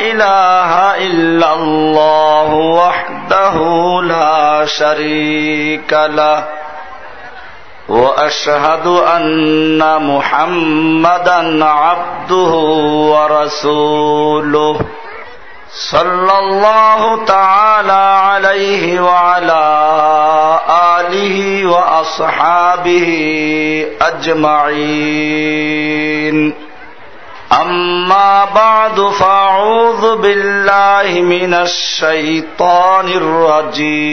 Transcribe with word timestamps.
إله 0.00 0.96
إلا 0.96 1.54
الله 1.54 2.54
وحده 2.54 3.56
لا 4.02 4.66
شريك 4.66 5.92
له. 5.92 6.44
وأشهد 7.88 8.86
أن 8.86 10.06
محمدا 10.06 11.64
عبده 11.64 12.52
ورسوله. 13.12 14.80
صلى 15.72 16.38
الله 16.38 17.24
تعالى 17.24 17.92
عليه 17.92 19.00
وعلى 19.00 19.64
آله 20.98 21.66
وأصحابه 21.66 23.10
أجمعين. 24.02 25.50
أما 27.51 28.45
بعد 28.45 28.99
فأعوذ 29.11 30.15
بالله 30.15 31.21
من 31.21 31.53
الشيطان 31.53 33.07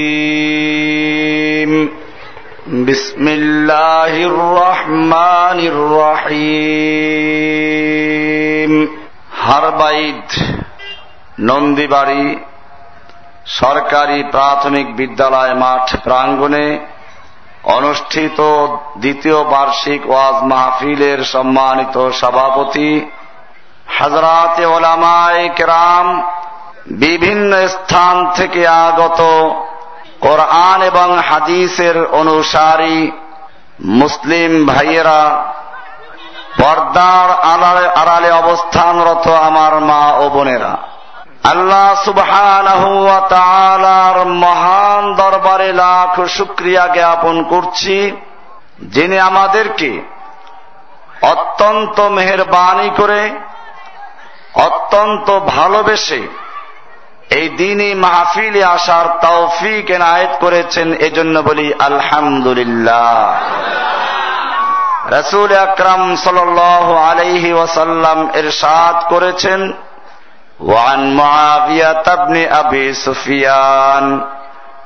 الرجيم 0.02 0.52
بسم 2.68 3.28
الله 3.28 4.14
الرحمن 4.24 5.58
الرحيم 7.52 8.72
هربايد 9.42 10.24
নন্দীবাড়ি 11.48 12.24
সরকারি 13.60 14.18
প্রাথমিক 14.30 14.86
বিদ্যালয় 14.96 15.54
মাঠ 15.54 15.86
প্রাঙ্গণে 16.04 16.66
অনুষ্ঠিত 17.76 18.38
দ্বিতীয় 18.96 19.38
বার্ষিক 19.44 20.00
ওয়াজ 20.08 20.36
মাহফিলের 20.50 21.18
সম্মানিত 21.24 21.96
সভাপতি 22.20 22.90
হাজরাতে 23.95 24.65
ওলামায় 24.65 25.49
কেরাম 25.49 26.07
বিভিন্ন 26.87 27.51
স্থান 27.67 28.15
থেকে 28.33 28.67
আগত 28.67 29.21
কোরআন 30.19 30.81
এবং 30.81 31.07
হাদিসের 31.29 31.97
অনুসারী 32.11 33.11
মুসলিম 33.79 34.51
ভাইয়েরা 34.65 35.21
পর্দার 36.57 37.29
আড়ালে 37.53 37.85
আড়ালে 38.01 38.29
অবস্থানরত 38.31 39.27
আমার 39.27 39.73
মা 39.79 40.03
ও 40.13 40.29
বোনেরা। 40.29 40.73
আল্লাহ 41.43 41.93
তাআলার 43.29 44.17
মহান 44.43 45.03
দরবারে 45.13 45.73
লাখ 45.73 46.13
শুকরিয়া 46.27 46.87
জ্ঞাপন 46.87 47.43
করছি, 47.43 47.97
যিনি 48.81 49.19
আমাদেরকে 49.19 49.91
অত্যন্ত 51.21 51.99
মেহরবানি 51.99 52.89
করে 52.97 53.21
অত্যন্ত 54.66 55.26
ভালোবেসে 55.54 56.22
এই 57.30 57.46
দিনই 57.60 57.92
মাহফিলে 58.04 58.62
আসার 58.76 59.06
তৌফিক 59.26 59.84
এনায়েত 59.90 60.32
করেছেন 60.42 60.88
এজন্য 61.06 61.36
বলি 61.48 61.66
আলহামদুলিল্লাহ 61.88 63.26
রসুল 65.16 65.50
আকরাম 65.66 66.02
সাল 66.16 66.38
আলাইহি 67.04 67.50
ওয়াসাল্লাম 67.52 68.18
এরশাদ 68.40 68.96
করেছেন 69.12 69.60
وعن 70.62 71.00
معاوية 71.16 72.06
بن 72.26 72.36
أبي 72.62 72.86
سفيان 72.96 74.06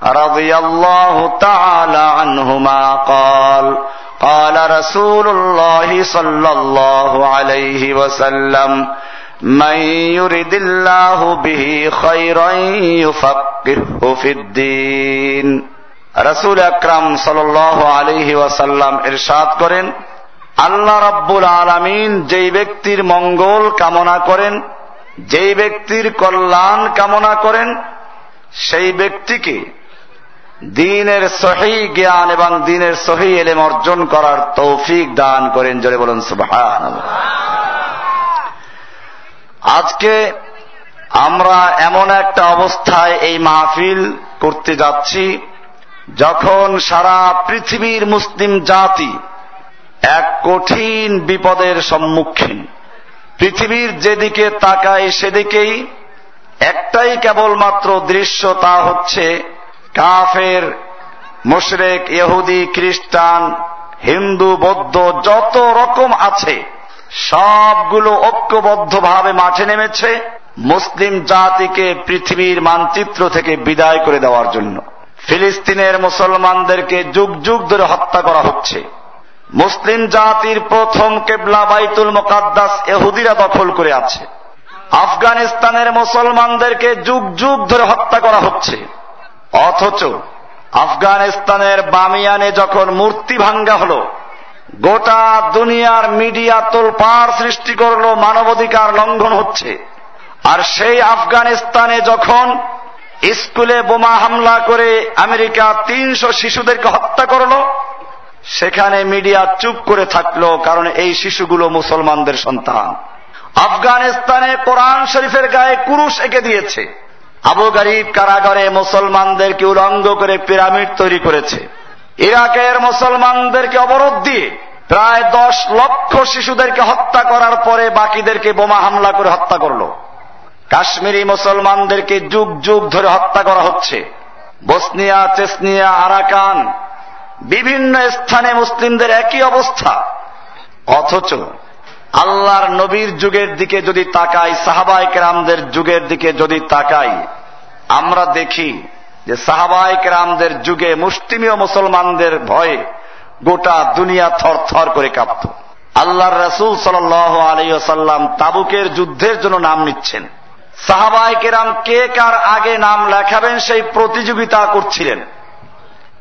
رضي 0.03 0.57
الله 0.57 1.33
تعالى 1.41 2.05
عنهما 2.19 2.95
قال 2.95 3.67
قال 4.21 4.71
رسول 4.71 5.29
الله 5.29 6.03
صلى 6.05 6.53
الله 6.53 7.13
عليه 7.27 7.95
وسلم 7.95 8.89
من 9.43 9.77
يرد 10.13 10.55
الله 10.55 11.35
به 11.37 11.91
خيرا 11.93 12.51
يفقهه 13.05 14.15
في 14.15 14.31
الدين 14.31 15.49
রসুল 16.25 16.59
আকরাম 16.63 17.05
সাল 17.17 17.39
আলহি 17.99 18.35
ওয়াসাল্লাম 18.37 18.95
এরশাদ 19.05 19.49
করেন 19.59 19.87
আল্লাহ 20.59 20.97
রব্বুল 21.01 21.45
আলমিন 21.55 22.11
যেই 22.23 22.49
ব্যক্তির 22.51 23.01
মঙ্গল 23.05 23.63
কামনা 23.79 24.17
করেন 24.21 24.55
যেই 25.25 25.53
ব্যক্তির 25.55 26.07
কল্যাণ 26.13 26.81
কামনা 26.95 27.33
করেন 27.37 27.69
সেই 28.61 28.89
ব্যক্তিকে 28.93 29.57
দিনের 30.75 31.25
সহি 31.43 31.77
জ্ঞান 31.95 32.29
এবং 32.31 32.51
দিনের 32.65 32.95
সহি 33.07 33.31
এলেম 33.39 33.59
অর্জন 33.61 34.01
করার 34.05 34.39
তৌফিক 34.57 35.07
দান 35.15 35.43
করেন 35.55 35.75
জোরে 35.83 35.99
বলুন 35.99 36.21
সুবহান 36.21 36.83
আজকে 39.62 40.32
আমরা 41.10 41.76
এমন 41.78 42.10
একটা 42.10 42.46
অবস্থায় 42.46 43.12
এই 43.12 43.40
মাহফিল 43.40 44.18
করতে 44.40 44.76
যাচ্ছি, 44.76 45.40
যখন 46.16 46.80
সারা 46.80 47.44
পৃথিবীর 47.48 48.06
মুসলিম 48.06 48.60
জাতি 48.60 49.18
এক 50.02 50.42
কঠিন 50.44 51.20
বিপদের 51.20 51.82
সম্মুখীন। 51.82 52.68
পৃথিবীর 53.38 54.00
যেদিকে 54.00 54.50
তাকায় 54.50 55.10
সেদিকেই 55.10 55.88
একটাই 56.60 57.18
কেবলমাত্র 57.18 58.00
দৃশ্য 58.00 58.56
তা 58.62 58.76
হচ্ছে 58.76 59.44
কাফের, 59.94 60.64
মুশরেক, 61.46 62.10
ইহুদি, 62.10 62.68
খ্রিস্টান, 62.74 63.56
হিন্দু, 64.04 64.58
বৌদ্ধ, 64.58 64.96
যত 65.24 65.58
রকম 65.58 66.14
আছে 66.14 66.64
সবগুলো 67.12 68.14
ঐক্যবদ্ধভাবে 68.14 69.34
মাঠে 69.34 69.66
নেমেছে 69.66 70.20
মুসলিম 70.58 71.24
জাতিকে 71.24 71.96
পৃথিবীর 72.06 72.62
মানচিত্র 72.62 73.30
থেকে 73.30 73.56
বিদায় 73.56 74.06
করে 74.06 74.20
দেওয়ার 74.20 74.52
জন্য। 74.52 74.82
ফিলিস্তিনের 75.18 76.00
মুসলমানদেরকে 76.00 77.04
যুগ 77.04 77.42
যুগ 77.42 77.68
ধরে 77.68 77.84
হত্যা 77.84 78.22
করা 78.22 78.40
হচ্ছে। 78.40 78.84
মুসলিম 79.54 80.08
জাতির 80.08 80.62
প্রথম 80.70 81.20
কেবলা 81.20 81.66
বাইতুল 81.66 82.12
মোকাদ্দাস 82.12 82.72
এহুদিরা 82.88 83.34
দখল 83.34 83.72
করে 83.72 83.94
আছে। 83.94 84.26
আফগানিস্তানের 84.92 85.92
মুসলমানদেরকে 85.92 86.96
যুগ 86.96 87.36
যুগ 87.36 87.68
ধরে 87.68 87.84
হত্যা 87.84 88.20
করা 88.20 88.38
হচ্ছে। 88.38 88.88
অথচ 89.54 90.04
আফগানিস্তানের 90.72 91.82
বামিয়ানে 91.82 92.52
যখন 92.52 92.92
মূর্তি 92.92 93.38
ভাঙ্গা 93.38 93.74
হল 93.74 94.06
গোটা 94.76 95.52
দুনিয়ার 95.54 96.12
মিডিয়া 96.12 96.62
তোলপাড় 96.62 97.32
সৃষ্টি 97.38 97.74
করল 97.74 98.16
মানবাধিকার 98.16 98.94
লঙ্ঘন 98.94 99.34
হচ্ছে। 99.34 99.78
আর 100.44 100.64
সেই 100.64 101.02
আফগানিস্তানে 101.02 102.02
যখন 102.02 102.60
স্কুলে 103.34 103.82
বোমা 103.82 104.10
হামলা 104.10 104.60
করে 104.68 105.12
আমেরিকা 105.16 105.84
তিনশো 105.88 106.32
শিশুদেরকে 106.32 106.88
হত্যা 106.88 107.26
করল, 107.26 107.54
সেখানে 108.44 109.04
মিডিয়া 109.04 109.56
চুপ 109.60 109.76
করে 109.86 110.06
থাকল 110.06 110.58
কারণ 110.58 110.88
এই 110.88 111.14
শিশুগুলো 111.14 111.70
মুসলমানদের 111.70 112.34
সন্তান। 112.34 112.96
আফগানিস্তানে 113.56 114.58
কোরআন 114.66 115.06
শরীফের 115.06 115.48
গায়ে 115.48 115.76
কুরুশ 115.76 116.20
এঁকে 116.20 116.42
দিয়েছে। 116.42 117.02
আবু 117.44 117.72
গরিব 117.72 118.08
কারাগারে 118.14 118.70
মুসলমানদেরকে 118.70 119.66
উলঙ্গ 119.66 120.14
করে 120.14 120.38
পিরামিড 120.38 120.88
তৈরি 120.98 121.20
করেছে। 121.20 121.68
ইরাকের 122.18 122.80
মুসলমানদেরকে 122.80 123.78
অবরোধ 123.78 124.14
দিয়ে 124.14 124.58
প্রায় 124.92 125.24
দশ 125.32 125.58
লক্ষ 125.72 126.24
শিশুদেরকে 126.24 126.82
হত্যা 126.82 127.24
করার 127.24 127.56
পরে 127.66 127.90
বাকিদেরকে 127.90 128.54
বোমা 128.54 128.76
হামলা 128.76 129.12
করে 129.12 129.30
হত্যা 129.30 129.58
করল। 129.58 129.88
কাশ্মীরি 130.70 131.24
মুসলমানদেরকে 131.24 132.20
যুগ 132.20 132.62
যুগ 132.62 132.90
ধরে 132.90 133.08
হত্যা 133.08 133.44
করা 133.44 133.62
হচ্ছে। 133.62 134.12
বসনিয়া, 134.68 135.34
চেসনিয়া, 135.36 135.90
আরাকান, 135.90 136.74
বিভিন্ন 137.42 138.10
স্থানে 138.10 138.54
মুসলিমদের 138.54 139.10
একই 139.10 139.42
অবস্থা। 139.42 139.94
অথচ 140.88 141.34
আল্লাহর 142.14 142.70
নবীর 142.72 143.18
যুগের 143.18 143.56
দিকে 143.56 143.82
যদি 143.82 144.04
তাকাই 144.04 144.56
সাহাবাই 144.66 145.06
কেরামদের 145.14 145.72
যুগের 145.72 146.08
দিকে 146.08 146.34
যদি 146.34 146.60
তাকাই, 146.60 147.12
আমরা 147.90 148.26
দেখি 148.26 148.88
যে 149.28 149.36
সাহাবাই 149.36 149.96
কেরামদের 150.04 150.62
যুগে 150.62 150.96
মুসলিমীয় 150.96 151.56
মুসলমানদের 151.56 152.40
ভয়ে 152.40 152.78
গোটা 153.44 153.94
দুনিয়া 153.96 154.30
থর 154.30 154.58
থর 154.68 154.90
করে 154.90 155.10
কাঁপত। 155.10 155.48
আল্লাহর 155.96 156.48
রসুল 156.48 156.78
সাল 156.78 157.14
আলাইসাল্লাম 157.14 158.36
তাবুকের 158.38 158.94
যুদ্ধের 158.94 159.42
জন্য 159.42 159.58
নাম 159.58 159.84
নিচ্ছেন। 159.84 160.28
সাহাবাই 160.78 161.36
কেরাম 161.36 161.76
কে 161.86 162.08
কার 162.08 162.36
আগে 162.36 162.78
নাম 162.78 163.10
লেখাবেন 163.10 163.60
সেই 163.60 163.82
প্রতিযোগিতা 163.82 164.66
করছিলেন। 164.66 165.26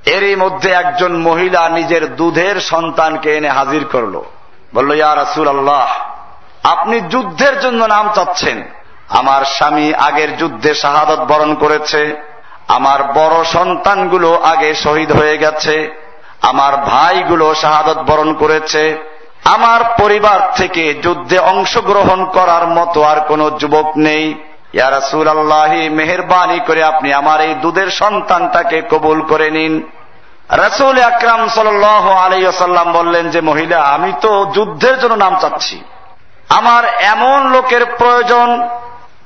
এরই 0.07 0.37
মধ্যে 0.37 0.71
একজন 0.71 1.17
মহিলা 1.17 1.69
নিজের 1.69 2.17
দুধের 2.17 2.61
সন্তানকে 2.61 3.37
এনে 3.37 3.49
হাজির 3.49 3.85
করল। 3.93 4.23
বলল, 4.75 4.95
ইয়া 4.95 5.17
রাসুল 5.17 5.49
আল্লাহ 5.49 5.89
আপনি 6.65 7.01
যুদ্ধের 7.01 7.61
জন্য 7.61 7.85
নাম 7.85 8.11
চাচ্ছেন। 8.15 8.63
আমার 9.09 9.45
স্বামী 9.45 9.93
আগের 9.93 10.37
যুদ্ধে 10.37 10.75
শাহাদত 10.75 11.19
বরণ 11.19 11.55
করেছে। 11.55 12.23
আমার 12.69 13.03
বড় 13.03 13.45
সন্তানগুলো 13.45 14.41
আগে 14.45 14.75
শহীদ 14.75 15.13
হয়ে 15.13 15.39
গেছে। 15.39 16.00
আমার 16.43 16.77
ভাইগুলো 16.77 17.55
শাহাদত 17.55 17.99
বরণ 17.99 18.35
করেছে। 18.35 18.99
আমার 19.45 19.81
পরিবার 19.99 20.41
থেকে 20.57 20.95
যুদ্ধে 20.95 21.39
অংশগ্রহণ 21.39 22.25
করার 22.25 22.67
মতো 22.67 23.03
আর 23.03 23.21
কোন 23.21 23.51
যুবক 23.59 23.93
নেই। 23.97 24.35
ইয়ারাসুল 24.73 25.29
আল্লাহি 25.29 25.89
মেহরবানি 25.89 26.61
করে 26.61 26.85
আপনি 26.85 27.13
আমার 27.13 27.41
এই 27.41 27.55
দুধের 27.55 27.91
সন্তানটাকে 27.91 28.83
কবুল 28.91 29.21
করে 29.21 29.51
নিন। 29.51 29.91
রসুল 30.51 31.03
আকরাম 31.03 31.49
সাল 31.49 31.85
আলাইসাল্লাম 31.85 32.93
বললেন 32.93 33.31
যে, 33.31 33.41
মহিলা, 33.41 33.83
আমি 33.83 34.13
তো 34.21 34.47
যুদ্ধের 34.55 35.01
জন্য 35.01 35.15
নাম 35.15 35.37
চাচ্ছি। 35.41 35.85
আমার 36.49 36.85
এমন 36.85 37.49
লোকের 37.49 37.87
প্রয়োজন 37.87 38.69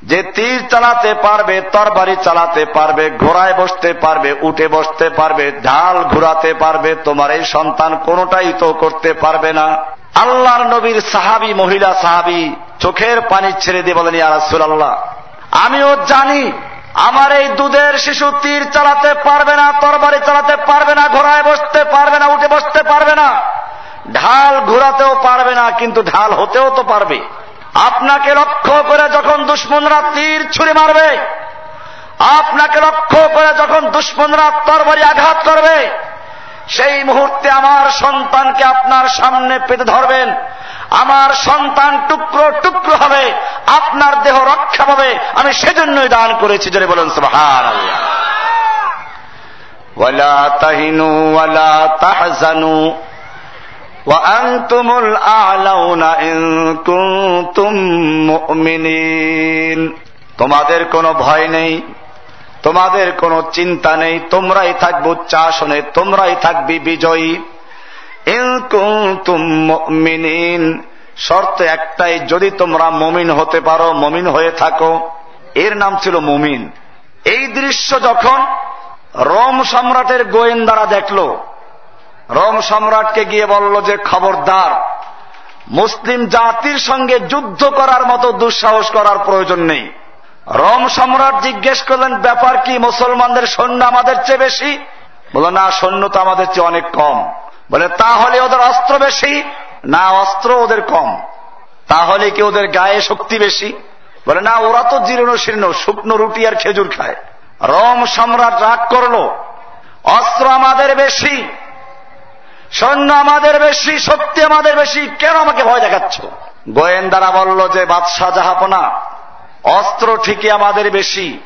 যে 0.04 0.20
তীর 0.36 0.58
চালাতে 0.72 1.14
পারবে, 1.14 1.60
তরবারি 1.74 2.16
চালাতে 2.26 2.62
পারবে, 2.76 3.04
ঘোড়ায় 3.22 3.54
বসতে 3.54 3.90
পারবে, 3.94 4.30
উঠে 4.42 4.66
বসতে 4.68 5.06
পারবে, 5.10 5.52
ঢাল 5.64 5.96
ঘুরাতে 6.04 6.54
পারবে, 6.54 6.90
তোমার 7.06 7.30
এই 7.30 7.44
সন্তান 7.44 7.92
কোনটাই 8.06 8.52
তো 8.52 8.68
করতে 8.72 9.10
পারবে 9.14 9.52
না। 9.52 9.66
আল্লাহর 10.14 10.64
নবীর 10.66 10.98
সাহাবি, 11.12 11.50
মহিলা 11.54 11.90
সাহাবি, 11.94 12.42
চোখের 12.80 13.18
পানি 13.20 13.50
ছেড়ে 13.62 13.82
দিয়ে 13.82 13.94
বলেন 13.94 14.14
ইয়ারাসুল 14.14 14.62
আল্লাহ 14.62 14.92
আমিও 15.64 15.90
জানি 16.06 16.42
আমার 17.08 17.30
এই 17.32 17.46
দুধের 17.48 17.94
শিশু 17.98 18.26
তীর 18.42 18.62
চালাতে 18.74 19.10
পারবে 19.14 19.54
না, 19.56 19.66
তরবারি 19.80 20.18
চালাতে 20.26 20.54
পারবে 20.70 20.94
না, 20.94 21.04
ঘোড়ায় 21.08 21.42
বসতে 21.42 21.80
পারবে 21.84 22.18
না, 22.18 22.26
উঠে 22.26 22.48
বসতে 22.48 22.80
পারবে 22.82 23.14
না। 23.14 23.28
ঢাল 24.12 24.54
ঘোরাতেও 24.60 25.12
পারবে 25.26 25.54
না, 25.54 25.70
কিন্তু 25.70 26.00
ঢাল 26.02 26.30
হতেও 26.32 26.68
তো 26.70 26.82
পারবে। 26.82 27.18
আপনাকে 27.74 28.30
লক্ষ্য 28.34 28.74
করে 28.88 29.04
যখন 29.16 29.38
দুশ্মনরা 29.44 30.00
তীর 30.14 30.40
ছুরি 30.52 30.72
মারবে, 30.72 31.08
আপনাকে 32.38 32.78
লক্ষ্য 32.80 33.20
করে 33.34 33.50
যখন 33.58 33.82
দুশ্মনরা 33.90 34.46
তরবারি 34.66 35.02
আঘাত 35.02 35.38
করবে, 35.48 35.76
সেই 36.68 37.04
মুহূর্তে 37.04 37.50
আমার 37.50 37.90
সন্তানকে 37.90 38.64
আপনার 38.64 39.06
সামনে 39.08 39.58
পেতে 39.58 39.84
ধরবেন। 39.84 40.28
আমার 40.90 41.30
সন্তান 41.48 41.92
টুকরো 42.08 42.46
টুকরো 42.62 42.94
হবে, 42.96 43.24
আপনার 43.66 44.22
দেহ 44.22 44.36
রক্ষা 44.52 44.84
পাবে। 44.84 45.18
আমি 45.34 45.50
সেজন্যই 45.52 46.08
দান 46.08 46.30
করেছি 46.40 46.68
যদি 46.70 46.86
বলুন 46.86 47.08
সুবহান 47.10 47.64
তাহিনু 50.64 51.08
وأنتم 54.05 54.87
الأعلون 54.97 56.03
إن 56.21 56.37
كنتم 56.79 57.73
مؤمنين 58.27 59.79
তোমাদের 60.37 60.81
কোনো 60.85 61.09
ভয় 61.13 61.47
নেই 61.47 61.73
তোমাদের 62.63 63.07
কোনো 63.13 63.37
চিন্তা 63.51 63.91
নেই 63.95 64.15
তোমরাই 64.29 64.71
থাকবো 64.79 65.09
উচ্চাসনে 65.09 65.79
তোমরাই 65.93 66.33
থাকবি 66.41 66.75
বিজয়ী 66.79 67.31
মিনিন 70.03 70.63
শর্ত 71.17 71.57
একটাই 71.67 72.13
যদি 72.27 72.49
তোমরা 72.51 72.87
মমিন 73.01 73.29
হতে 73.29 73.59
পারো 73.59 73.87
মমিন 73.93 74.25
হয়ে 74.27 74.51
থাকো 74.51 74.91
এর 75.55 75.73
নাম 75.77 75.93
ছিল 76.03 76.15
মুমিন 76.21 76.61
এই 77.25 77.43
দৃশ্য 77.53 77.89
যখন 78.03 78.39
রোম 79.25 79.57
সম্রাটের 79.63 80.21
গোয়েন্দারা 80.25 80.85
দেখল 80.85 81.19
রোম 82.30 82.60
সম্রাটকে 82.60 83.24
গিয়ে 83.24 83.46
বলল 83.46 83.80
যে, 83.80 83.96
খবরদার, 83.96 85.00
মুসলিম 85.68 86.26
জাতির 86.26 86.78
সঙ্গে 86.78 87.18
যুদ্ধ 87.18 87.64
করার 87.64 88.06
মতো 88.06 88.32
দুঃসাহস 88.32 88.90
করার 88.90 89.18
প্রয়োজন 89.24 89.58
নেই। 89.58 89.92
রোম 90.46 90.88
সম্রাট 90.88 91.40
জিজ্ঞেস 91.40 91.82
করলেন, 91.82 92.18
ব্যাপার 92.18 92.56
কি, 92.64 92.78
মুসলমানদের 92.78 93.46
সৈন্য 93.46 93.84
আমাদের 93.84 94.16
চেয়ে 94.26 94.38
বেশি? 94.38 94.78
বলো 95.34 95.50
না, 95.50 95.70
সৈন্য 95.70 96.08
তো 96.08 96.20
আমাদের 96.20 96.46
চেয়ে 96.46 96.66
অনেক 96.66 96.90
কম। 96.90 97.32
বলে, 97.70 97.88
তাহলে 97.88 98.40
ওদের 98.40 98.60
অস্ত্র 98.60 98.98
বেশি? 98.98 99.44
না, 99.84 100.10
অস্ত্র 100.10 100.50
ওদের 100.50 100.82
কম। 100.82 101.22
তাহলে 101.88 102.30
কি 102.30 102.42
ওদের 102.42 102.68
গায়ে 102.68 103.00
শক্তি 103.00 103.38
বেশি? 103.38 103.72
বলে, 104.28 104.40
না, 104.40 104.56
ওরা 104.56 104.82
তো 104.82 104.98
জীর্ণ 104.98 105.36
শীর্ণ, 105.36 105.72
শুকনো 105.72 106.16
রুটি 106.16 106.46
আর 106.46 106.54
খেজুর 106.54 106.92
খায়। 106.96 107.14
রোম 107.62 108.06
সম্রাট 108.06 108.62
রাগ 108.62 108.88
করল, 108.88 109.30
অস্ত্র 110.04 110.48
আমাদের 110.48 110.96
বেশি 110.96 111.48
সৈন্য 112.72 113.12
আমাদের 113.12 113.60
বেশি 113.60 113.98
শক্তি 113.98 114.42
আমাদের 114.42 114.76
বেশি, 114.76 115.10
কেন 115.18 115.36
আমাকে 115.36 115.64
ভয় 115.64 115.80
দেখাচ্ছ? 115.80 116.20
গোয়েন্দারা 116.68 117.30
বলল 117.30 117.68
যে 117.68 117.84
বাদশাহ 117.84 118.30
জাহাপনা, 118.30 119.00
অস্ত্র 119.64 120.18
ঠিকই 120.24 120.50
আমাদের 120.50 120.90
বেশি 120.90 121.38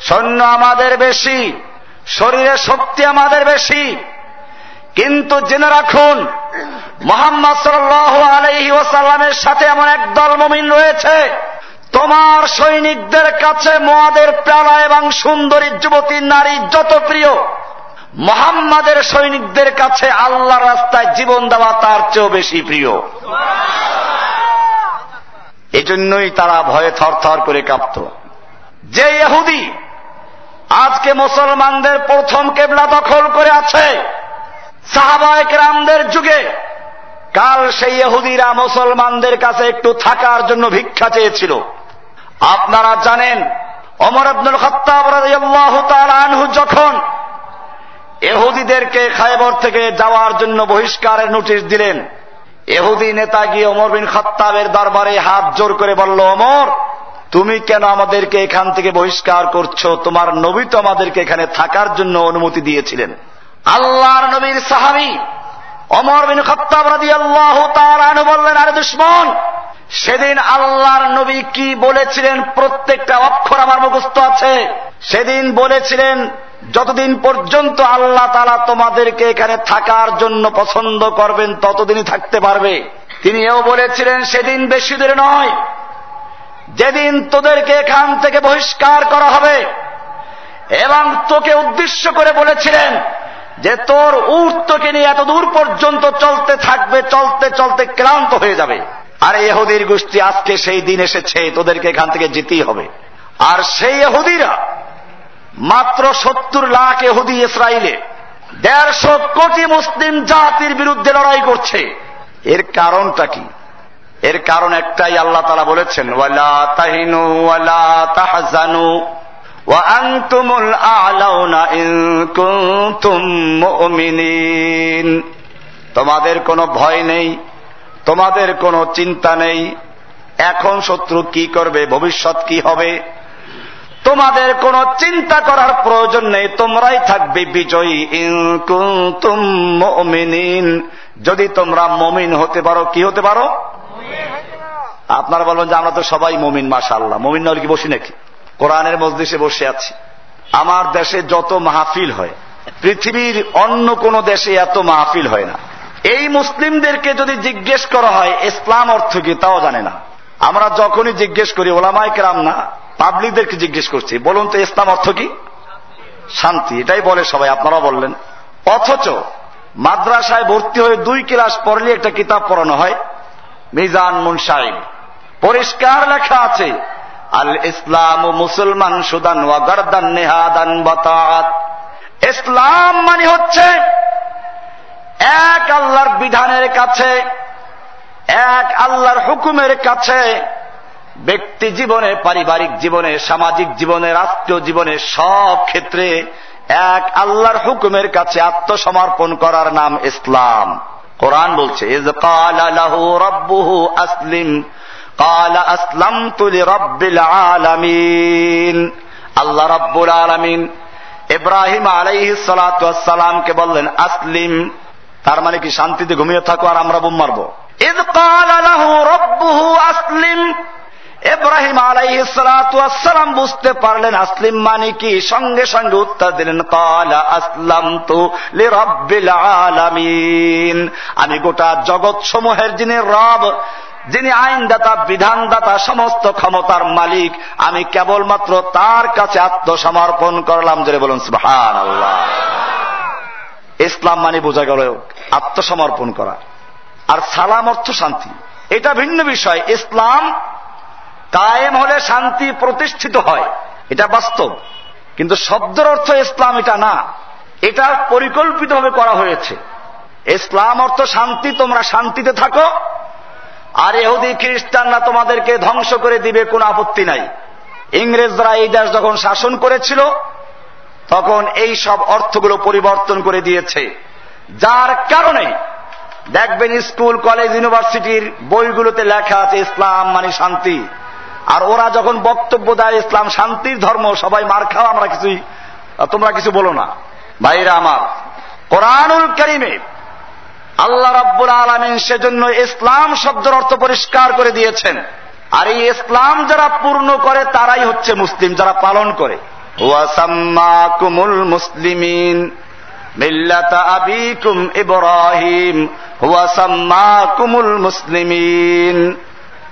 সৈন্য 0.00 0.44
আমাদের 0.44 0.96
বেশি, 0.96 1.62
শরীরে 2.06 2.56
শক্তি 2.56 3.04
আমাদের 3.04 3.44
বেশি। 3.44 3.96
কিন্তু 4.94 5.40
জেনে 5.40 5.70
রাখুন, 5.70 6.26
মোহাম্মদ 7.04 7.56
সাল 7.56 7.92
আলহি 8.22 8.70
ওসাল্লামের 8.70 9.32
সাথে 9.32 9.64
এমন 9.64 9.88
একদল 9.88 10.36
মমিন 10.36 10.72
রয়েছে। 10.72 11.30
তোমার 11.92 12.48
সৈনিকদের 12.48 13.32
কাছে 13.32 13.78
মোয়াদের 13.78 14.32
প্যালা 14.44 14.80
এবং 14.80 15.10
সুন্দরী 15.10 15.70
যুবতী 15.70 16.20
নারী 16.20 16.58
যত 16.58 17.00
প্রিয় 17.06 17.34
মোহাম্মদের 18.16 19.02
সৈনিকদের 19.02 19.74
কাছে 19.74 20.10
আল্লাহ 20.10 20.58
রাস্তায় 20.58 21.14
জীবন 21.14 21.48
দেওয়া 21.48 21.72
তার 21.72 22.00
চেয়েও 22.12 22.28
বেশি 22.28 22.62
প্রিয়। 22.62 22.92
এজন্যই 25.72 26.30
তারা 26.30 26.62
ভয়ে 26.62 26.90
থর 26.90 27.12
থর 27.22 27.38
করে 27.40 27.62
কাঁপত। 27.62 28.04
যে 28.84 29.06
ইহুদি 29.16 29.72
আজকে 30.70 31.12
মুসলমানদের 31.12 31.98
প্রথম 31.98 32.50
কেবলা 32.50 32.86
দখল 32.86 33.28
করে 33.28 33.50
আছে 33.50 34.02
সাহাবায়ক 34.94 35.52
রামদের 35.52 36.10
যুগে, 36.10 36.40
কাল 37.34 37.70
সেই 37.70 37.94
ইহুদিরা 38.00 38.52
মুসলমানদের 38.52 39.38
কাছে 39.38 39.68
একটু 39.68 39.92
থাকার 39.92 40.46
জন্য 40.46 40.68
ভিক্ষা 40.68 41.08
চেয়েছিল। 41.08 41.52
আপনারা 42.40 42.96
জানেন 43.02 43.38
অমর 43.98 44.26
আব্দুল 44.26 44.56
খত্তাব 44.56 45.06
আনহু 46.10 46.46
যখন 46.46 47.00
এহুদিদেরকে 48.20 49.08
খায়বর 49.08 49.52
থেকে 49.52 49.92
যাওয়ার 49.92 50.36
জন্য 50.36 50.62
বহিষ্কারের 50.62 51.30
নোটিশ 51.30 51.62
দিলেন। 51.62 52.06
এহুদি 52.66 53.12
নেতা 53.12 53.46
গিয়ে 53.46 53.66
অমর 53.66 53.90
বিন 53.90 54.06
খত্তাবের 54.06 54.72
দরবারে 54.72 55.18
হাত 55.18 55.56
জোর 55.56 55.74
করে 55.74 55.94
বলল 55.94 56.20
অমর 56.20 56.66
তুমি 57.30 57.58
কেন 57.58 57.84
আমাদেরকে 57.84 58.44
এখান 58.44 58.72
থেকে 58.72 58.90
বহিষ্কার 58.90 59.46
করছ? 59.46 59.86
তোমার 59.86 60.34
নবী 60.34 60.64
তো 60.64 60.78
আমাদেরকে 60.78 61.20
এখানে 61.20 61.46
থাকার 61.46 61.94
জন্য 61.94 62.18
অনুমতি 62.18 62.60
দিয়েছিলেন। 62.60 63.14
আল্লাহর 63.64 64.36
নবীর 64.36 64.60
সাহাবি 64.68 65.18
অমর 65.90 66.26
বিন 66.26 66.42
খত্তাব 66.42 66.88
রাদি 66.88 67.12
আল্লাহ 67.12 67.68
তালু 67.74 68.24
বললেন, 68.24 68.56
আরে 68.56 68.72
দুশ্মন, 68.72 69.34
সেদিন 69.90 70.38
আল্লাহর 70.38 71.02
নবী 71.02 71.42
কি 71.52 71.74
বলেছিলেন? 71.74 72.42
প্রত্যেকটা 72.42 73.18
অক্ষর 73.18 73.58
আমার 73.58 73.80
মুখস্থ 73.80 74.18
আছে। 74.18 74.66
সেদিন 75.00 75.54
বলেছিলেন 75.54 76.30
যতদিন 76.72 77.18
পর্যন্ত 77.18 77.80
আল্লাহ 77.80 78.32
তালা 78.32 78.66
তোমাদেরকে 78.66 79.24
এখানে 79.24 79.56
থাকার 79.56 80.18
জন্য 80.18 80.50
পছন্দ 80.50 81.10
করবেন, 81.10 81.54
ততদিনই 81.54 82.02
থাকতে 82.02 82.40
পারবে। 82.40 82.84
তিনি 83.22 83.44
এও 83.44 83.62
বলেছিলেন, 83.62 84.24
সেদিন 84.24 84.68
বেশি 84.68 84.94
দূরে 84.94 85.14
নয়। 85.16 85.50
যেদিন 86.68 87.28
তোদেরকে 87.28 87.72
এখান 87.72 88.20
থেকে 88.20 88.40
বহিষ্কার 88.40 89.04
করা 89.04 89.24
হবে 89.24 89.64
এবং 90.70 91.14
তোকে 91.28 91.54
উদ্দেশ্য 91.54 92.12
করে 92.12 92.32
বলেছিলেন 92.32 93.00
যে 93.58 93.76
তোর 93.76 94.24
উঠ 94.26 94.72
তোকে 94.72 94.92
নিয়ে 94.92 95.04
এত 95.04 95.20
দূর 95.20 95.50
পর্যন্ত 95.54 96.10
চলতে 96.10 96.56
থাকবে, 96.56 97.02
চলতে 97.10 97.50
চলতে 97.50 97.86
ক্লান্ত 97.86 98.34
হয়ে 98.34 98.54
যাবে। 98.54 98.80
আর 99.20 99.34
এহুদির 99.34 99.86
গোষ্ঠী 99.86 100.20
আজকে 100.20 100.56
সেই 100.56 100.80
দিন 100.80 101.00
এসেছে, 101.00 101.50
তোদেরকে 101.54 101.88
এখান 101.88 102.10
থেকে 102.10 102.28
যেতেই 102.28 102.62
হবে। 102.62 102.88
আর 103.38 103.62
সেই 103.62 104.02
এহুদিরা 104.02 104.76
মাত্র 105.56 106.14
সত্তর 106.14 106.66
লাখ 106.66 107.02
এহুদি 107.02 107.44
ইসরায়েলে 107.44 108.00
দেড়শো 108.62 109.18
কোটি 109.34 109.66
মুসলিম 109.66 110.24
জাতির 110.24 110.74
বিরুদ্ধে 110.74 111.12
লড়াই 111.12 111.40
করছে। 111.40 111.94
এর 112.44 112.62
কারণটা 112.62 113.26
কি? 113.26 113.40
এর 114.22 114.38
কারণ 114.38 114.72
একটাই 114.72 115.18
আল্লাহ 115.18 115.42
তারা 115.42 115.64
বলেছেন, 115.64 116.12
ওয়ালা 116.12 116.74
তাহিনু 116.76 117.44
ওয়ালা 117.44 118.06
তাহাজানু 118.14 119.06
তোমাদের 125.94 126.40
কোনো 126.40 126.66
ভয় 126.66 127.02
নেই, 127.02 127.36
তোমাদের 128.04 128.54
কোনো 128.54 128.86
চিন্তা 128.94 129.36
নেই। 129.36 129.74
এখন 130.38 130.80
শত্রু 130.80 131.22
কি 131.22 131.46
করবে, 131.46 131.86
ভবিষ্যৎ 131.86 132.46
কি 132.46 132.60
হবে? 132.60 133.00
তোমাদের 134.06 134.48
কোনো 134.64 134.80
চিন্তা 134.98 135.38
করার 135.48 135.72
প্রয়োজন 135.84 136.24
নেই, 136.34 136.46
তোমরাই 136.60 136.98
থাকবে 137.06 137.40
বিজয়ী। 137.56 137.98
ইনকুন্তুম 138.24 139.40
যদি 141.26 141.46
তোমরা 141.58 141.84
মমিন 142.02 142.30
হতে 142.40 142.60
পারো, 142.66 142.82
কি 142.92 143.00
হতে 143.08 143.22
পারো? 143.28 143.44
আপনারা 145.20 145.44
বলবেন 145.48 145.66
যে 145.70 145.76
আমরা 145.80 145.92
তো 145.98 146.02
সবাই 146.12 146.34
মমিন 146.44 146.66
মাসা 146.74 146.94
আল্লাহ 146.94 147.18
মমিন 147.26 147.42
নাহলে 147.44 147.62
কি 147.64 147.68
বসি 147.74 147.88
নাকি? 147.94 148.12
কোরআনের 148.58 148.96
মসজিষে 149.02 149.38
বসে 149.44 149.64
আছি। 149.72 149.90
আমার 150.62 150.84
দেশে 150.96 151.18
যত 151.32 151.50
মাহফিল 151.68 152.10
হয়, 152.18 152.34
পৃথিবীর 152.82 153.36
অন্য 153.64 153.88
কোন 154.04 154.14
দেশে 154.30 154.52
এত 154.66 154.76
মাহফিল 154.90 155.26
হয় 155.32 155.46
না। 155.50 155.56
এই 156.14 156.24
মুসলিমদেরকে 156.38 157.10
যদি 157.20 157.34
জিজ্ঞেস 157.46 157.82
করা 157.94 158.10
হয়, 158.18 158.34
ইসলাম 158.50 158.86
অর্থ 158.96 159.12
কি, 159.26 159.32
তাও 159.42 159.58
জানে 159.66 159.80
না। 159.88 159.92
আমরা 160.48 160.66
যখনই 160.80 161.14
জিজ্ঞেস 161.22 161.50
করি 161.58 161.70
ওলামাই 161.70 162.10
কেরাম 162.16 162.38
না 162.48 162.56
পাবলিকদেরকে 163.00 163.56
জিজ্ঞেস 163.56 163.86
করছি, 163.94 164.14
বলুন 164.18 164.44
তো 164.52 164.56
ইসলাম 164.58 164.88
অর্থ 164.94 165.06
কি? 165.18 165.26
শান্তি, 166.40 166.74
এটাই 166.80 167.02
বলে 167.08 167.22
সবাই 167.32 167.48
আপনারা 167.48 167.78
বললেন। 167.80 168.12
অথচ 168.76 169.06
মাদ্রাসায় 169.86 170.46
ভর্তি 170.50 170.78
হয়ে 170.80 170.96
দুই 171.08 171.20
ক্লাস 171.22 171.54
পড়লে 171.64 171.88
একটা 171.92 172.10
কিতাব 172.10 172.42
পড়ানো 172.48 172.74
হয়, 172.80 172.96
মিজান 173.74 174.14
মুনসাইব 174.26 174.76
পরিষ্কার 175.40 176.00
লেখা 176.12 176.38
আছে, 176.48 176.68
আল 177.40 177.52
ইসলাম 177.72 178.22
মুসলমান 178.42 178.94
সুদান 179.10 179.38
ওয়াগারদান 179.44 180.06
নেহাদান 180.16 180.72
বাতাত 180.86 181.46
ইসলাম 182.30 182.94
মানে 183.08 183.24
হচ্ছে 183.26 183.66
এক 185.50 185.64
আল্লাহর 185.78 186.10
বিধানের 186.20 186.66
কাছে, 186.78 187.10
এক 188.56 188.66
আল্লাহর 188.86 189.20
হুকুমের 189.26 189.72
কাছে 189.86 190.20
ব্যক্তি 191.18 191.70
জীবনে, 191.70 192.16
পারিবারিক 192.22 192.78
জীবনে, 192.78 193.18
সামাজিক 193.18 193.76
জীবনে, 193.76 194.12
রাষ্ট্রীয় 194.12 194.60
জীবনে 194.60 194.98
সব 194.98 195.56
ক্ষেত্রে 195.64 196.26
এক 196.68 197.10
আল্লাহর 197.14 197.56
হুকুমের 197.56 198.12
কাছে 198.12 198.40
আত্মসমর্পণ 198.40 199.34
করার 199.34 199.74
নাম 199.74 199.98
ইসলাম। 200.02 200.80
কোরআন 201.18 201.56
বলছে 201.56 201.96
আল্লাহ 209.36 209.76
রব্বুল 209.76 210.08
আলমিন 210.08 210.68
ইব্রাহিম 211.30 211.86
আলাইহি 211.86 212.36
সালাতামকে 212.46 213.52
বললেন, 213.52 213.88
আসলিম, 213.96 214.70
তার 215.24 215.42
মানে 215.42 215.58
কি 215.58 215.70
শান্তিতে 215.70 216.14
ঘুমিয়ে 216.14 216.40
থাকো 216.40 216.66
আর 216.66 216.76
আমরা 216.76 216.98
বুম 216.98 217.16
মারবো? 217.16 217.52
ইদ 217.80 218.18
আসলিম 219.78 220.54
ইব্রাহিম 221.32 221.78
আলাইহি 221.78 222.24
সালাতাম 222.34 223.32
বুঝতে 223.32 223.72
পারলেন 223.72 224.14
আসলিম 224.14 224.62
মানে 224.62 224.92
কি? 224.92 225.20
সঙ্গে 225.20 225.66
সঙ্গে 225.66 225.96
উত্তর 225.96 226.30
দিলেন, 226.30 226.60
কালা 226.60 227.18
আসলাম 227.18 227.98
তু 227.98 228.30
আলামিন। 229.30 230.88
আমি 231.16 231.38
গোটা 231.38 231.82
জগৎ 231.84 232.24
সমূহের 232.24 232.76
যিনি 232.76 232.96
রব, 232.96 233.60
যিনি 234.08 234.32
আইনদাতা, 234.32 235.04
বিধানদাতা, 235.04 235.78
সমস্ত 235.78 236.30
ক্ষমতার 236.30 236.84
মালিক, 236.84 237.32
আমি 237.58 237.84
কেবলমাত্র 237.84 238.62
তার 238.72 239.08
কাছে 239.08 239.40
আত্মসমর্পণ 239.40 240.40
করলাম। 240.40 240.84
যে 240.84 240.98
বলুন 240.98 241.18
সুহান 241.18 241.76
আল্লাহ 241.76 242.26
ইসলাম 243.78 244.20
মানে 244.20 244.40
বোঝা 244.40 244.64
গেল 244.64 244.94
আত্মসমর্পণ 245.30 246.10
করা। 246.10 246.36
আর 247.08 247.18
সালাম 247.30 247.68
অর্থ 247.68 247.90
শান্তি। 247.90 248.30
এটা 248.76 248.94
ভিন্ন 248.94 249.24
বিষয়। 249.24 249.60
ইসলাম 249.68 250.40
কায়েম 251.38 251.76
হলে 251.76 252.00
শান্তি 252.00 252.52
প্রতিষ্ঠিত 252.60 253.16
হয়। 253.16 253.44
এটা 253.90 254.06
বাস্তব। 254.06 254.56
কিন্তু 255.16 255.36
শব্দের 255.36 255.86
অর্থ 255.86 256.10
ইসলাম 256.10 256.58
এটা 256.58 256.76
না। 256.76 257.12
এটা 257.62 258.06
পরিকল্পিতভাবে 258.10 258.90
করা 258.90 259.10
হয়েছে। 259.10 259.56
ইসলাম 260.26 260.80
অর্থ 260.80 261.02
শান্তি, 261.02 261.50
তোমরা 261.50 261.82
শান্তিতে 261.82 262.32
থাকো। 262.32 262.70
আর 263.74 263.94
এহুদি 263.94 264.34
খ্রিস্টানরা 264.34 265.00
তোমাদেরকে 265.00 265.58
ধ্বংস 265.58 265.94
করে 265.94 266.18
দিবে, 266.18 266.44
কোনো 266.44 266.64
আপত্তি 266.64 267.04
নাই। 267.04 267.28
ইংরেজরা 267.92 268.54
এই 268.54 268.68
দেশ 268.68 268.92
যখন 268.92 269.16
শাসন 269.16 269.56
করেছিল, 269.56 270.00
তখন 271.08 271.46
এই 271.54 271.76
সব 271.76 272.02
অর্থগুলো 272.02 272.56
পরিবর্তন 272.56 273.22
করে 273.22 273.40
দিয়েছে। 273.40 274.02
যার 274.50 274.94
কারণে, 274.94 275.58
দেখবেন 276.32 276.80
স্কুল, 276.80 277.16
কলেজ, 277.16 277.54
ইউনিভার্সিটির 277.54 278.32
বইগুলোতে 278.48 279.04
লেখা 279.04 279.38
আছে, 279.38 279.56
ইসলাম 279.56 280.12
মানে 280.12 280.32
শান্তি। 280.32 280.86
আর 281.46 281.62
ওরা 281.62 281.86
যখন 281.90 282.14
বক্তব্য 282.20 282.74
দেয়, 282.74 282.96
ইসলাম 282.98 283.28
শান্তির 283.28 283.78
ধর্ম, 283.80 284.14
সবাই 284.14 284.44
মার 284.44 284.64
খাও 284.64 284.84
আমরা 284.84 285.06
কিছুই 285.06 285.38
তোমরা 286.12 286.30
কিছু 286.32 286.50
বলো 286.50 286.72
না। 286.72 286.86
ভাইরা 287.42 287.72
আমার, 287.72 288.00
কোরআনুল 288.70 289.26
করিমে 289.26 289.78
আল্লাহ 290.78 291.12
রাব্বুল 291.12 291.48
আলমিন 291.48 291.98
সেজন্য 291.98 292.42
ইসলাম 292.46 293.14
শব্দের 293.14 293.54
অর্থ 293.54 293.74
পরিষ্কার 293.74 294.32
করে 294.32 294.50
দিয়েছেন। 294.50 294.96
আর 295.50 295.66
এই 295.66 295.80
ইসলাম 295.90 296.46
যারা 296.46 296.68
পূর্ণ 296.82 297.08
করে, 297.22 297.44
তারাই 297.44 297.84
হচ্ছে 297.84 298.14
মুসলিম, 298.14 298.54
যারা 298.54 298.72
পালন 298.72 299.12
করে। 299.12 299.36
কুমুল 300.98 301.36
মুসলিমিন, 301.44 302.36
মিল্লাতা 303.18 303.78
আবিকুম 303.78 304.56
কুমুল 307.36 307.72
মুসলিমিন। 307.78 308.98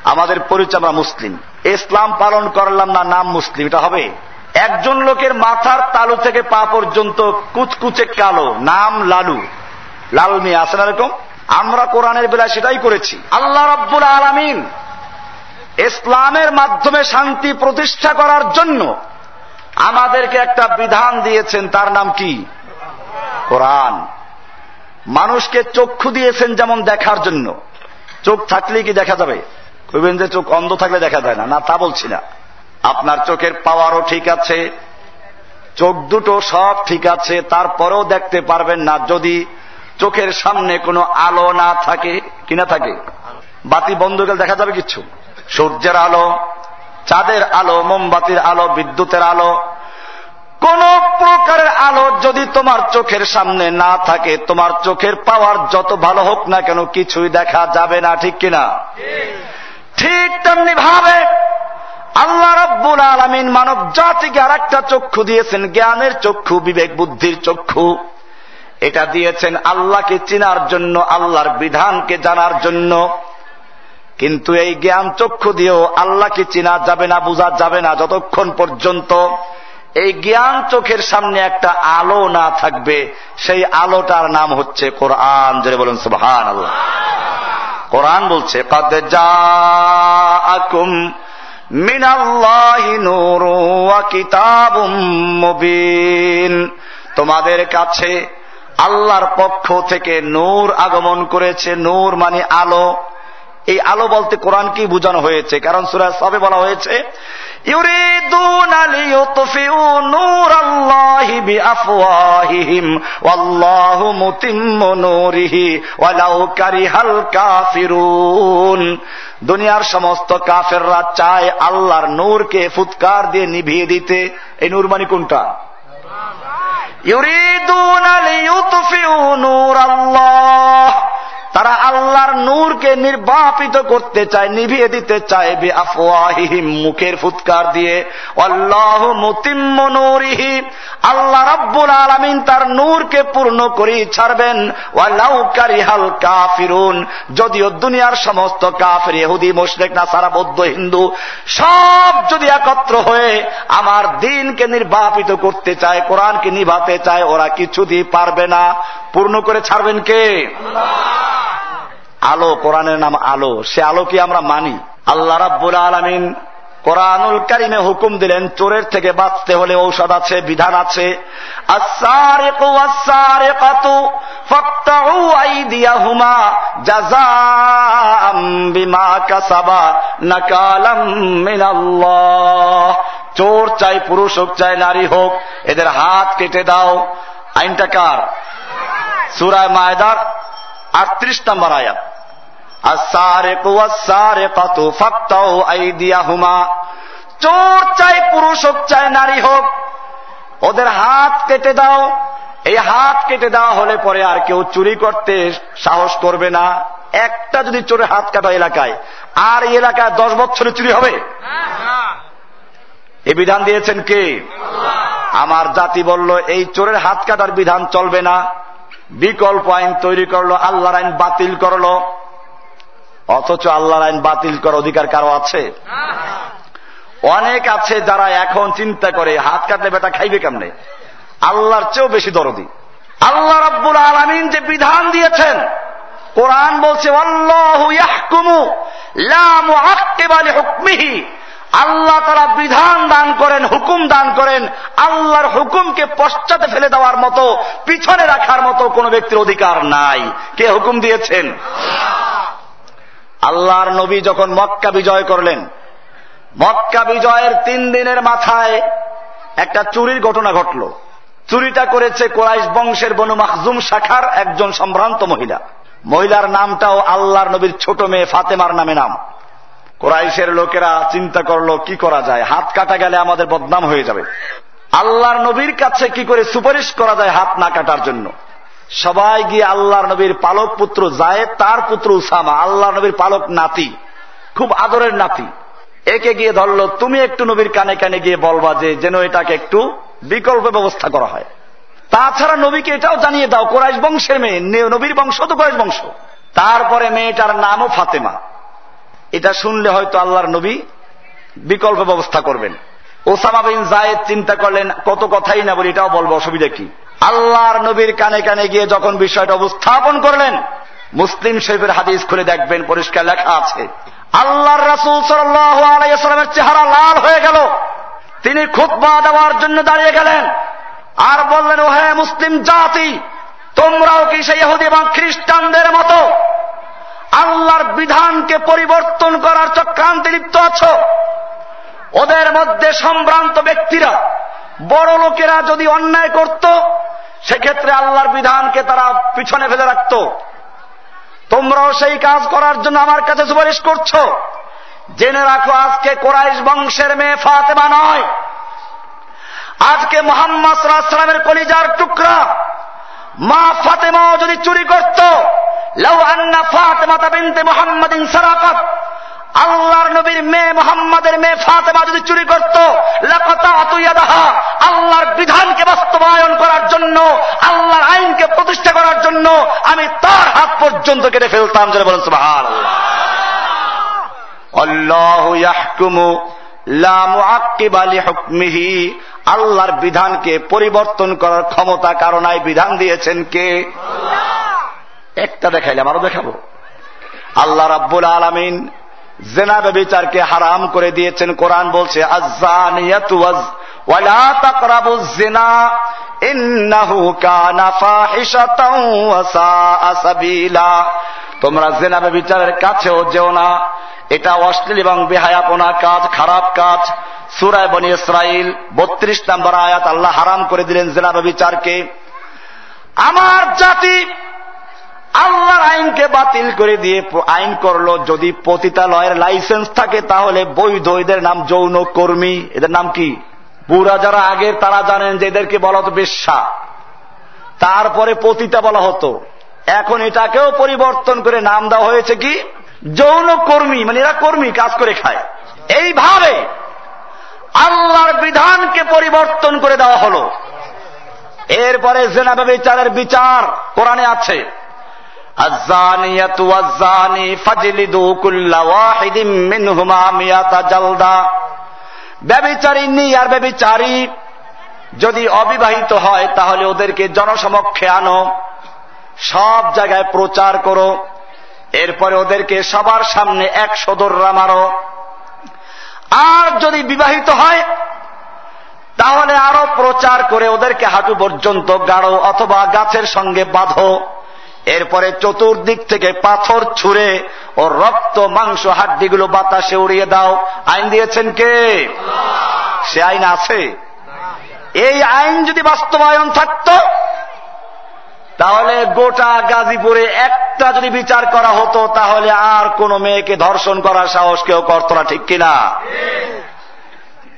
আমাদের 0.05 0.41
পরিচয়, 0.41 0.79
আমরা 0.81 0.91
মুসলিম। 0.91 1.39
ইসলাম 1.65 2.17
পালন 2.19 2.49
করলাম 2.49 2.91
না, 2.91 3.05
নাম 3.05 3.31
মুসলিম, 3.31 3.67
এটা 3.67 3.79
হবে। 3.79 4.11
একজন 4.55 5.03
লোকের 5.03 5.35
মাথার 5.35 5.81
তালু 5.93 6.17
থেকে 6.17 6.43
পা 6.43 6.67
পর্যন্ত 6.73 7.33
কুচকুচে 7.55 8.05
কালো, 8.05 8.55
নাম 8.59 9.09
লালু। 9.09 9.43
লাল 10.13 10.41
মিয়া 10.41 10.61
আছেন 10.61 10.81
এরকম? 10.81 11.11
আমরা 11.49 11.85
কোরআনের 11.85 12.29
বেলা 12.29 12.49
সেটাই 12.49 12.79
করেছি। 12.79 13.23
আল্লাহ 13.31 13.75
রব্বুল 13.75 14.03
আলমিন 14.03 14.65
ইসলামের 15.79 16.53
মাধ্যমে 16.53 17.05
শান্তি 17.05 17.53
প্রতিষ্ঠা 17.53 18.13
করার 18.13 18.53
জন্য 18.53 18.97
আমাদেরকে 19.77 20.39
একটা 20.39 20.77
বিধান 20.77 21.21
দিয়েছেন, 21.21 21.69
তার 21.69 21.93
নাম 21.93 22.13
কি? 22.13 22.45
কোরআন। 23.49 24.07
মানুষকে 25.07 25.63
চক্ষু 25.63 26.11
দিয়েছেন 26.11 26.55
যেমন 26.55 26.83
দেখার 26.83 27.23
জন্য। 27.23 27.55
চোখ 28.23 28.47
থাকলে 28.47 28.83
কি 28.83 28.93
দেখা 28.93 29.17
যাবে? 29.17 29.43
কইবেন 29.93 30.19
যে 30.19 30.29
চোখ 30.29 30.51
অন্ধ 30.51 30.75
থাকলে 30.75 30.99
দেখা 31.01 31.21
যায় 31.21 31.35
না। 31.35 31.47
না, 31.47 31.61
তা 31.61 31.77
বলছি 31.77 32.09
না। 32.09 32.21
আপনার 32.83 33.19
চোখের 33.27 33.53
পাওয়ারও 33.53 34.03
ঠিক 34.03 34.29
আছে, 34.29 34.71
চোখ 35.77 35.97
দুটো 35.97 36.41
সব 36.41 36.77
ঠিক 36.87 37.07
আছে, 37.07 37.43
তারপরেও 37.43 38.05
দেখতে 38.05 38.41
পারবেন 38.41 38.81
না 38.81 38.99
যদি 39.09 39.45
চোখের 39.99 40.33
সামনে 40.33 40.79
কোনো 40.79 41.03
আলো 41.03 41.53
না 41.53 41.75
থাকে। 41.75 42.21
কিনা 42.47 42.65
থাকে? 42.65 42.97
বাতি 43.67 43.95
বন্ধ 43.95 44.21
গেলে 44.21 44.37
দেখা 44.37 44.55
যাবে 44.55 44.73
কিছু? 44.73 45.03
সূর্যের 45.49 45.97
আলো, 45.97 46.39
চাঁদের 47.07 47.43
আলো, 47.43 47.83
মোমবাতির 47.83 48.39
আলো, 48.39 48.69
বিদ্যুতের 48.69 49.23
আলো। 49.23 49.63
কোন 50.61 50.81
প্রকারের 51.19 51.69
আলো 51.69 52.19
যদি 52.23 52.47
তোমার 52.55 52.79
চোখের 52.93 53.25
সামনে 53.25 53.71
না 53.71 53.99
থাকে, 54.07 54.37
তোমার 54.37 54.71
চোখের 54.85 55.17
পাওয়ার 55.17 55.69
যত 55.69 55.93
ভালো 55.97 56.23
হোক 56.23 56.49
না 56.49 56.61
কেন, 56.61 56.87
কিছুই 56.87 57.29
দেখা 57.29 57.67
যাবে 57.67 58.01
না, 58.01 58.17
ঠিক 58.17 58.35
কিনা? 58.39 58.79
ঠিক 59.97 60.43
তেমনি 60.43 60.75
ভাবে 60.75 61.45
আল্লাহ 62.15 62.65
রব্বুল 62.65 63.01
আলমিন 63.01 63.51
মানব 63.51 63.93
জাতিকে 63.95 64.41
আর 64.41 64.51
একটা 64.51 64.81
চক্ষু 64.81 65.25
দিয়েছেন, 65.25 65.73
জ্ঞানের 65.73 66.21
চক্ষু, 66.21 66.61
বিবেক 66.61 66.97
বুদ্ধির 66.97 67.41
চক্ষু। 67.41 67.99
এটা 68.81 69.07
দিয়েছেন 69.07 69.57
আল্লাহকে 69.57 70.19
চিনার 70.27 70.69
জন্য, 70.69 70.99
আল্লাহর 70.99 71.49
বিধানকে 71.49 72.19
জানার 72.19 72.61
জন্য। 72.61 73.19
কিন্তু 74.19 74.55
এই 74.55 74.75
জ্ঞান 74.75 75.13
চক্ষু 75.13 75.53
দিয়েও 75.53 75.95
আল্লাহকে 75.97 76.45
চিনা 76.45 76.79
যাবে 76.79 77.07
না, 77.07 77.21
বোঝা 77.21 77.51
যাবে 77.59 77.81
না 77.81 77.95
যতক্ষণ 77.95 78.51
পর্যন্ত 78.51 79.29
এই 79.95 80.13
জ্ঞান 80.13 80.69
চোখের 80.69 80.99
সামনে 80.99 81.41
একটা 81.41 81.71
আলো 81.71 82.29
না 82.29 82.51
থাকবে। 82.51 83.15
সেই 83.37 83.65
আলোটার 83.65 84.31
নাম 84.31 84.55
হচ্ছে 84.55 84.91
কোরআন। 84.91 85.61
যেটা 85.61 85.77
বলুন 85.77 85.97
সুবহান 85.97 86.49
আল্লাহ 86.49 86.71
কোরআন 87.95 88.29
বলছে 88.29 88.63
তোমাদের 97.17 97.67
কাছে 97.67 98.27
আল্লাহর 98.79 99.27
পক্ষ 99.37 99.73
থেকে 99.89 100.21
নূর 100.21 100.73
আগমন 100.73 101.25
করেছে, 101.25 101.77
নূর 101.77 102.17
মানে 102.17 102.43
আলো। 102.43 102.97
এই 103.67 103.81
আলো 103.81 104.09
বলতে 104.09 104.37
কোরআন 104.37 104.71
কি 104.75 104.87
বোঝানো 104.87 105.21
হয়েছে? 105.21 105.61
কারণ 105.61 105.87
সুরাজ 105.87 106.13
সবে 106.19 106.39
বলা 106.39 106.57
হয়েছে 106.57 107.03
দুনিয়ার 119.45 119.83
সমস্ত 119.83 120.37
কাফেররা 120.37 121.03
চায় 121.17 121.51
আল্লাহর 121.61 122.07
নূরকে 122.07 122.69
ফুৎকার 122.69 123.31
দিয়ে 123.31 123.47
নিভিয়ে 123.47 123.87
দিতে। 123.87 124.39
এই 124.59 124.71
নূর 124.71 124.89
মানে 124.89 125.05
কোনটা 125.05 125.55
ইউরিদুন 127.05 128.05
নূর 129.37 129.77
আল্লাহ 129.77 131.07
তারা 131.53 131.71
আল্লাহর 131.71 132.35
নূরকে 132.35 132.84
নির্বাপিত 132.97 133.83
করতে 133.83 134.27
চায়, 134.27 134.49
নিভিয়ে 134.49 134.89
দিতে 134.89 135.21
চায় 135.21 135.57
বে 135.57 135.73
আফওয়াহিহিম 135.73 136.83
মুখের 136.83 137.17
ফুৎকার 137.17 137.73
দিয়ে। 137.73 138.05
আল্লাহ 138.43 139.13
মুতিম্ম 139.13 139.89
নূরিহি। 139.89 140.63
আল্লাহ 141.03 141.57
রাব্বুল 141.57 141.91
আলামিন 141.91 142.41
তার 142.41 142.71
নূরকে 142.71 143.23
পূর্ণ 143.23 143.69
করি 143.69 144.07
ছাড়বেন। 144.07 144.71
ওয়ালাউ 144.71 145.51
কারিহাল 145.57 146.11
কাফিরুন। 146.21 147.07
যদিও 147.35 147.71
দুনিয়ার 147.71 148.17
সমস্ত 148.17 148.71
কাফির, 148.71 149.15
ইহুদি, 149.15 149.53
মুশরিক, 149.53 149.93
নাসারা, 149.93 150.29
বৌদ্ধ, 150.29 150.61
হিন্দু, 150.61 151.13
সব 151.47 152.23
যদি 152.31 152.47
একত্র 152.47 152.97
হয়ে 152.99 153.45
আমার 153.69 154.19
দিনকে 154.19 154.67
নির্বাপিত 154.67 155.35
করতে 155.35 155.75
চায়, 155.75 156.01
কোরআনকে 156.09 156.51
নিভাতে 156.51 156.99
চায়, 156.99 157.25
ওরা 157.25 157.49
কিছুতেই 157.49 158.03
পারবে 158.03 158.47
না। 158.47 158.75
পূর্ণ 159.13 159.41
করে 159.41 159.61
ছাড়বেন 159.61 160.01
কে? 160.01 160.55
আলো, 162.25 162.55
কোরআনের 162.63 162.99
নাম 162.99 163.17
আলো। 163.17 163.63
সে 163.63 163.83
আলো 163.83 164.05
কি 164.05 164.21
আমরা 164.21 164.41
মানি? 164.41 164.79
আল্লাহ 165.07 165.39
রাব্বুল 165.39 165.75
আলমিন 165.75 166.35
কোরআনুল 166.85 167.39
কারিমে 167.39 167.77
হুকুম 167.77 168.19
দিলেন, 168.19 168.49
চোরের 168.49 168.85
থেকে 168.85 169.13
বাঁচতে 169.13 169.55
হলে 169.55 169.77
ঔষধ 169.77 170.11
আছে, 170.11 170.41
বিধান 170.41 170.75
আছে। 170.75 171.23
চোর 183.37 183.77
চাই 183.79 184.01
পুরুষ 184.09 184.39
হোক, 184.39 184.55
চাই 184.55 184.77
নারী 184.77 185.07
হোক, 185.07 185.41
এদের 185.65 185.89
হাত 185.89 186.37
কেটে 186.37 186.65
দাও। 186.65 187.17
আইনটা 187.55 187.87
কার? 187.87 188.27
সুরায় 189.39 189.69
মায়দার 189.69 190.17
আটত্রিশ 190.93 191.43
নম্বর 191.49 191.73
আয়াত। 191.73 192.14
চোর 197.41 197.81
চাই 197.99 198.21
পুরুষ 198.33 198.65
হোক, 198.65 198.77
চাই 198.87 199.11
নারী 199.11 199.41
হোক, 199.41 199.65
ওদের 200.65 200.89
হাত 200.89 201.49
কেটে 201.49 201.73
দাও। 201.75 202.17
এই 202.65 202.77
হাত 202.77 203.29
কেটে 203.29 203.51
দেওয়া 203.51 203.71
হলে 203.71 203.97
পরে 203.97 204.25
আর 204.25 204.41
কেউ 204.41 204.65
চুরি 204.73 204.95
করতে 204.95 205.53
সাহস 205.77 206.17
করবে 206.17 206.51
না। 206.51 206.85
একটা 207.13 207.63
যদি 207.63 207.83
চোরের 207.83 208.07
হাত 208.07 208.31
কাটা 208.31 208.51
এলাকায়, 208.51 208.95
আর 209.35 209.63
এই 209.63 209.77
এলাকায় 209.77 210.11
দশ 210.11 210.35
বছরে 210.35 210.71
চুরি 210.73 210.93
হবে? 210.93 211.21
এ 213.27 213.35
বিধান 213.35 213.65
দিয়েছেন 213.65 214.03
কে? 214.03 214.49
আমার 215.33 215.73
জাতি 215.73 216.03
বলল, 216.03 216.37
এই 216.37 216.65
চোরের 216.65 216.97
হাত 216.97 217.25
কাটার 217.27 217.53
বিধান 217.53 217.87
চলবে 217.87 218.23
না। 218.23 218.47
বিকল্প 219.11 219.71
আইন 219.71 219.95
তৈরি 219.95 220.27
করল, 220.27 220.53
আল্লাহর 220.53 220.97
আইন 220.97 221.13
বাতিল 221.13 221.57
করল। 221.57 222.01
অথচ 223.29 223.67
আল্লাহর 223.67 224.03
আইন 224.03 224.21
বাতিল 224.21 224.59
করার 224.59 224.75
অধিকার 224.75 225.07
কারও 225.07 225.31
আছে? 225.31 225.73
অনেক 227.23 227.69
আছে 227.69 228.01
যারা 228.01 228.29
এখন 228.29 228.73
চিন্তা 228.73 229.11
করে, 229.11 229.39
হাত 229.39 229.63
কাটলে 229.69 229.91
বেটা 229.91 230.11
খাইবে 230.11 230.39
কেমনে? 230.39 230.71
আল্লাহর 231.41 231.85
চেয়েও 231.93 232.09
বেশি 232.09 232.31
দরদি। 232.31 232.67
আল্লাহ 233.21 233.69
রব্বুল 233.69 233.97
আলমিন 233.97 234.49
যে 234.49 234.61
বিধান 234.61 235.11
দিয়েছেন, 235.11 235.61
কোরআন 236.35 236.81
বলছে 236.81 237.11
আল্লাহ 241.83 242.21
তারা 242.21 242.47
বিধান 242.47 243.09
দান 243.09 243.35
করেন, 243.39 243.67
হুকুম 243.67 244.09
দান 244.09 244.35
করেন, 244.35 244.69
আল্লাহর 244.97 245.49
হুকুমকে 245.49 246.07
পশ্চাতে 246.07 246.67
ফেলে 246.67 246.89
দেওয়ার 246.89 247.17
মতো, 247.17 247.65
পিছনে 247.87 248.27
রাখার 248.27 248.63
মতো 248.63 248.89
কোন 248.89 249.09
ব্যক্তির 249.09 249.39
অধিকার 249.39 249.85
নাই। 249.85 250.33
কে 250.57 250.69
হুকুম 250.69 251.01
দিয়েছেন? 251.01 251.53
আল্লাহর 253.47 253.91
নবী 253.91 254.21
যখন 254.21 254.55
মক্কা 254.55 254.91
বিজয় 254.91 255.23
করলেন, 255.23 255.69
মক্কা 256.59 257.05
বিজয়ের 257.05 257.55
তিন 257.65 257.93
দিনের 257.93 258.23
মাথায় 258.23 258.81
একটা 259.57 259.83
চুরির 259.83 260.23
ঘটনা 260.23 260.53
ঘটল। 260.53 260.89
চুরিটা 261.49 261.85
করেছে 261.85 262.29
কোরাইশ 262.29 262.69
বংশের 262.69 263.15
বনু 263.15 263.35
মাহজুম 263.35 263.81
শাখার 263.81 264.25
একজন 264.25 264.73
সম্ভ্রান্ত 264.73 265.23
মহিলা। 265.23 265.59
মহিলার 266.07 266.51
নামটাও 266.51 266.99
আল্লাহর 266.99 267.51
নবীর 267.51 267.73
ছোট 267.81 268.03
মেয়ে 268.03 268.25
ফাতেমার 268.25 268.75
নামে 268.75 268.95
নাম। 268.95 269.17
কোরাইশের 269.99 270.53
লোকেরা 270.53 271.09
চিন্তা 271.13 271.43
করল, 271.43 271.77
কি 271.77 271.97
করা 271.97 272.23
যায়? 272.23 272.43
হাত 272.43 272.73
কাটা 272.75 272.97
গেলে 272.97 273.17
আমাদের 273.17 273.47
বদনাম 273.47 273.87
হয়ে 273.87 274.05
যাবে। 274.05 274.23
আল্লাহর 274.93 275.37
নবীর 275.37 275.73
কাছে 275.77 276.09
কি 276.09 276.25
করে 276.25 276.45
সুপারিশ 276.45 276.93
করা 276.93 277.15
যায় 277.15 277.31
হাত 277.31 277.59
না 277.59 277.71
কাটার 277.71 278.03
জন্য? 278.03 278.31
সবাই 278.91 279.45
গিয়ে 279.45 279.65
আল্লাহর 279.65 280.07
নবীর 280.07 280.35
পালক 280.35 280.75
পুত্র 280.79 281.11
জায়েদ, 281.11 281.49
তার 281.59 281.79
পুত্র 281.89 282.11
উসামা 282.11 282.53
আল্লাহ 282.53 282.91
নবীর 282.91 283.13
পালক 283.13 283.51
নাতি, 283.51 283.97
খুব 284.55 284.73
আদরের 284.73 285.15
নাতি। 285.15 285.47
একে 286.07 286.35
গিয়ে 286.35 286.53
ধরলো, 286.53 286.87
তুমি 286.87 287.21
একটু 287.21 287.45
নবীর 287.45 287.69
কানে 287.69 287.97
কানে 287.97 288.19
গিয়ে 288.19 288.37
বলবা 288.37 288.75
যে, 288.75 288.97
যেন 288.97 289.23
এটাকে 289.23 289.55
একটু 289.55 289.99
বিকল্প 290.23 290.63
ব্যবস্থা 290.63 291.09
করা 291.09 291.27
হয়। 291.27 291.45
তাছাড়া 292.11 292.57
নবীকে 292.57 292.91
এটাও 292.91 293.17
জানিয়ে 293.17 293.47
দাও, 293.47 293.65
কোরাইশ 293.65 293.97
বংশের 293.97 294.41
মেয়ে 294.41 294.61
নবীর 294.89 295.15
বংশ 295.15 295.43
তো 295.43 295.57
কোরাইশ 295.57 295.75
বংশ। 295.75 296.01
তারপরে 296.55 297.11
মেয়েটার 297.11 297.57
নামও 297.57 297.89
ফাতেমা। 297.89 298.33
এটা 299.33 299.53
শুনলে 299.53 299.89
হয়তো 299.89 300.19
আল্লাহর 300.19 300.47
নবী 300.47 300.83
বিকল্প 301.57 301.99
ব্যবস্থা 301.99 302.41
করবেন। 302.41 302.75
ওসামা 303.27 303.63
বিন 303.63 303.85
জায়েদ 303.85 304.19
চিন্তা 304.27 304.55
করলেন, 304.55 304.91
কত 305.07 305.25
কথাই 305.25 305.63
না 305.63 305.75
বলি, 305.75 305.89
এটাও 305.89 306.09
বলব, 306.09 306.33
অসুবিধা 306.33 306.69
কি? 306.69 306.89
আল্লাহর 307.21 307.83
নবীর 307.83 308.15
কানে 308.17 308.41
কানে 308.41 308.69
গিয়ে 308.69 308.87
যখন 308.87 309.17
বিষয়টা 309.17 309.55
উপস্থাপন 309.55 310.21
করলেন, 310.21 310.63
মুসলিম 311.15 311.59
শরীফের 311.59 311.91
হাদিস 311.91 312.27
খুলে 312.27 312.45
দেখবেন, 312.45 312.85
পরিষ্কার 312.85 313.25
লেখা 313.25 313.51
আছে। 313.51 313.89
আল্লাহর 314.33 314.89
রাসুল 314.89 315.23
সাল্লামের 315.29 316.47
চেহারা 316.55 316.85
লাল 316.85 317.19
হয়ে 317.19 317.41
গেল। 317.41 317.69
তিনি 318.43 318.67
খুতবা 318.67 319.21
দেওয়ার 319.21 319.59
জন্য 319.59 319.83
দাঁড়িয়ে 319.83 320.13
গেলেন। 320.13 320.51
আর 321.17 321.45
বললেন 321.45 321.81
ও 321.81 321.89
হ্যাঁ 321.89 322.15
মুসলিম 322.15 322.63
জাতি, 322.63 323.19
তোমরাও 323.77 324.25
কি 324.25 324.43
সেই 324.43 324.61
এবং 324.61 325.05
খ্রিস্টানদের 325.13 325.91
মতো 325.91 326.31
আল্লাহর 327.37 327.85
বিধানকে 327.85 328.59
পরিবর্তন 328.59 329.41
করার 329.41 329.67
চক্রান্তে 329.75 330.31
লিপ্ত 330.31 330.57
আছো? 330.57 330.99
ওদের 332.13 332.53
মধ্যে 332.53 332.93
সম্ভ্রান্ত 332.93 333.61
ব্যক্তিরা 333.61 334.31
বড় 334.83 335.19
লোকেরা 335.19 335.63
যদি 335.63 335.87
অন্যায় 335.87 336.29
করত, 336.29 336.67
সেক্ষেত্রে 337.43 337.93
আল্লাহর 337.93 338.29
বিধানকে 338.29 338.83
তারা 338.83 339.33
পিছনে 339.35 339.69
ফেলে 339.69 339.85
রাখত। 339.85 340.15
তোমরাও 341.51 341.93
সেই 341.93 342.19
কাজ 342.19 342.47
করার 342.47 342.83
জন্য 342.83 342.99
আমার 342.99 343.23
কাছে 343.23 343.47
সুপারিশ 343.47 343.81
করছ। 343.81 344.17
জেনে 345.17 345.45
রাখো, 345.45 345.73
আজকে 345.73 346.15
কোরাইশ 346.15 346.61
বংশের 346.61 347.17
মেয়ে 347.17 347.37
ফাতেমা 347.37 347.89
নয়। 347.89 348.23
আজকে 349.93 350.21
মোহাম্মদ 350.21 350.75
সাল্লামের 350.75 351.43
কলিজার 351.43 351.97
টুকরা। 351.97 352.65
মা 353.39 353.75
ফাতেমাও 353.85 354.37
যদি 354.37 354.57
চুরি 354.57 354.85
করত, 354.85 355.21
লাউ 355.97 356.21
আন্না 356.21 356.63
ফাতেমাতা 356.63 357.29
বিনতে 357.29 357.63
মুহাম্মাদিন 357.63 358.27
সারাকাত। 358.27 358.87
আল্লাহর 359.55 360.13
নবীর 360.13 360.43
মেয়ে 360.43 360.73
মোহাম্মদের 360.73 361.39
মেয়ে 361.39 361.57
ফাতেমা 361.57 362.07
যদি 362.07 362.21
চুরি 362.21 362.45
করত 362.45 362.77
আল্লাহর 364.85 365.35
বিধানকে 365.35 365.85
বাস্তবায়ন 365.85 366.57
করার 366.57 366.89
জন্য 366.89 367.21
আল্লাহর 367.69 368.03
আইনকে 368.03 368.47
প্রতিষ্ঠা 368.47 368.93
করার 368.93 369.23
জন্য 369.23 369.67
আমি 369.83 370.09
তার 370.23 370.49
হাত 370.55 370.71
পর্যন্ত 370.81 371.27
কেটে 371.27 371.49
ফেলতাম 371.49 371.91
যেন 371.91 372.05
বলেন 372.05 372.21
সুবহান 372.21 372.67
আল্লাহর 379.47 379.93
বিধানকে 379.93 380.59
পরিবর্তন 380.59 381.35
করার 381.35 381.63
ক্ষমতা 381.63 382.13
কারণায় 382.13 382.59
বিধান 382.59 382.97
দিয়েছেন 382.97 383.45
কে? 383.45 383.91
একটা 385.37 385.71
দেখাইলাম 385.71 386.09
আরও 386.09 386.19
দেখাবো। 386.19 386.53
আল্লাহ 387.57 387.89
রাব্বুল 387.89 388.25
আলমিন 388.25 388.89
জেনাবে 389.57 389.93
বিচারকে 389.93 390.41
হারাম 390.43 390.87
করে 390.87 391.11
দিয়েছেন। 391.11 391.55
কোরআন 391.55 391.91
বলছে 391.91 392.25
তোমরা 401.61 401.91
জেনাবে 401.91 402.31
বিচারের 402.31 402.73
কাছেও 402.79 403.25
যেও 403.25 403.51
না। 403.51 403.89
এটা 404.31 404.53
অশ্লীল 404.55 404.99
এবং 404.99 405.27
বেহায়াপনা 405.27 405.93
কাজ, 405.93 406.37
খারাপ 406.37 406.65
কাজ। 406.75 407.11
সুরায় 407.61 407.89
বনি 407.89 408.09
ইসরাইল 408.13 408.75
বত্রিশ 408.97 409.43
নম্বর 409.49 409.75
আয়াত, 409.75 410.07
আল্লাহ 410.07 410.33
হারাম 410.33 410.67
করে 410.67 410.85
দিলেন 410.85 411.13
জেনাবে 411.13 411.43
বিচারকে 411.43 412.07
আমার 413.17 413.75
জাতি 413.75 414.27
আল্লাহর 415.35 415.83
আইনকে 415.83 416.27
বাতিল 416.27 416.71
করে 416.77 416.97
দিয়ে 416.97 417.23
আইন 417.47 417.77
করল, 417.83 418.19
যদি 418.25 418.53
পতিতালয়ের 418.65 419.37
লাইসেন্স 419.37 419.89
থাকে, 419.91 420.21
তাহলে 420.21 420.65
বৈধ। 420.65 421.09
এদের 421.09 421.43
নাম 421.43 421.67
যৌন 421.67 422.05
কর্মী। 422.05 422.69
এদের 422.75 422.91
নাম 422.91 423.11
কি? 423.11 423.37
বুড়া 423.89 424.19
যারা 424.19 424.39
আগের 424.39 424.75
তারা 424.75 425.03
জানেন 425.09 425.39
যে 425.39 425.47
এদেরকে 425.47 425.79
বলা 425.79 425.99
হতো 425.99 426.11
বেশ্যা। 426.11 426.67
তারপরে 427.79 428.35
পতিতা 428.43 428.81
বলা 428.81 429.01
হতো। 429.01 429.41
এখন 429.87 430.21
এটাকেও 430.21 430.73
পরিবর্তন 430.79 431.43
করে 431.43 431.61
নাম 431.61 431.89
দেওয়া 431.89 432.07
হয়েছে 432.07 432.35
কি? 432.35 432.63
যৌন 433.15 433.57
কর্মী। 433.57 434.05
মানে 434.05 434.21
এরা 434.21 434.33
কর্মী, 434.33 434.71
কাজ 434.71 434.99
করে 434.99 435.15
খায়। 435.15 435.43
এইভাবে 435.89 436.67
আল্লাহর 437.75 438.33
বিধানকে 438.33 439.03
পরিবর্তন 439.03 439.79
করে 439.79 439.97
দেওয়া 439.97 440.17
হল। 440.17 440.51
এরপরে 441.69 442.29
জেনাবে 442.29 442.65
বিচারের 442.65 443.11
বিচার 443.11 443.73
কোরআনে 443.95 444.27
আছে। 444.27 444.84
যদি 455.19 455.49
অবিবাহিত 455.49 456.13
হয়, 456.13 456.49
তাহলে 456.57 456.85
ওদেরকে 456.85 457.29
জনসমক্ষে 457.29 458.09
আনো। 458.09 458.61
সব 459.39 459.95
জায়গায় 459.95 460.25
প্রচার 460.33 460.79
করো। 460.79 461.27
এরপরে 461.93 462.35
ওদেরকে 462.35 462.83
সবার 462.83 463.25
সামনে 463.25 463.65
এক 463.65 463.97
সদররা 463.97 464.53
মারো। 464.53 465.03
আর 466.31 466.79
যদি 466.79 467.03
বিবাহিত 467.03 467.51
হয়, 467.51 467.83
তাহলে 469.17 469.57
আরও 469.57 469.87
প্রচার 469.97 470.43
করে 470.43 470.69
ওদেরকে 470.69 471.07
হাঁটু 471.07 471.35
পর্যন্ত 471.35 471.99
গাড়ো 472.09 472.39
অথবা 472.39 472.87
গাছের 472.87 473.27
সঙ্গে 473.27 473.65
বাঁধো। 473.65 474.34
এরপরে 474.87 475.33
চতুর্দিক 475.33 476.07
থেকে 476.07 476.33
পাথর 476.33 476.93
ছুঁড়ে 476.97 477.49
ও 477.77 477.89
রক্ত, 477.89 478.39
মাংস, 478.39 478.87
হাড্ডিগুলো 478.87 479.47
বাতাসে 479.47 479.97
উড়িয়ে 479.97 480.27
দাও। 480.27 480.67
আইন 480.87 481.09
দিয়েছেন 481.11 481.53
কে? 481.53 482.09
সে 483.05 483.23
আইন 483.23 483.45
আছে। 483.45 483.97
এই 484.95 485.23
আইন 485.23 485.65
যদি 485.65 485.83
বাস্তবায়ন 485.83 486.51
থাকত, 486.51 486.91
তাহলে 488.59 489.05
গোটা 489.05 489.63
গাজীপুরে 489.71 490.25
একটা 490.25 490.93
যদি 490.93 491.11
বিচার 491.11 491.47
করা 491.47 491.69
হতো, 491.69 492.09
তাহলে 492.15 492.51
আর 492.51 492.89
কোন 492.97 493.19
মেয়েকে 493.19 493.57
ধর্ষণ 493.57 494.01
করার 494.01 494.27
সাহস 494.27 494.63
কেউ 494.63 494.83
করত 494.83 495.13
না, 495.13 495.25
ঠিক 495.25 495.45
কিনা? 495.47 496.01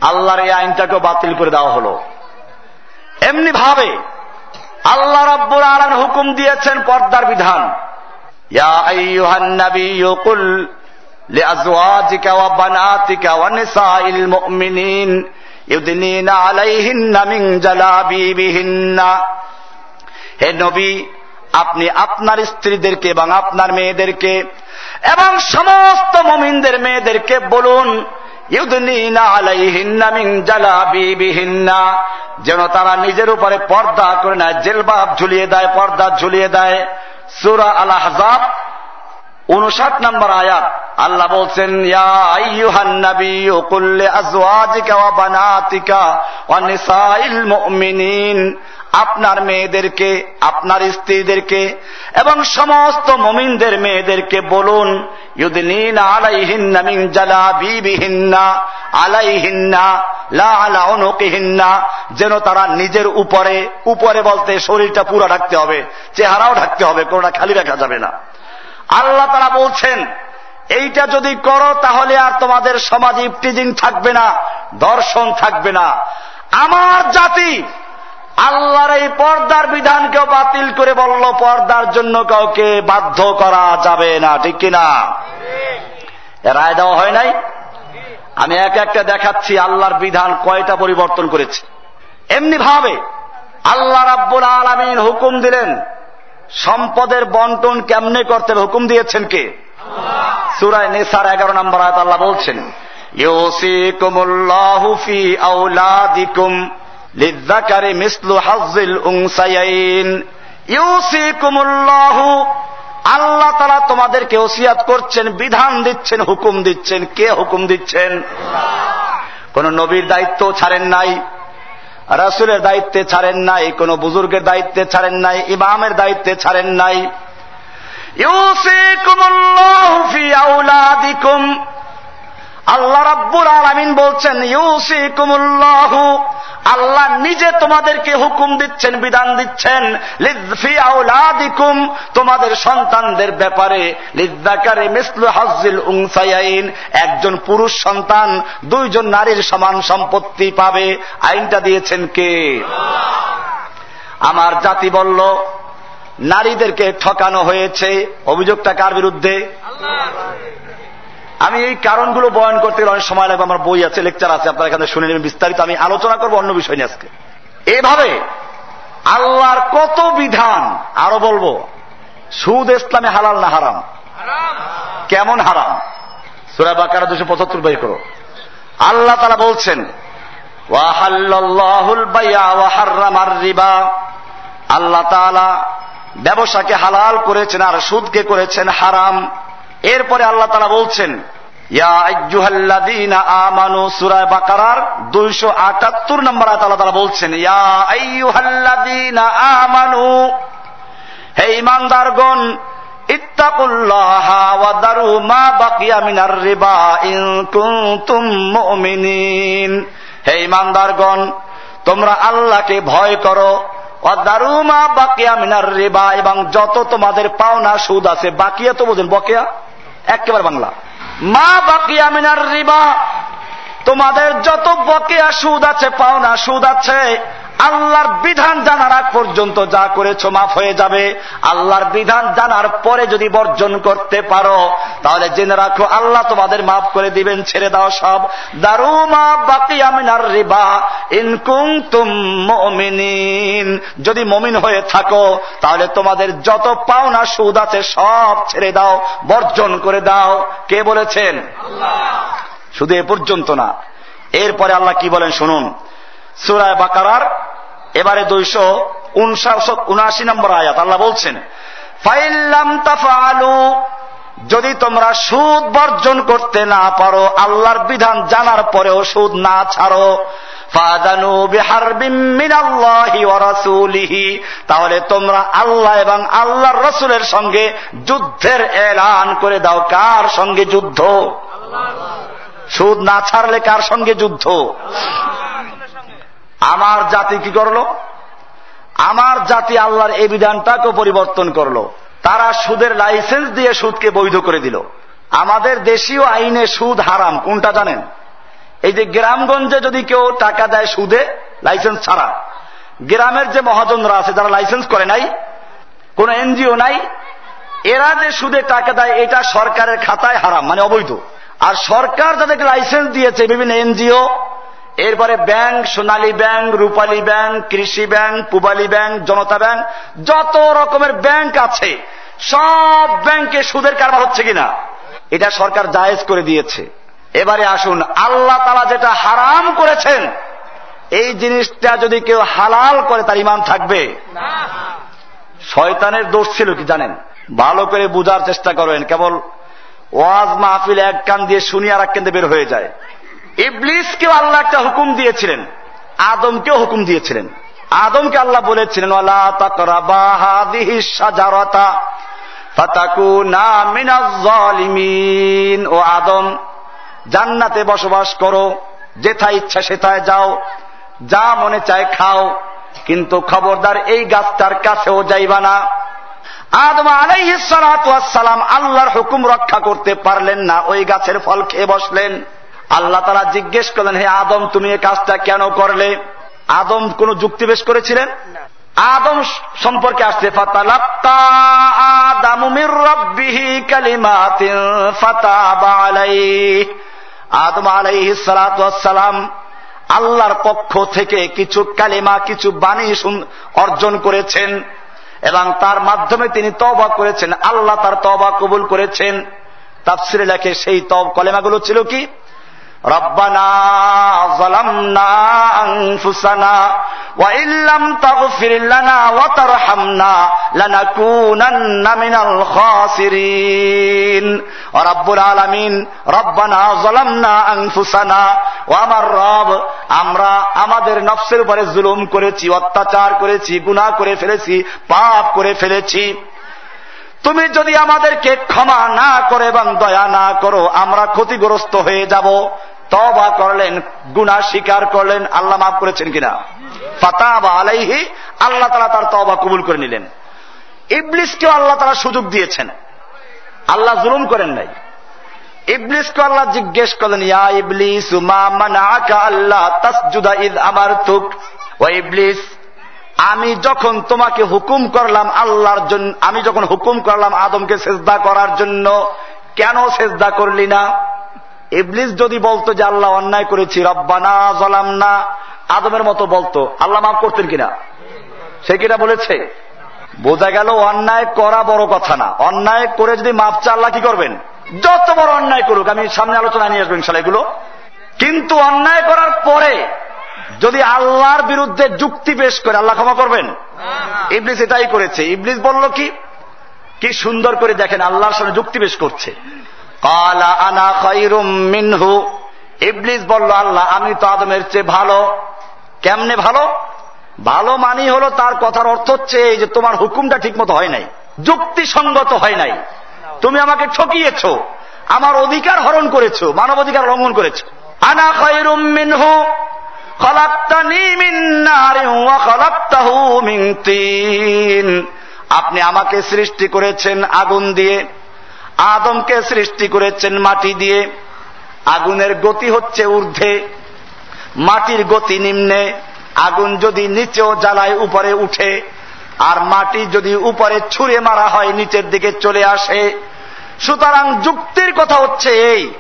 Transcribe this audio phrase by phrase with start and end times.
[0.01, 2.03] আল্লাহর এই আইনটাকে বাতিল করে দেওয়া হলো।
[3.21, 4.16] এমনি ভাবে
[4.93, 7.71] আল্লাহ রব্বুর আলান হুকুম দিয়েছেন পর্দার বিধান।
[8.51, 8.83] ইয়া
[20.43, 21.05] হে নবী,
[21.53, 24.39] আপনি আপনার স্ত্রীদেরকে এবং আপনার মেয়েদেরকে
[25.13, 28.05] এবং সমস্ত মমিনদের মেয়েদেরকে বলুন
[32.39, 36.87] যেন তারা নিজের উপরে পর্দা করে নেয় জেলবাব ঝুলিয়ে দেয়, পর্দা ঝুলিয়ে দেয়।
[37.31, 37.93] সুরা আল
[39.49, 41.85] উনষাট নম্বর আয়াত, আল্লাহ বলছেন
[48.93, 51.77] আপনার মেয়েদেরকে, আপনার স্ত্রীদেরকে
[52.15, 63.07] এবং সমস্ত মমিনদের মেয়েদেরকে বলুন ইউদিন আলাইহিন্না জালাবিবিহিন্না, আলাইহিন্না লা আলা অনুকিহিন্না যেন তারা নিজের
[63.07, 65.83] উপরে উপরে বলতে শরীরটা পুরো ঢাকতে হবে,
[66.15, 68.13] চেহারাও ঢাকতে হবে, কোনটা খালি রাখা যাবে না।
[68.89, 70.07] আল্লাহ তারা বলছেন,
[70.69, 74.35] এইটা যদি করো তাহলে আর তোমাদের সমাজে ইফটিজিং থাকবে না,
[74.75, 76.07] দর্শন থাকবে না।
[76.53, 77.63] আমার জাতি
[78.37, 84.57] আল্লাহর এই পর্দার বিধানকেও বাতিল করে বলল, পর্দার জন্য কাউকে বাধ্য করা যাবে না, ঠিক
[84.59, 84.87] কিনা?
[86.45, 87.33] রায় দেওয়া হয় নাই?
[88.37, 91.63] আমি এক একটা দেখাচ্ছি আল্লাহর বিধান কয়টা পরিবর্তন করেছে।
[92.29, 92.95] এমনি ভাবে
[93.65, 95.81] আল্লাহ রাব্বুল আলমিন হুকুম দিলেন,
[96.51, 99.45] সম্পদের বন্টন কেমনে করতে হুকুম দিয়েছেন কে?
[100.59, 102.71] সুরায় নেসার এগারো নম্বর আয়াত আল্লাহ বলছেন,
[103.25, 106.71] ইউসিকুমুল্লাহু ফি আউলাদিকুম
[107.17, 110.23] লিযাকারি মিসলু হাজ্জিল উনসায়াইন
[110.69, 112.45] ইউসিকুমুল্লাহু
[113.05, 118.23] আল্লাহ তারা তোমাদেরকে ওসিয়াত করছেন, বিধান দিচ্ছেন, হুকুম দিচ্ছেন। কে হুকুম দিচ্ছেন?
[119.55, 121.21] কোন নবীর দায়িত্ব ছাড়েন নাই,
[122.09, 127.11] রাসুলের দায়িত্বে ছাড়েন নাই, কোন বুজুর্গের দায়িত্বে ছাড়েন নাই, ইমামের দায়িত্বে ছাড়েন নাই।
[132.67, 136.03] আল্লাহ রাব্বুল আলমিন বলছেন ইউসি কুমুল্লাহু
[136.75, 139.83] আল্লাহ নিজে তোমাদেরকে হুকুম দিচ্ছেন, বিধান দিচ্ছেন
[140.21, 141.77] লিদ্ফি আউলাদিকুম
[142.15, 148.29] তোমাদের সন্তানদের ব্যাপারে লিদ্দাকারে মিসলু হাজিল উংসাইন একজন পুরুষ সন্তান,
[148.65, 152.33] দুইজন নারীর সমান সম্পত্তি পাবে। আইনটা দিয়েছেন কে?
[154.21, 155.21] আমার জাতি বলল,
[156.19, 159.35] নারীদেরকে ঠকানো হয়েছে। অভিযোগটা কার বিরুদ্ধে?
[161.41, 164.69] আমি এই কারণগুলো বয়ন করতে গেলে অনেক সময় লাগবে আমার বই আছে লেকচার আছে আপনার
[164.69, 167.09] এখানে শুনে নেবেন বিস্তারিত। আমি আলোচনা করব অন্য বিষয় নিয়ে আজকে।
[167.71, 168.21] এভাবে
[169.05, 171.67] আল্লাহর কত বিধান আরও বলব
[172.33, 173.83] সুদ ইসলামে হালাল না হারাম?
[175.09, 175.81] কেমন হারাম?
[176.57, 177.99] সুরা বাকারা দুশো পঁচাত্তর বাই করো।
[178.79, 179.85] আল্লাহ তারা বলছেন
[184.69, 185.63] আল্লাহ
[186.17, 189.31] ব্যবসাকে হালাল করেছেন আর সুদকে করেছেন হারাম।
[189.83, 191.23] এরপরে আল্লাহ তারা বলছেন
[193.27, 196.23] আমানু সুরায় বাকারার দুইশো আটাত্তর
[196.91, 197.35] বলছেন
[201.59, 202.57] ইমানদারগণ
[210.29, 211.33] হে ইমানদারগণ
[211.85, 213.69] তোমরা আল্লাহকে ভয় করো।
[214.25, 219.47] দারুমা বাকিয়া মিনার রেবা, এবং যত তোমাদের পাওনা সুদ আছে, বাকিয়া তো বোঝেন বকেয়া।
[220.07, 220.73] একেবারে বাংলা।
[221.23, 223.07] মা বাকিয়া মিনার রিবা।
[223.85, 227.19] তোমাদের যত বকেয়া সুদ আছে পাওনা সুদ আছে।
[227.59, 233.29] আল্লাহর বিধান জানার আগ পর্যন্ত যা করেছ মাফ হয়ে যাবে। আল্লাহর বিধান জানার পরে যদি
[233.29, 238.21] বর্জন করতে পারো তাহলে জেনে রাখো আল্লাহ তোমাদের মাফ করে দিবেন ছেড়ে দাও সব।
[238.57, 242.09] দারুমা বাকি আমিনার রিবা ইনকুম তুম
[242.53, 249.79] মমিনিন। যদি মমিন হয়ে থাকো তাহলে তোমাদের যত পাওনা সুদ আছে সব ছেড়ে দাও বর্জন
[249.79, 251.43] করে দাও। কে বলেছেন?
[252.73, 253.75] শুধু এ পর্যন্ত না।
[254.33, 255.75] এরপরে আল্লাহ কি বলেন শুনুন।
[256.37, 257.46] সুরায় বাকারার
[258.01, 258.67] এবারে দুইশো
[259.87, 261.35] উনআশি নম্বর আয়াত, আল্লাহ বলছেন
[264.49, 270.11] যদি তোমরা সুদ বর্জন করতে না পারো, আল্লাহর বিধান জানার পরেও সুদ না ছাড়ো
[274.69, 277.65] তাহলে তোমরা আল্লাহ এবং আল্লাহর রসুলের সঙ্গে
[278.07, 281.01] যুদ্ধের এলান করে দাও। কার সঙ্গে যুদ্ধ?
[282.71, 284.45] সুদ না ছাড়লে কার সঙ্গে যুদ্ধ?
[286.61, 287.85] আমার জাতি কি করল?
[288.99, 291.89] আমার জাতি আল্লাহর এই বিধানটাকেও পরিবর্তন করল।
[292.23, 294.81] তারা সুদের লাইসেন্স দিয়ে সুদকে বৈধ করে দিল।
[295.31, 298.03] আমাদের দেশীয় আইনে সুদ হারাম, কোনটা জানেন?
[298.83, 301.27] এই যে গ্রামগঞ্জে যদি কেউ টাকা দেয় সুদে,
[301.63, 302.45] লাইসেন্স ছাড়া,
[303.03, 305.29] গ্রামের যে মহাজনরা আছে, যারা লাইসেন্স করে নাই,
[306.17, 307.01] কোন এনজিও নাই,
[307.85, 311.17] এরা যে সুদে টাকা দেয়, এটা সরকারের খাতায় হারাম মানে অবৈধ।
[311.61, 314.29] আর সরকার যাদেরকে লাইসেন্স দিয়েছে, বিভিন্ন এনজিও
[314.97, 319.87] এরপরে bank, Sonali bank, Rupali bank, Krishi bank, Pubali bank, Janata bank,
[320.25, 321.99] যত রকমের ব্যাংক আছে,
[322.39, 324.73] সব ব্যাংকে সুদের কারবার হচ্ছে কিনা?
[325.31, 326.91] এটা সরকার জায়েজ করে দিয়েছে।
[327.35, 330.31] এবারে আসুন, আল্লাহ তালা যেটা হারাম করেছেন,
[331.11, 334.15] এই জিনিসটা যদি কেউ হালাল করে, তার ইমান থাকবে।
[335.61, 337.15] শয়তানের দোষ ছিল কি জানেন?
[337.57, 339.41] ভালো করে বুঝার চেষ্টা করেন, কেবল
[340.13, 342.89] ওয়াজ মাহফিল এক কান দিয়ে শুনি আর এক কেন্দ্রে বের হয়ে যায়।
[343.59, 345.67] ইবলিসকেও আল্লাহ একটা হুকুম দিয়েছিলেন।
[346.19, 347.49] আদমকেও হুকুম দিয়েছিলেন।
[347.91, 349.13] আদমকে আল্লাহ বলেছিলেন
[355.87, 356.57] ও আদম,
[357.29, 358.81] জান্নাতে বসবাস করো,
[359.17, 360.63] যেথায় ইচ্ছা সেথায় যাও,
[361.23, 362.61] যা মনে চায় খাও,
[363.05, 365.87] কিন্তু খবরদার এই গাছটার কাছেও যাইবা না।
[366.73, 372.45] আদম আলাইসালাম আল্লাহর হুকুম রক্ষা করতে পারলেন না, ওই গাছের ফল খেয়ে বসলেন।
[372.91, 376.17] আল্লাহ তারা জিজ্ঞেস করলেন হে আদম তুমি এই কাজটা কেন করলে?
[376.69, 378.29] আদম কোন যুক্তি বেশ করেছিলেন?
[378.97, 379.43] আদম
[379.83, 380.51] সম্পর্কে আসছে
[387.51, 389.51] আদম আলাইহি। সালাম
[390.09, 393.15] আল্লাহর পক্ষ থেকে কিছু কালিমা কিছু বাণী
[393.75, 394.83] অর্জন করেছেন
[395.43, 399.45] এবং তার মাধ্যমে তিনি তবা করেছেন। আল্লাহ তার তবা কবুল করেছেন।
[400.05, 402.27] তাফসিরে লেখে সেই তব কলেমাগুলো ছিল কি?
[403.06, 403.68] ربنا
[404.58, 405.30] ظلمنا
[405.86, 406.76] أنفسنا
[407.38, 412.36] وإن لم تغفر لنا وترحمنا لنكونن من
[413.16, 414.46] الخاسرين
[414.96, 418.44] رب العالمين ربنا ظلمنا أنفسنا
[418.88, 419.70] ও আমার রব
[420.22, 420.52] আমরা
[420.86, 424.76] আমাদের নফসের উপরে জুলুম করেছি অত্যাচার করেছি গুণা করে ফেলেছি
[425.08, 426.24] পাপ করে ফেলেছি
[427.44, 432.48] তুমি যদি আমাদেরকে ক্ষমা না করে এবং দয়া না করো আমরা ক্ষতিগ্রস্ত হয়ে যাব
[433.11, 434.01] তবা করলেন
[434.35, 436.63] গুনা স্বীকার করলেন, আল্লাহ মাফ করেছেন কিনা?
[437.21, 438.27] ফাতা বা আলাইহি,
[438.61, 440.27] আল্লাহ তালা তার তবা কবুল করে নিলেন।
[441.11, 442.89] ইবলিসকেও আল্লাহ তারা সুযোগ দিয়েছেন।
[443.89, 444.87] আল্লাহ জুলুম করেন নাই।
[445.87, 448.35] ইবলিসকে আল্লাহ জিজ্ঞেস করলেন, ইয়া ইবলিস
[449.33, 451.55] আল্লাহ তাসজুদা ইদ আমার তুক
[452.03, 452.59] ও ইবলিস,
[453.37, 459.35] আমি যখন তোমাকে হুকুম করলাম আল্লাহর জন্য, আমি যখন হুকুম করলাম আদমকে সেজদা করার জন্য,
[459.77, 461.36] কেন সেজদা করলি না?
[461.91, 465.47] ইবলিস যদি বলতো যে আল্লাহ অন্যায় করেছি, রব্বানা জলাম না
[465.89, 467.97] আদমের মতো বলতো, আল্লাহ মাফ করতেন কিনা?
[468.87, 469.75] সে কিনা বলেছে?
[470.41, 474.59] বোঝা গেল অন্যায় করা বড় কথা না। অন্যায় করে যদি মাপ চা আল্লাহ কি করবেন?
[475.03, 477.73] যত বড় অন্যায় করুক, আমি সামনে আলোচনা নিয়ে আসবেন ইনশাল্লাহ এগুলো।
[478.39, 480.07] কিন্তু অন্যায় করার পরে
[480.81, 483.75] যদি আল্লাহর বিরুদ্ধে যুক্তি পেশ করে, আল্লাহ ক্ষমা করবেন?
[484.51, 486.31] ইবলিস এটাই করেছে। ইবলিস বলল কি?
[487.21, 489.55] কি সুন্দর করে দেখেন, আল্লাহর সঙ্গে যুক্তি পেশ করছে।
[490.27, 492.31] কালা আনা খৈরুম মিনহু।
[493.01, 495.39] ইবলিস বলল, আল্লাহ, আমি তো আদমের চেয়ে ভালো।
[496.23, 496.83] কেমনে ভালো?
[497.65, 501.25] ভালো মানি হলো তার কথার অর্থ হচ্ছে এই যে তোমার হুকুমটা ঠিক মতো হয় নাই,
[501.61, 502.93] যুক্তিসঙ্গত হয় নাই।
[503.61, 504.63] তুমি আমাকে ঠকিয়েছ,
[505.29, 507.79] আমার অধিকার হরণ করেছ মানব অধিকার লঙ্ঘন করেছ।
[508.21, 509.53] আনা খৈরুম মিনহু
[515.71, 518.17] আপনি আমাকে সৃষ্টি করেছেন আগুন দিয়ে।
[518.99, 521.31] আদমকে সৃষ্টি করেছেন মাটি দিয়ে।
[522.07, 523.89] আগুনের গতি হচ্ছে ঊর্ধ্বে।
[524.77, 526.21] মাটির গতি নিম্নে।
[526.55, 529.03] আগুন যদি নিচেও জ্বালায় উপরে উঠে।
[529.59, 533.41] আর মাটি যদি উপরে ছুঁড়ে মারা হয় নিচের দিকে চলে আসে।
[534.01, 536.11] সুতরাং যুক্তির কথা হচ্ছে এই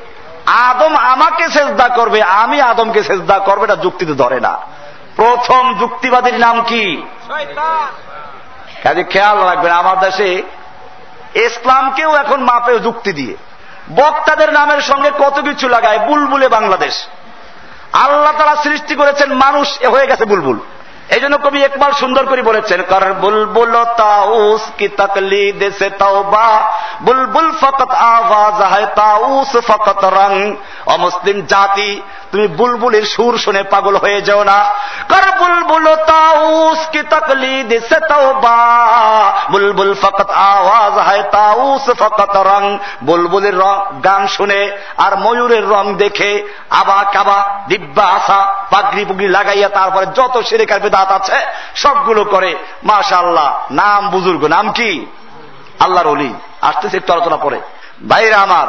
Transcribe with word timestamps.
আদম 0.46 0.96
আমাকে 0.96 1.48
সেজদা 1.48 1.88
করবে 1.88 2.22
আমি 2.22 2.60
আদমকে 2.60 3.02
সেজদা 3.02 3.38
করবে 3.38 3.64
এটা 3.64 3.76
যুক্তিতে 3.76 4.12
ধরে 4.12 4.40
না। 4.40 4.58
প্রথম 5.16 5.78
যুক্তিবাদীর 5.78 6.34
নাম 6.34 6.62
কি? 6.62 7.02
কাজে 8.82 9.04
খেয়াল 9.04 9.38
রাখবেন 9.38 9.72
আমার 9.72 10.00
দেশে 10.00 10.42
ইসলামকেও 11.44 12.14
এখন 12.14 12.40
মাপে 12.40 12.78
যুক্তি 12.78 13.12
দিয়ে। 13.12 13.34
বক্তাদের 13.96 14.52
নামের 14.52 14.80
সঙ্গে 14.80 15.10
কত 15.18 15.40
কিছু 15.40 15.68
লাগায় 15.68 15.98
বুলবুলে 15.98 16.48
বাংলাদেশ। 16.48 17.06
আল্লাহ 17.92 18.32
তারা 18.38 18.56
সৃষ্টি 18.56 18.94
করেছেন 18.94 19.34
মানুষ 19.34 19.86
হয়ে 19.86 20.06
গেছে 20.06 20.24
বুলবুল। 20.24 20.58
এই 21.08 21.20
জন্য 21.20 21.38
কবি 21.38 21.62
একবার 21.62 21.92
সুন্দর 21.92 22.26
করে 22.26 22.42
বলেছেন, 22.42 22.82
কর 22.82 23.12
বুলবুল 23.12 23.84
তাউস 23.96 24.62
কি 24.78 24.88
দেশে 25.52 25.90
তাওবা 25.90 26.72
বুলবুল 27.02 27.50
ফকত 27.60 27.90
আওয়াজ, 27.90 28.56
হয় 28.72 28.86
তাউস 28.94 29.52
ফকত 29.66 30.02
রং। 30.04 30.32
অমুসলিম 30.86 31.38
জাতি, 31.40 31.90
তুমি 32.30 32.46
বুলবুলের 32.48 33.04
সুর 33.04 33.38
শুনে 33.38 33.62
পাগল 33.62 33.96
হয়ে 33.96 34.20
যাও 34.22 34.44
না। 34.44 34.58
কর 35.08 35.24
বুলবুল 35.38 35.86
তাউস 35.94 36.78
কি 36.92 37.02
তকলি 37.02 37.62
দেশে 37.62 37.98
তাওবা। 38.08 38.58
বুলবুল 39.50 39.94
ফকত 40.02 40.30
আওয়াজ, 40.30 40.94
হয় 41.06 41.22
তাউস 41.30 41.84
ফকত 41.98 42.36
রং। 42.36 42.78
বুলবুলের 43.02 43.56
গান 44.04 44.26
শুনে 44.26 44.60
আর 44.96 45.12
ময়ূরের 45.16 45.64
রং 45.68 45.94
দেখে 45.94 46.30
আবা 46.70 46.98
কাবা, 47.12 47.38
দিব্যা 47.68 48.04
আসা 48.04 48.40
পাগড়ি 48.70 49.04
পুগড়ি 49.04 49.28
লাগাইয়া 49.28 49.68
তারপরে 49.68 50.06
যত 50.06 50.34
সেরেকার 50.48 50.80
বেদাত 50.80 51.10
আছে, 51.12 51.36
সবগুলো 51.74 52.24
করে। 52.24 52.54
মাশা 52.84 53.16
আল্লাহ 53.16 53.48
নাম 53.70 54.10
বুজুর্গ, 54.10 54.44
নাম 54.44 54.70
কি? 54.70 55.06
আল্লাহর 55.80 56.06
অলি 56.06 56.34
আসতেছে 56.60 56.96
একটু 56.96 57.12
আলোচনা 57.12 57.36
পরে। 57.36 57.60
বাইরে 58.00 58.34
আমার 58.34 58.66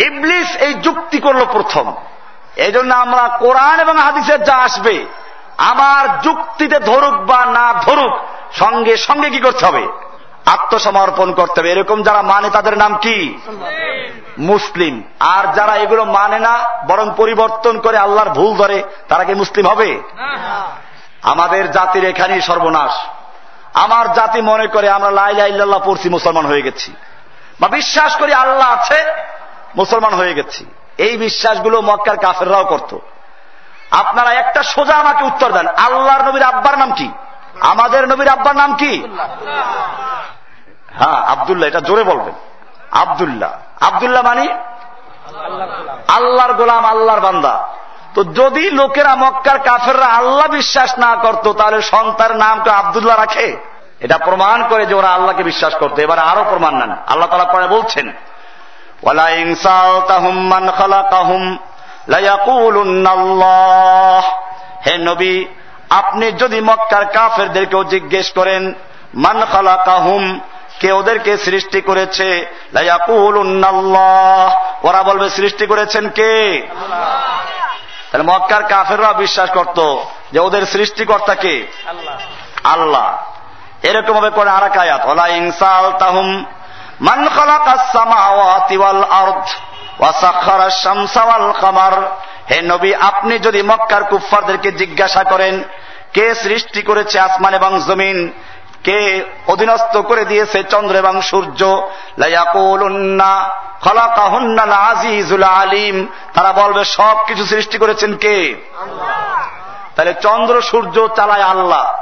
ইবলিস 0.00 0.56
এই 0.56 0.74
যুক্তি 0.74 1.18
করল 1.18 1.44
প্রথম। 1.52 1.94
এই 2.56 2.72
জন্য 2.72 2.94
আমরা 2.94 3.28
কোরআন 3.38 3.80
এবং 3.80 3.96
হাদিসের 3.98 4.44
যা 4.44 4.56
আসবে 4.56 5.06
আমার 5.58 6.20
যুক্তিতে 6.20 6.78
ধরুক 6.78 7.14
বা 7.14 7.46
না 7.46 7.74
ধরুক 7.82 8.12
সঙ্গে 8.52 8.96
সঙ্গে 8.96 9.30
কি 9.30 9.38
করতে 9.38 9.66
হবে? 9.66 9.88
আত্মসমর্পণ 10.46 11.32
করতে 11.32 11.60
হবে। 11.60 11.72
এরকম 11.72 12.02
যারা 12.02 12.22
মানে 12.22 12.50
তাদের 12.50 12.78
নাম 12.78 12.96
কি? 12.96 13.38
মুসলিম। 14.38 15.02
আর 15.20 15.52
যারা 15.52 15.76
এগুলো 15.76 16.04
মানে 16.04 16.38
না 16.38 16.64
বরং 16.88 17.10
পরিবর্তন 17.16 17.78
করে 17.78 17.98
আল্লাহর 17.98 18.30
ভুল 18.30 18.56
ধরে 18.56 18.84
তারা 19.08 19.24
কি 19.24 19.34
মুসলিম 19.34 19.66
হবে? 19.66 20.02
আমাদের 21.22 21.70
জাতির 21.70 22.04
এখানেই 22.04 22.40
সর্বনাশ। 22.40 22.92
আমার 23.74 24.12
জাতি 24.12 24.40
মনে 24.42 24.66
করে 24.66 24.90
আমরা 24.90 25.10
লাইলা 25.10 25.46
ইল্লাল্লাহ 25.46 25.80
পড়ছি, 25.84 26.08
মুসলমান 26.08 26.46
হয়ে 26.46 26.62
গেছি। 26.62 26.92
বা 27.60 27.68
বিশ্বাস 27.68 28.16
করি 28.16 28.34
আল্লাহ 28.34 28.72
আছে, 28.72 29.04
মুসলমান 29.76 30.14
হয়ে 30.14 30.34
গেছি। 30.34 30.66
এই 30.98 31.16
বিশ্বাসগুলো 31.16 31.80
মক্কার 31.80 32.16
কাফেররাও 32.16 32.64
করত। 32.64 32.98
আপনারা 33.90 34.32
একটা 34.32 34.62
সোজা 34.62 34.94
আমাকে 34.94 35.24
উত্তর 35.24 35.52
দেন। 35.52 35.68
আল্লাহর 35.68 36.22
নবীর 36.22 36.42
আব্বার 36.42 36.78
নাম 36.78 36.92
কি? 36.92 37.10
আমাদের 37.60 38.08
নবীর 38.08 38.28
আব্বার 38.28 38.56
নাম 38.56 38.76
কি? 38.76 39.08
হ্যাঁ 40.98 41.22
আবদুল্লাহ, 41.22 41.68
এটা 41.68 41.80
জোরে 41.80 42.04
বলবেন। 42.04 42.34
আবদুল্লাহ। 42.90 43.50
আবদুল্লাহ 43.80 44.22
মানি? 44.22 44.48
আল্লাহর 46.08 46.52
গোলাম, 46.52 46.84
আল্লাহর 46.84 47.20
বান্দা। 47.20 47.68
তো 48.14 48.24
যদি 48.24 48.64
লোকেরা 48.70 49.14
মক্কার 49.14 49.58
কাফেররা 49.58 50.06
আল্লাহ 50.06 50.46
বিশ্বাস 50.48 50.90
না 50.98 51.10
করত, 51.16 51.52
তাহলে 51.52 51.78
সন্তানের 51.82 52.36
নাম 52.36 52.56
তো 52.64 52.70
আবদুল্লাহ 52.70 53.16
রাখে? 53.18 53.56
এটা 54.00 54.16
প্রমাণ 54.18 54.58
করে 54.68 54.86
যে 54.86 54.94
ওরা 54.94 55.10
আল্লাহকে 55.10 55.42
বিশ্বাস 55.42 55.74
করতো। 55.74 55.98
এবার 56.02 56.18
আরও 56.18 56.44
প্রমাণ 56.44 56.74
নেন। 56.74 56.92
আল্লাহ 57.06 57.28
তালা 57.28 57.44
পরে 57.44 57.66
বলছেন 57.66 58.06
হে 64.86 64.94
নবী, 64.98 65.44
আপনি 65.90 66.26
যদি 66.32 66.60
মক্কার 66.60 67.04
কাফেরদেরকেও 67.04 67.82
জিজ্ঞেস 67.84 68.26
করেন, 68.30 68.62
মান 69.14 69.38
খালা 69.52 69.76
কাহুম 69.84 70.40
কে 70.80 70.92
ওদেরকে 70.92 71.32
সৃষ্টি 71.38 71.80
করেছে? 71.80 72.28
ওরা 74.82 75.02
বলবে, 75.02 75.26
সৃষ্টি 75.30 75.66
করেছেন 75.66 76.08
কে? 76.08 76.32
তাহলে 78.14 78.32
মক্কার 78.32 78.62
কাফেররা 78.62 79.12
বিশ্বাস 79.12 79.50
করত 79.50 79.96
যে 80.32 80.38
ওদের 80.38 80.66
সৃষ্টিকর্তা 80.66 81.34
কে? 81.34 81.66
আল্লাহ। 82.64 83.18
এরকম 83.82 84.14
ভাবে 84.14 84.30
করে 84.30 84.50
আর 84.50 84.78
আয়াত 84.78 85.06
ওলা 85.06 85.28
ইনসাল 85.28 85.92
তাহুম 85.98 86.44
মান 87.00 87.28
খালাকাস-সামাওয়াতি 87.28 88.76
ওয়াল 88.76 89.04
আরদ 89.04 89.42
ওয়া 90.00 90.12
সাখারাশ 90.12 90.82
শামসা 90.82 91.24
ওয়াল 91.24 91.52
কামার। 91.60 91.92
হে 92.50 92.62
নবী 92.62 92.94
আপনি 92.94 93.38
যদি 93.38 93.62
মক্কার 93.62 94.04
কুফফারদেরকে 94.04 94.72
জিজ্ঞাসা 94.72 95.24
করেন 95.24 95.62
কে 96.12 96.34
সৃষ্টি 96.34 96.82
করেছে 96.82 97.20
আসমান 97.20 97.54
এবং 97.54 97.80
জমিন 97.86 98.32
কে 98.84 99.24
অধীনস্থ 99.46 99.96
করে 99.96 100.24
দিয়েছে 100.24 100.64
চন্দ্র 100.64 100.96
এবং 100.96 101.20
সূর্য 101.20 101.90
আজিজুল 104.72 105.42
আলিম। 105.42 106.06
তারা 106.34 106.52
বলবে 106.52 106.84
সব 106.84 107.16
কিছু 107.26 107.46
সৃষ্টি 107.46 107.78
করেছেন 107.78 108.16
কে? 108.16 108.54
তাহলে 109.96 110.14
চন্দ্র 110.14 110.62
সূর্য 110.62 111.08
চালায় 111.16 111.42
আল্লাহ 111.42 111.92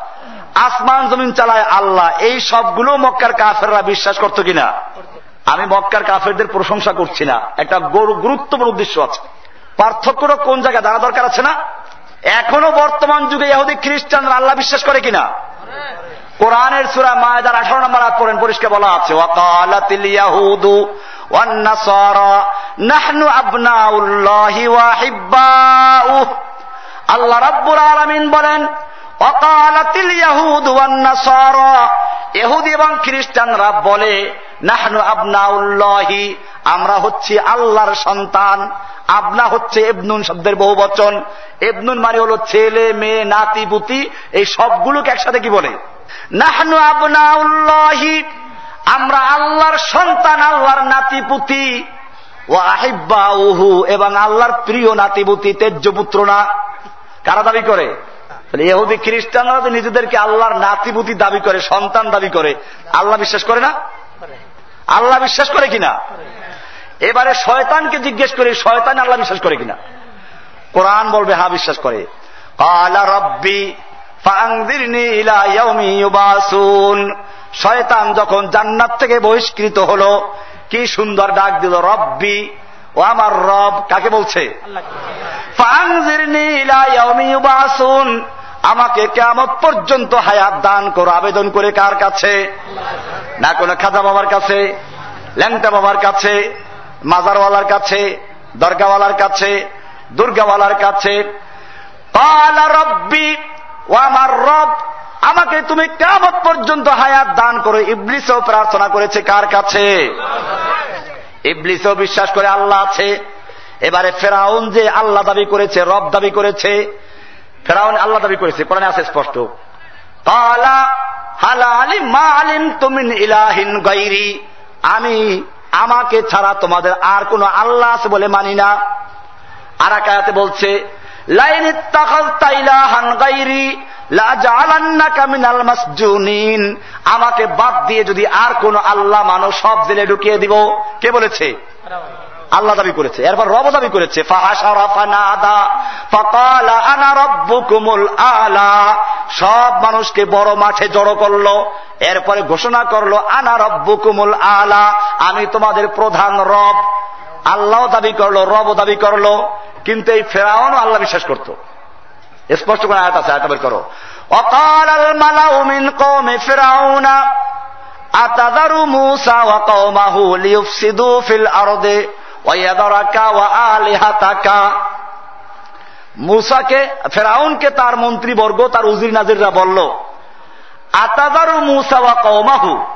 আসমান 0.55 1.09
জমিন 1.09 1.33
চালায় 1.33 1.63
আল্লাহ। 1.63 2.11
এই 2.19 2.41
সবগুলো 2.41 2.97
মক্কার 2.97 3.33
কাফেররা 3.33 3.83
বিশ্বাস 3.83 4.19
করত 4.19 4.43
কিনা? 4.43 4.73
আমি 5.47 5.67
মক্কার 5.67 6.05
কাফেরদের 6.05 6.47
প্রশংসা 6.47 6.93
করছি 6.93 7.25
না। 7.25 7.41
একটা 7.59 7.79
গুরুত্বপূর্ণ 7.79 8.71
উদ্দেশ্য 8.71 9.01
আছে। 9.01 9.21
পার্থক্যটা 9.77 10.37
কোন 10.37 10.63
জায়গায় 10.63 10.83
দাঁড়া 10.83 10.99
দরকার 10.99 11.25
আছে 11.25 11.43
না? 11.43 11.55
এখনও 12.23 12.71
বর্তমান 12.71 13.29
যুগে 13.29 13.49
ইহুদি 13.49 13.75
খ্রিস্টানরা 13.75 14.35
আল্লাহ 14.35 14.55
বিশ্বাস 14.55 14.85
করে 14.85 15.01
কিনা? 15.01 15.31
কোরআনের 16.39 16.85
সুরা 16.85 17.15
মায়দার 17.15 17.55
আঠারো 17.55 17.81
নম্বর 17.81 18.01
আগ 18.01 18.23
পড়েন 18.23 18.41
পরিষ্কার 18.41 18.71
বলা 18.71 18.87
আছে 18.87 19.15
ওয়াকালাতিল 19.15 20.05
ইয়াহুদু 20.05 20.95
ওয়ান্নাসারা, 21.33 22.53
নাহনু 22.79 23.29
আবনাউল্লাহি 23.29 24.69
ওয়া 24.69 24.95
হিব্বাউহ 24.95 26.25
আল্লাহ 27.09 27.39
রাব্বুল 27.39 27.79
আলামিন 27.79 28.31
বলেন, 28.31 28.67
ওয়াকালাতিল 29.21 30.11
ইয়াহুদ 30.11 30.69
ওয়ান্নাসারা। 30.69 31.89
ইহুদি 32.35 32.71
এবং 32.71 32.97
খ্রিস্টানরা 33.03 33.71
বলে, 33.73 34.35
নাহনু 34.63 35.01
আবনাউল্লাহি, 35.01 36.35
আমরা 36.65 36.93
হচ্ছি 36.93 37.39
আল্লাহর 37.39 37.95
সন্তান। 37.95 38.71
আবনা 39.09 39.45
হচ্ছে 39.45 39.81
এবনুন 39.81 40.23
শব্দের 40.23 40.57
বহু 40.57 40.75
বচন। 40.75 41.25
এবনুন 41.61 41.99
মানে 41.99 42.19
হলো 42.19 42.37
ছেলে, 42.37 42.93
মেয়ে, 42.93 43.25
নাতি, 43.25 43.67
পুতি, 43.71 44.11
এই 44.33 44.45
সবগুলোকে 44.45 45.11
একসাথে 45.11 45.41
কি 45.41 45.51
বলে? 45.51 45.79
নাহনু 46.33 46.77
আবনাউল্লাহি 46.77 48.23
আমরা 48.85 49.19
আল্লাহর 49.19 49.79
সন্তান, 49.79 50.41
আল্লাহর 50.41 50.83
নাতিপুতি। 50.83 51.85
ও 52.49 52.57
আহিব্বা 52.57 53.29
উহু 53.29 53.85
এবং 53.85 54.17
আল্লাহর 54.17 54.53
প্রিয় 54.53 54.95
নাতিপুতি 54.95 55.53
তেজ্য 55.53 55.93
পুত্র 55.93 56.25
না। 56.25 56.47
কারা 57.25 57.43
দাবি 57.43 57.63
করে? 57.63 57.97
এহুদি 58.59 58.97
খ্রিস্টানরা 58.97 59.71
নিজেদেরকে 59.71 60.19
আল্লাহর 60.19 60.55
নাতিপুতি 60.55 61.15
দাবি 61.15 61.41
করে, 61.41 61.61
সন্তান 61.61 62.11
দাবি 62.11 62.29
করে। 62.29 62.55
আল্লাহ 62.93 63.19
বিশ্বাস 63.19 63.45
করে 63.45 63.61
না? 63.61 63.73
আল্লাহ 64.87 65.19
বিশ্বাস 65.19 65.51
করে 65.51 65.69
কিনা? 65.69 66.01
এবারে 67.01 67.35
শয়তানকে 67.35 67.99
জিজ্ঞেস 67.99 68.35
করি, 68.35 68.55
শয়তান 68.55 68.99
আল্লাহ 68.99 69.19
বিশ্বাস 69.19 69.41
করে 69.41 69.57
কিনা? 69.57 69.77
কোরআন 70.73 71.11
বলবে 71.11 71.35
হা 71.35 71.49
বিশ্বাস 71.49 71.79
করে। 71.79 72.07
কালা 72.59 73.19
রব্বি 73.19 73.75
শয়তান 77.53 78.15
যখন 78.15 78.49
জান্নাত 78.49 78.99
থেকে 78.99 79.21
বহিষ্কৃত 79.21 79.79
হলো, 79.79 80.35
কি 80.71 80.87
সুন্দর 80.87 81.33
ডাক 81.33 81.61
দিল, 81.61 81.75
রব্বি, 81.75 82.51
ও 82.97 83.01
আমার 83.01 83.33
রব, 83.33 83.83
কাকে 83.89 84.11
বলছে? 84.11 84.61
আমাকে 88.63 89.07
কেমন 89.07 89.47
পর্যন্ত 89.63 90.15
হায়াত 90.15 90.55
দান 90.55 90.91
করো, 90.91 91.11
আবেদন 91.11 91.51
করে 91.51 91.73
কার 91.73 91.95
কাছে? 91.95 92.53
না 93.41 93.53
কোনো 93.53 93.75
খাজা 93.83 94.03
বাবার 94.03 94.27
কাছে, 94.27 94.77
ল্যাংটা 95.37 95.71
বাবার 95.71 95.97
কাছে, 95.97 96.55
মাজারওয়ালার 97.05 97.65
কাছে, 97.65 98.19
দরগাওয়ালার 98.57 99.15
কাছে, 99.15 99.69
দুর্গাওয়ালার 100.13 100.75
কাছে। 100.75 101.25
রব্বি 102.69 103.37
ও 103.89 103.95
আমার 103.95 104.41
রব, 104.41 104.69
আমাকে 105.21 105.63
তুমি 105.63 105.89
কেমন 105.89 106.41
পর্যন্ত 106.45 106.89
হায়াত 106.89 107.29
দান 107.29 107.63
করো। 107.63 107.79
ইবলিসও 107.79 108.41
প্রার্থনা 108.41 108.89
করেছে 108.89 109.23
কার 109.23 109.47
কাছে? 109.47 110.15
ইবলিসও 111.45 111.95
বিশ্বাস 111.95 112.31
করে 112.31 112.47
আল্লাহ 112.47 112.83
আছে। 112.83 113.25
এবারে 113.81 114.13
ফেরাউন 114.13 114.71
যে 114.71 114.89
আল্লাহ 114.89 115.23
দাবি 115.23 115.45
করেছে, 115.45 115.81
রব 115.81 116.11
দাবি 116.11 116.31
করেছে, 116.31 116.99
ফেরাউন 117.67 117.97
আল্লাহ 117.97 118.21
দাবি 118.21 118.37
করেছে। 118.37 118.65
কোরআনে 118.65 118.87
আছে 118.87 119.05
স্পষ্ট। 119.05 119.39
তালা 120.25 120.95
হালা 121.39 121.67
আলিম 121.67 122.11
মা 122.11 122.31
আলিম 122.31 122.73
তুমিন 122.81 123.13
ইলাহিন 123.13 123.81
গাইরি 123.81 124.47
আমি 124.83 125.43
আমাকে 125.73 126.23
ছাড়া 126.23 126.55
তোমাদের 126.55 126.93
আর 127.01 127.25
কোন 127.25 127.43
আল্লাহ 127.43 127.95
আছে 127.95 128.09
বলে 128.09 128.29
মানি 128.29 128.55
না। 128.55 128.77
আর 129.79 130.33
বলছে 130.33 130.89
লাইন 131.29 131.73
আমাকে 137.05 137.47
বাদ 137.47 137.87
দিয়ে 137.87 138.05
যদি 138.05 138.27
আর 138.27 138.55
কোন 138.61 138.77
আল্লাহ 138.77 139.23
মানুষ 139.23 139.63
সব 139.63 139.89
জেলে 139.89 140.07
ঢুকিয়ে 140.07 140.39
দিব, 140.39 140.83
কে 141.01 141.11
বলেছে? 141.11 141.55
আল্লাহ 142.51 142.77
দাবি 142.77 142.93
করেছে। 142.93 143.23
এরপর 143.23 143.49
রব 143.49 143.71
দাবি 143.71 143.89
করেছে। 143.89 144.23
সব 149.31 149.73
মানুষকে 149.83 150.25
বড় 150.25 150.55
মাঠে 150.55 150.89
জড়ো 150.89 151.15
করল। 151.15 151.65
এরপরে 152.01 152.43
ঘোষণা 152.43 152.85
করল, 152.85 153.17
আনা 153.17 153.59
রব্বু 153.59 153.97
কুমুল 153.97 154.35
আলা। 154.35 154.93
আমি 155.19 155.47
তোমাদের 155.47 155.89
প্রধান 155.89 156.41
রব। 156.41 156.85
আল্লাহ 157.45 157.87
দাবি 157.87 158.13
করল 158.13 158.45
রব 158.45 158.75
দাবি 158.75 158.97
করল। 158.97 159.43
কিন্তু 159.85 160.13
এই 160.13 160.23
ফেরাউনও 160.23 160.77
আল্লাহ 160.77 161.01
বিশ্বাস 161.01 161.25
করত। 161.25 161.53
স্পষ্ট 162.57 162.87
করে 162.87 162.99
আয়াত 162.99 163.17
আছে 163.17 163.31
আয়াত 163.33 163.47
বের 163.47 163.59
করো। 163.59 163.81
অকাল 164.31 165.17
মালাউ 165.19 165.65
মিন 165.65 165.91
কওমে 165.91 166.39
ফিরাউনা 166.39 167.15
আতাদারু 168.13 168.87
মূসা 168.87 169.43
ওয়া 169.43 169.59
কওমাহু 169.59 170.37
লিয়ুফসিদু 170.37 171.23
ফিল 171.27 171.47
আরদে 171.47 172.07
মুসাকে 176.17 176.89
ফেরাউনকে 177.13 177.71
তার 177.71 177.97
মন্ত্রীবর্গ, 177.97 178.69
তার 178.69 178.85
উজির 178.87 179.13
নাজিররা 179.13 179.51
বলল, 179.51 179.79
আতাদারু 180.93 181.61
মুসা 181.61 181.99
ওয়া 181.99 182.15
কৌমাহু 182.23 182.87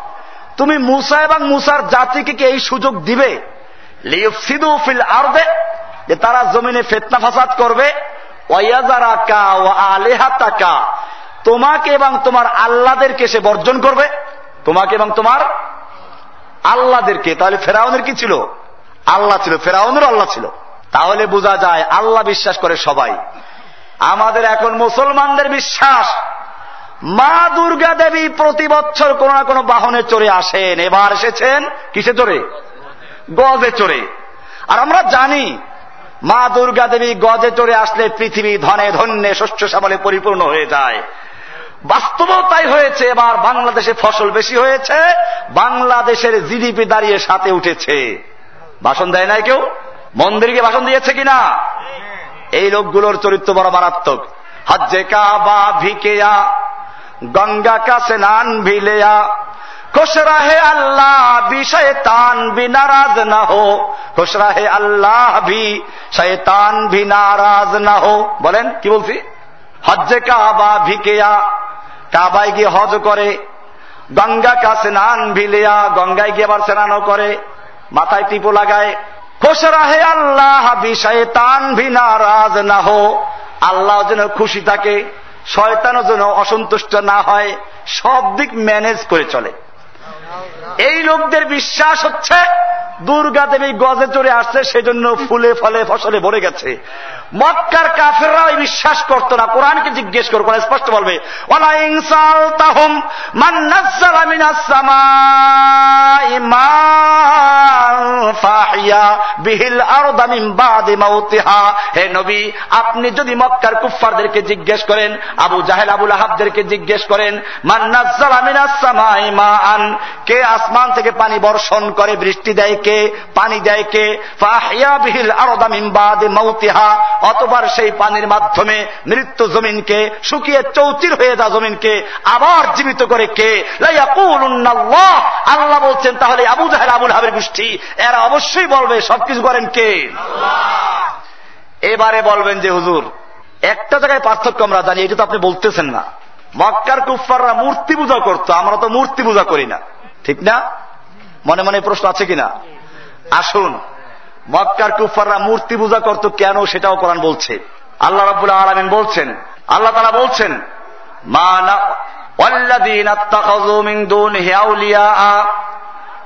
তুমি 0.57 0.79
মুসা 0.79 1.17
এবং 1.21 1.41
মুসার 1.49 1.89
জাতিকে 1.89 2.33
কি 2.33 2.45
এই 2.45 2.59
সুযোগ 2.61 3.05
দিবে? 3.05 3.41
লিউফসিদু 4.05 4.79
ফিল 4.85 5.01
আরদে 5.01 5.45
যে 6.09 6.17
তারা 6.17 6.45
জমিনে 6.53 6.83
ফেতনা 6.83 7.19
ফাসাদ 7.19 7.63
করবে 7.63 7.93
তোমাকে 11.45 11.91
এবং 11.91 12.19
তোমার 12.25 12.47
আল্লাদেরকে 12.47 13.29
সে 13.29 13.41
বর্জন 13.41 13.81
করবে। 13.81 14.09
তোমাকে 14.65 14.95
এবং 14.95 15.11
তোমার 15.11 15.41
আল্লাদেরকে। 16.65 17.35
তাহলে 17.35 17.57
ফেরাউনের 17.57 18.03
কি 18.03 18.15
ছিল? 18.15 18.47
আল্লাহ 19.07 19.39
ছিল, 19.45 19.59
ফেরাউনের 19.59 20.05
আল্লাহ 20.05 20.27
ছিল। 20.31 20.49
তাহলে 20.93 21.27
বোঝা 21.27 21.57
যায়, 21.57 21.83
আল্লাহ 21.83 22.23
বিশ্বাস 22.23 22.59
করে 22.59 22.77
সবাই। 22.77 23.15
আমাদের 23.99 24.45
এখন 24.45 24.77
মুসলমানদের 24.77 25.49
বিশ্বাস, 25.49 26.15
মা 27.03 27.49
দুর্গা 27.49 27.95
দেবী 27.95 28.29
প্রতি 28.29 28.69
বছর 28.69 29.15
কোন 29.15 29.33
না 29.33 29.43
কোনো 29.43 29.63
বাহনে 29.63 30.03
চড়ে 30.03 30.31
আসেন। 30.31 30.81
এবার 30.81 31.13
এসেছেন 31.13 31.69
কিসে 31.93 32.15
চড়ে? 32.15 32.63
গজে 33.35 33.71
চড়ে। 33.71 34.07
আর 34.69 34.79
আমরা 34.79 35.03
জানি 35.03 35.59
মা 36.23 36.49
দুর্গা 36.49 36.87
দেবী 36.87 37.15
গজে 37.15 37.51
চড়ে 37.51 37.75
আসলে 37.75 38.09
পৃথিবী 38.09 38.59
ধনে 38.59 38.93
ধন্যে 38.93 39.35
শস্য 39.35 39.69
সাবলে 39.69 39.97
পরিপূর্ণ 39.97 40.43
হয়ে 40.43 40.67
যায়। 40.67 41.03
বাস্তবও 41.85 42.49
তাই 42.51 42.67
হয়েছে, 42.67 43.07
এবার 43.07 43.37
বাংলাদেশে 43.37 43.93
ফসল 43.93 44.31
বেশি 44.31 44.57
হয়েছে, 44.57 44.99
বাংলাদেশের 45.51 46.49
জিডিপি 46.49 46.85
দাঁড়িয়ে 46.85 47.19
সাথে 47.19 47.53
উঠেছে। 47.53 48.23
ভাষণ 48.83 49.11
দেয় 49.11 49.27
নাই 49.27 49.43
কেউ? 49.43 49.71
মন্দিরকে 50.17 50.63
ভাষণ 50.63 50.85
দিয়েছে 50.85 51.13
কিনা? 51.13 51.59
এই 52.53 52.71
লোকগুলোর 52.71 53.17
চরিত্র 53.17 53.55
বড় 53.55 53.71
মারাত্মক। 53.71 54.27
হজ্জে 54.67 55.05
কাবা 55.05 55.73
ভিকেয়া, 55.81 56.53
গঙ্গা 57.25 57.79
কাছে 57.79 58.19
নান 58.19 58.63
ভিলেয়া 58.63 59.37
খুশ 59.95 60.13
রাহে 60.31 60.59
আল্লাহ 60.73 61.49
বি 61.51 61.61
শয়তান 61.65 62.37
বি 62.57 62.65
নারাজ 62.69 63.17
না 63.33 63.43
হো 63.51 63.65
খুশ 64.17 64.33
রাহে 64.37 64.67
আল্লাহ 64.79 65.41
ভি 65.49 65.65
শয়তান 66.13 66.75
ভি 66.89 67.05
নারাজ 67.05 67.73
না 67.89 67.97
হো 68.03 68.15
বলেন 68.43 68.67
কি 68.83 68.89
বলছি 68.91 69.17
হজ্জে 69.87 70.19
কাবা 70.21 70.73
ভিকেয়া 70.87 71.33
কাবায় 72.13 72.53
গিয়ে 72.57 72.69
হজ 72.69 72.93
করে 73.09 73.29
গঙ্গা 74.19 74.55
কা 74.63 74.73
স্নান 74.83 75.21
ভিলেয়া 75.33 75.77
গঙ্গায় 75.89 76.33
গিয়ে 76.37 76.47
আবার 76.47 76.61
স্নানও 76.61 77.01
করে 77.01 77.29
মাথায় 77.93 78.25
টিপো 78.29 78.51
লাগায় 78.51 78.91
খুশ 79.43 79.61
রাহে 79.77 80.01
আল্লাহ 80.15 80.67
শয়তান 81.05 81.63
ভি 81.75 81.87
নারাজ 81.89 82.55
না 82.71 82.79
হো 82.81 83.01
আল্লাহ 83.61 83.99
যেন 84.09 84.29
খুশি 84.29 84.61
থাকে, 84.61 85.05
শয়তানও 85.47 86.03
যেন 86.03 86.23
অসন্তুষ্ট 86.43 86.93
না 86.95 87.19
হয়, 87.23 87.51
সব 87.87 88.23
দিক 88.37 88.51
ম্যানেজ 88.55 88.99
করে 89.07 89.25
চলে। 89.25 89.53
এই 90.79 91.03
লোকদের 91.03 91.47
বিশ্বাস 91.47 92.05
হচ্ছে 92.05 92.39
দুর্গা 93.03 93.47
দেবী 93.47 93.73
গজে 93.73 94.07
চড়ে 94.15 94.31
আসছে, 94.31 94.65
সেজন্য 94.65 95.17
ফুলে 95.29 95.55
ফলে 95.55 95.85
ফসলে 95.85 96.21
ভরে 96.21 96.41
গেছে। 96.41 96.79
মক্কার 97.35 97.89
কাফেররা 97.89 98.57
বিশ্বাস 98.57 99.03
করতো 99.03 99.37
না। 99.37 99.47
কোরআনকে 99.47 99.91
জিজ্ঞেস 99.91 100.31
করব 100.31 100.61
স্পষ্ট 100.61 100.91
বলবে 100.91 101.19
হে 111.97 112.09
নবী, 112.09 112.53
আপনি 112.71 113.11
যদি 113.11 113.35
মক্কার 113.35 113.75
কুফারদেরকে 113.75 114.43
জিজ্ঞেস 114.43 114.85
করেন, 114.85 115.17
আবু 115.37 115.63
জাহেল, 115.63 115.89
আবুল 115.89 116.11
আহাবদেরকে 116.11 116.65
জিজ্ঞেস 116.65 117.05
করেন 117.05 117.41
মান্নাজালামিনাসসামাইমান 117.65 119.99
কে 120.27 120.45
আসমান 120.45 120.93
থেকে 120.93 121.11
পানি 121.11 121.39
বর্ষণ 121.39 121.91
করে, 121.91 122.17
বৃষ্টি 122.17 122.55
দেয় 122.55 122.77
কে, 122.77 123.11
পানি 123.35 123.61
দেয় 123.61 123.83
কে? 123.83 124.23
ফাহিয়া 124.41 124.99
বিহিল 124.99 125.31
আরদামিমবাদে 125.31 126.29
মৌতিহা 126.29 127.16
অতবার 127.23 127.69
সেই 127.69 127.91
পানির 127.91 128.29
মাধ্যমে 128.29 128.87
মৃত্যু 129.07 129.49
জমিনকে, 129.49 130.11
শুকিয়ে 130.23 130.63
চৌচির 130.75 131.15
হয়ে 131.15 131.37
যা 131.37 131.49
জমিনকে 131.49 132.07
আবার 132.25 132.75
জীবিত 132.75 133.03
করে 133.03 133.27
কে? 133.27 133.65
আল্লাহ 135.47 135.89
বলছেন, 135.89 136.17
তাহলে 136.17 136.47
আবু 136.47 136.69
জাহেল 136.69 136.89
আবুল 136.89 137.11
হাবের 137.11 137.33
গোষ্ঠী, 137.33 137.79
এরা 137.97 138.19
অবশ্যই 138.19 138.67
বলবে, 138.67 139.01
সবকিছু 139.01 139.43
করেন 139.43 139.67
কে? 139.67 140.11
এবারে 141.83 142.23
বলবেন 142.23 142.61
যে, 142.61 142.71
হুজুর, 142.71 143.11
একটা 143.63 143.99
জায়গায় 143.99 144.21
পার্থক্য 144.21 144.65
আমরা 144.65 144.83
জানি, 144.83 145.03
এটা 145.03 145.15
তো 145.15 145.23
আপনি 145.23 145.39
বলতেছেন 145.39 145.87
না। 145.87 146.03
মক্কার 146.57 147.01
কুফাররা 147.01 147.53
মূর্তি 147.53 147.97
পূজা 147.97 148.19
করতো, 148.19 148.53
আমরা 148.53 148.77
তো 148.77 148.89
মূর্তি 148.89 149.23
পূজা 149.23 149.43
করি 149.43 149.67
না। 149.67 149.79
ঠিক 150.25 150.43
না? 150.43 150.71
মনে 151.47 151.63
মনে 151.63 151.81
প্রশ্ন 151.81 152.09
আছে 152.09 152.27
কিনা? 152.27 152.51
আসুন। 153.31 153.81
মক্কার 154.51 154.93
কুফাররা 154.93 155.39
মূর্তি 155.39 155.77
পূজা 155.77 155.99
করত, 155.99 156.29
কেন 156.29 156.67
সেটাও 156.67 156.97
কোরআন 156.97 157.21
বলছে। 157.21 157.59
আল্লাহ 158.01 158.27
রাবুল্লাহ 158.27 158.69
আলমিন 158.69 158.89
বলছেন, 158.89 159.35
আল্লাহ 159.69 159.93
তারা 159.93 160.11
বলছেন 160.11 160.61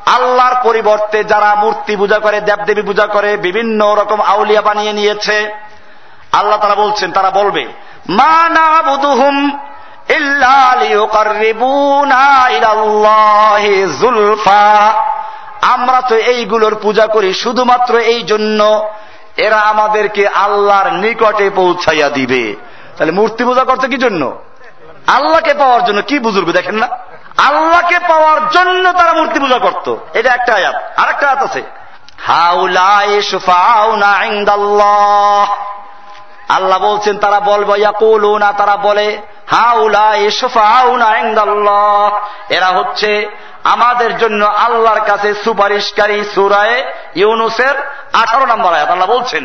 আল্লাহর 0.06 0.54
পরিবর্তে 0.62 1.24
যারা 1.24 1.54
মূর্তি 1.54 1.96
পূজা 1.96 2.18
করে, 2.18 2.40
দেবদেবী 2.40 2.82
পূজা 2.82 3.06
করে, 3.06 3.36
বিভিন্ন 3.36 3.94
রকম 3.94 4.20
আউলিয়া 4.20 4.62
বানিয়ে 4.62 4.92
নিয়েছে, 4.92 5.54
আল্লাহ 6.32 6.58
তারা 6.58 6.74
বলছেন, 6.74 7.12
তারা 7.12 7.30
বলবে, 7.30 7.66
মা 8.08 8.48
না 8.48 8.82
বুধুহুম 8.82 9.58
জুলফা। 14.00 14.92
আমরা 15.62 16.00
তো 16.00 16.16
এইগুলোর 16.16 16.74
পূজা 16.82 17.06
করি 17.06 17.34
শুধুমাত্র 17.34 17.98
এই 17.98 18.22
জন্য 18.22 18.88
এরা 19.36 19.56
আমাদেরকে 19.56 20.28
আল্লাহর 20.28 20.92
নিকটে 20.92 21.50
পৌঁছাইয়া 21.50 22.08
দিবে। 22.08 22.56
তাহলে 22.96 23.12
মূর্তি 23.12 23.44
পূজা 23.44 23.64
করতে 23.64 23.88
কি 23.88 23.96
জন্য? 23.96 24.38
আল্লাহকে 25.06 25.54
পাওয়ার 25.54 25.84
জন্য 25.84 26.02
কি 26.02 26.18
বুজুর্গ, 26.18 26.52
দেখেন 26.52 26.74
না? 26.74 26.88
আল্লাহকে 27.36 27.98
পাওয়ার 27.98 28.48
জন্য 28.48 28.92
তারা 28.92 29.12
মূর্তি 29.12 29.40
পূজা 29.40 29.58
করত। 29.58 29.96
এটা 30.14 30.30
একটা 30.30 30.54
আয়াত 30.54 30.74
আর 30.96 31.08
একটা 31.08 31.26
আয়াত 31.26 31.42
আছে। 31.42 31.62
আল্লাহ 36.48 36.78
বলছেন, 36.78 37.18
তারা 37.18 37.40
বলব 37.40 38.36
না 38.36 38.52
তারা 38.52 38.76
বলে 38.76 39.18
হাউলা 39.46 40.16
এরা 42.48 42.66
হচ্ছে 42.66 43.28
আমাদের 43.64 44.18
জন্য 44.18 44.44
আল্লাহর 44.44 45.00
কাছে 45.00 45.34
সুপারিশকারী 45.34 46.24
সুরায় 46.34 46.84
ইউনুসের 47.14 47.74
আঠারো 48.12 48.46
নম্বর 48.46 48.74
আয়াত। 48.74 48.88
আল্লাহ 48.88 49.08
বলছেন 49.08 49.44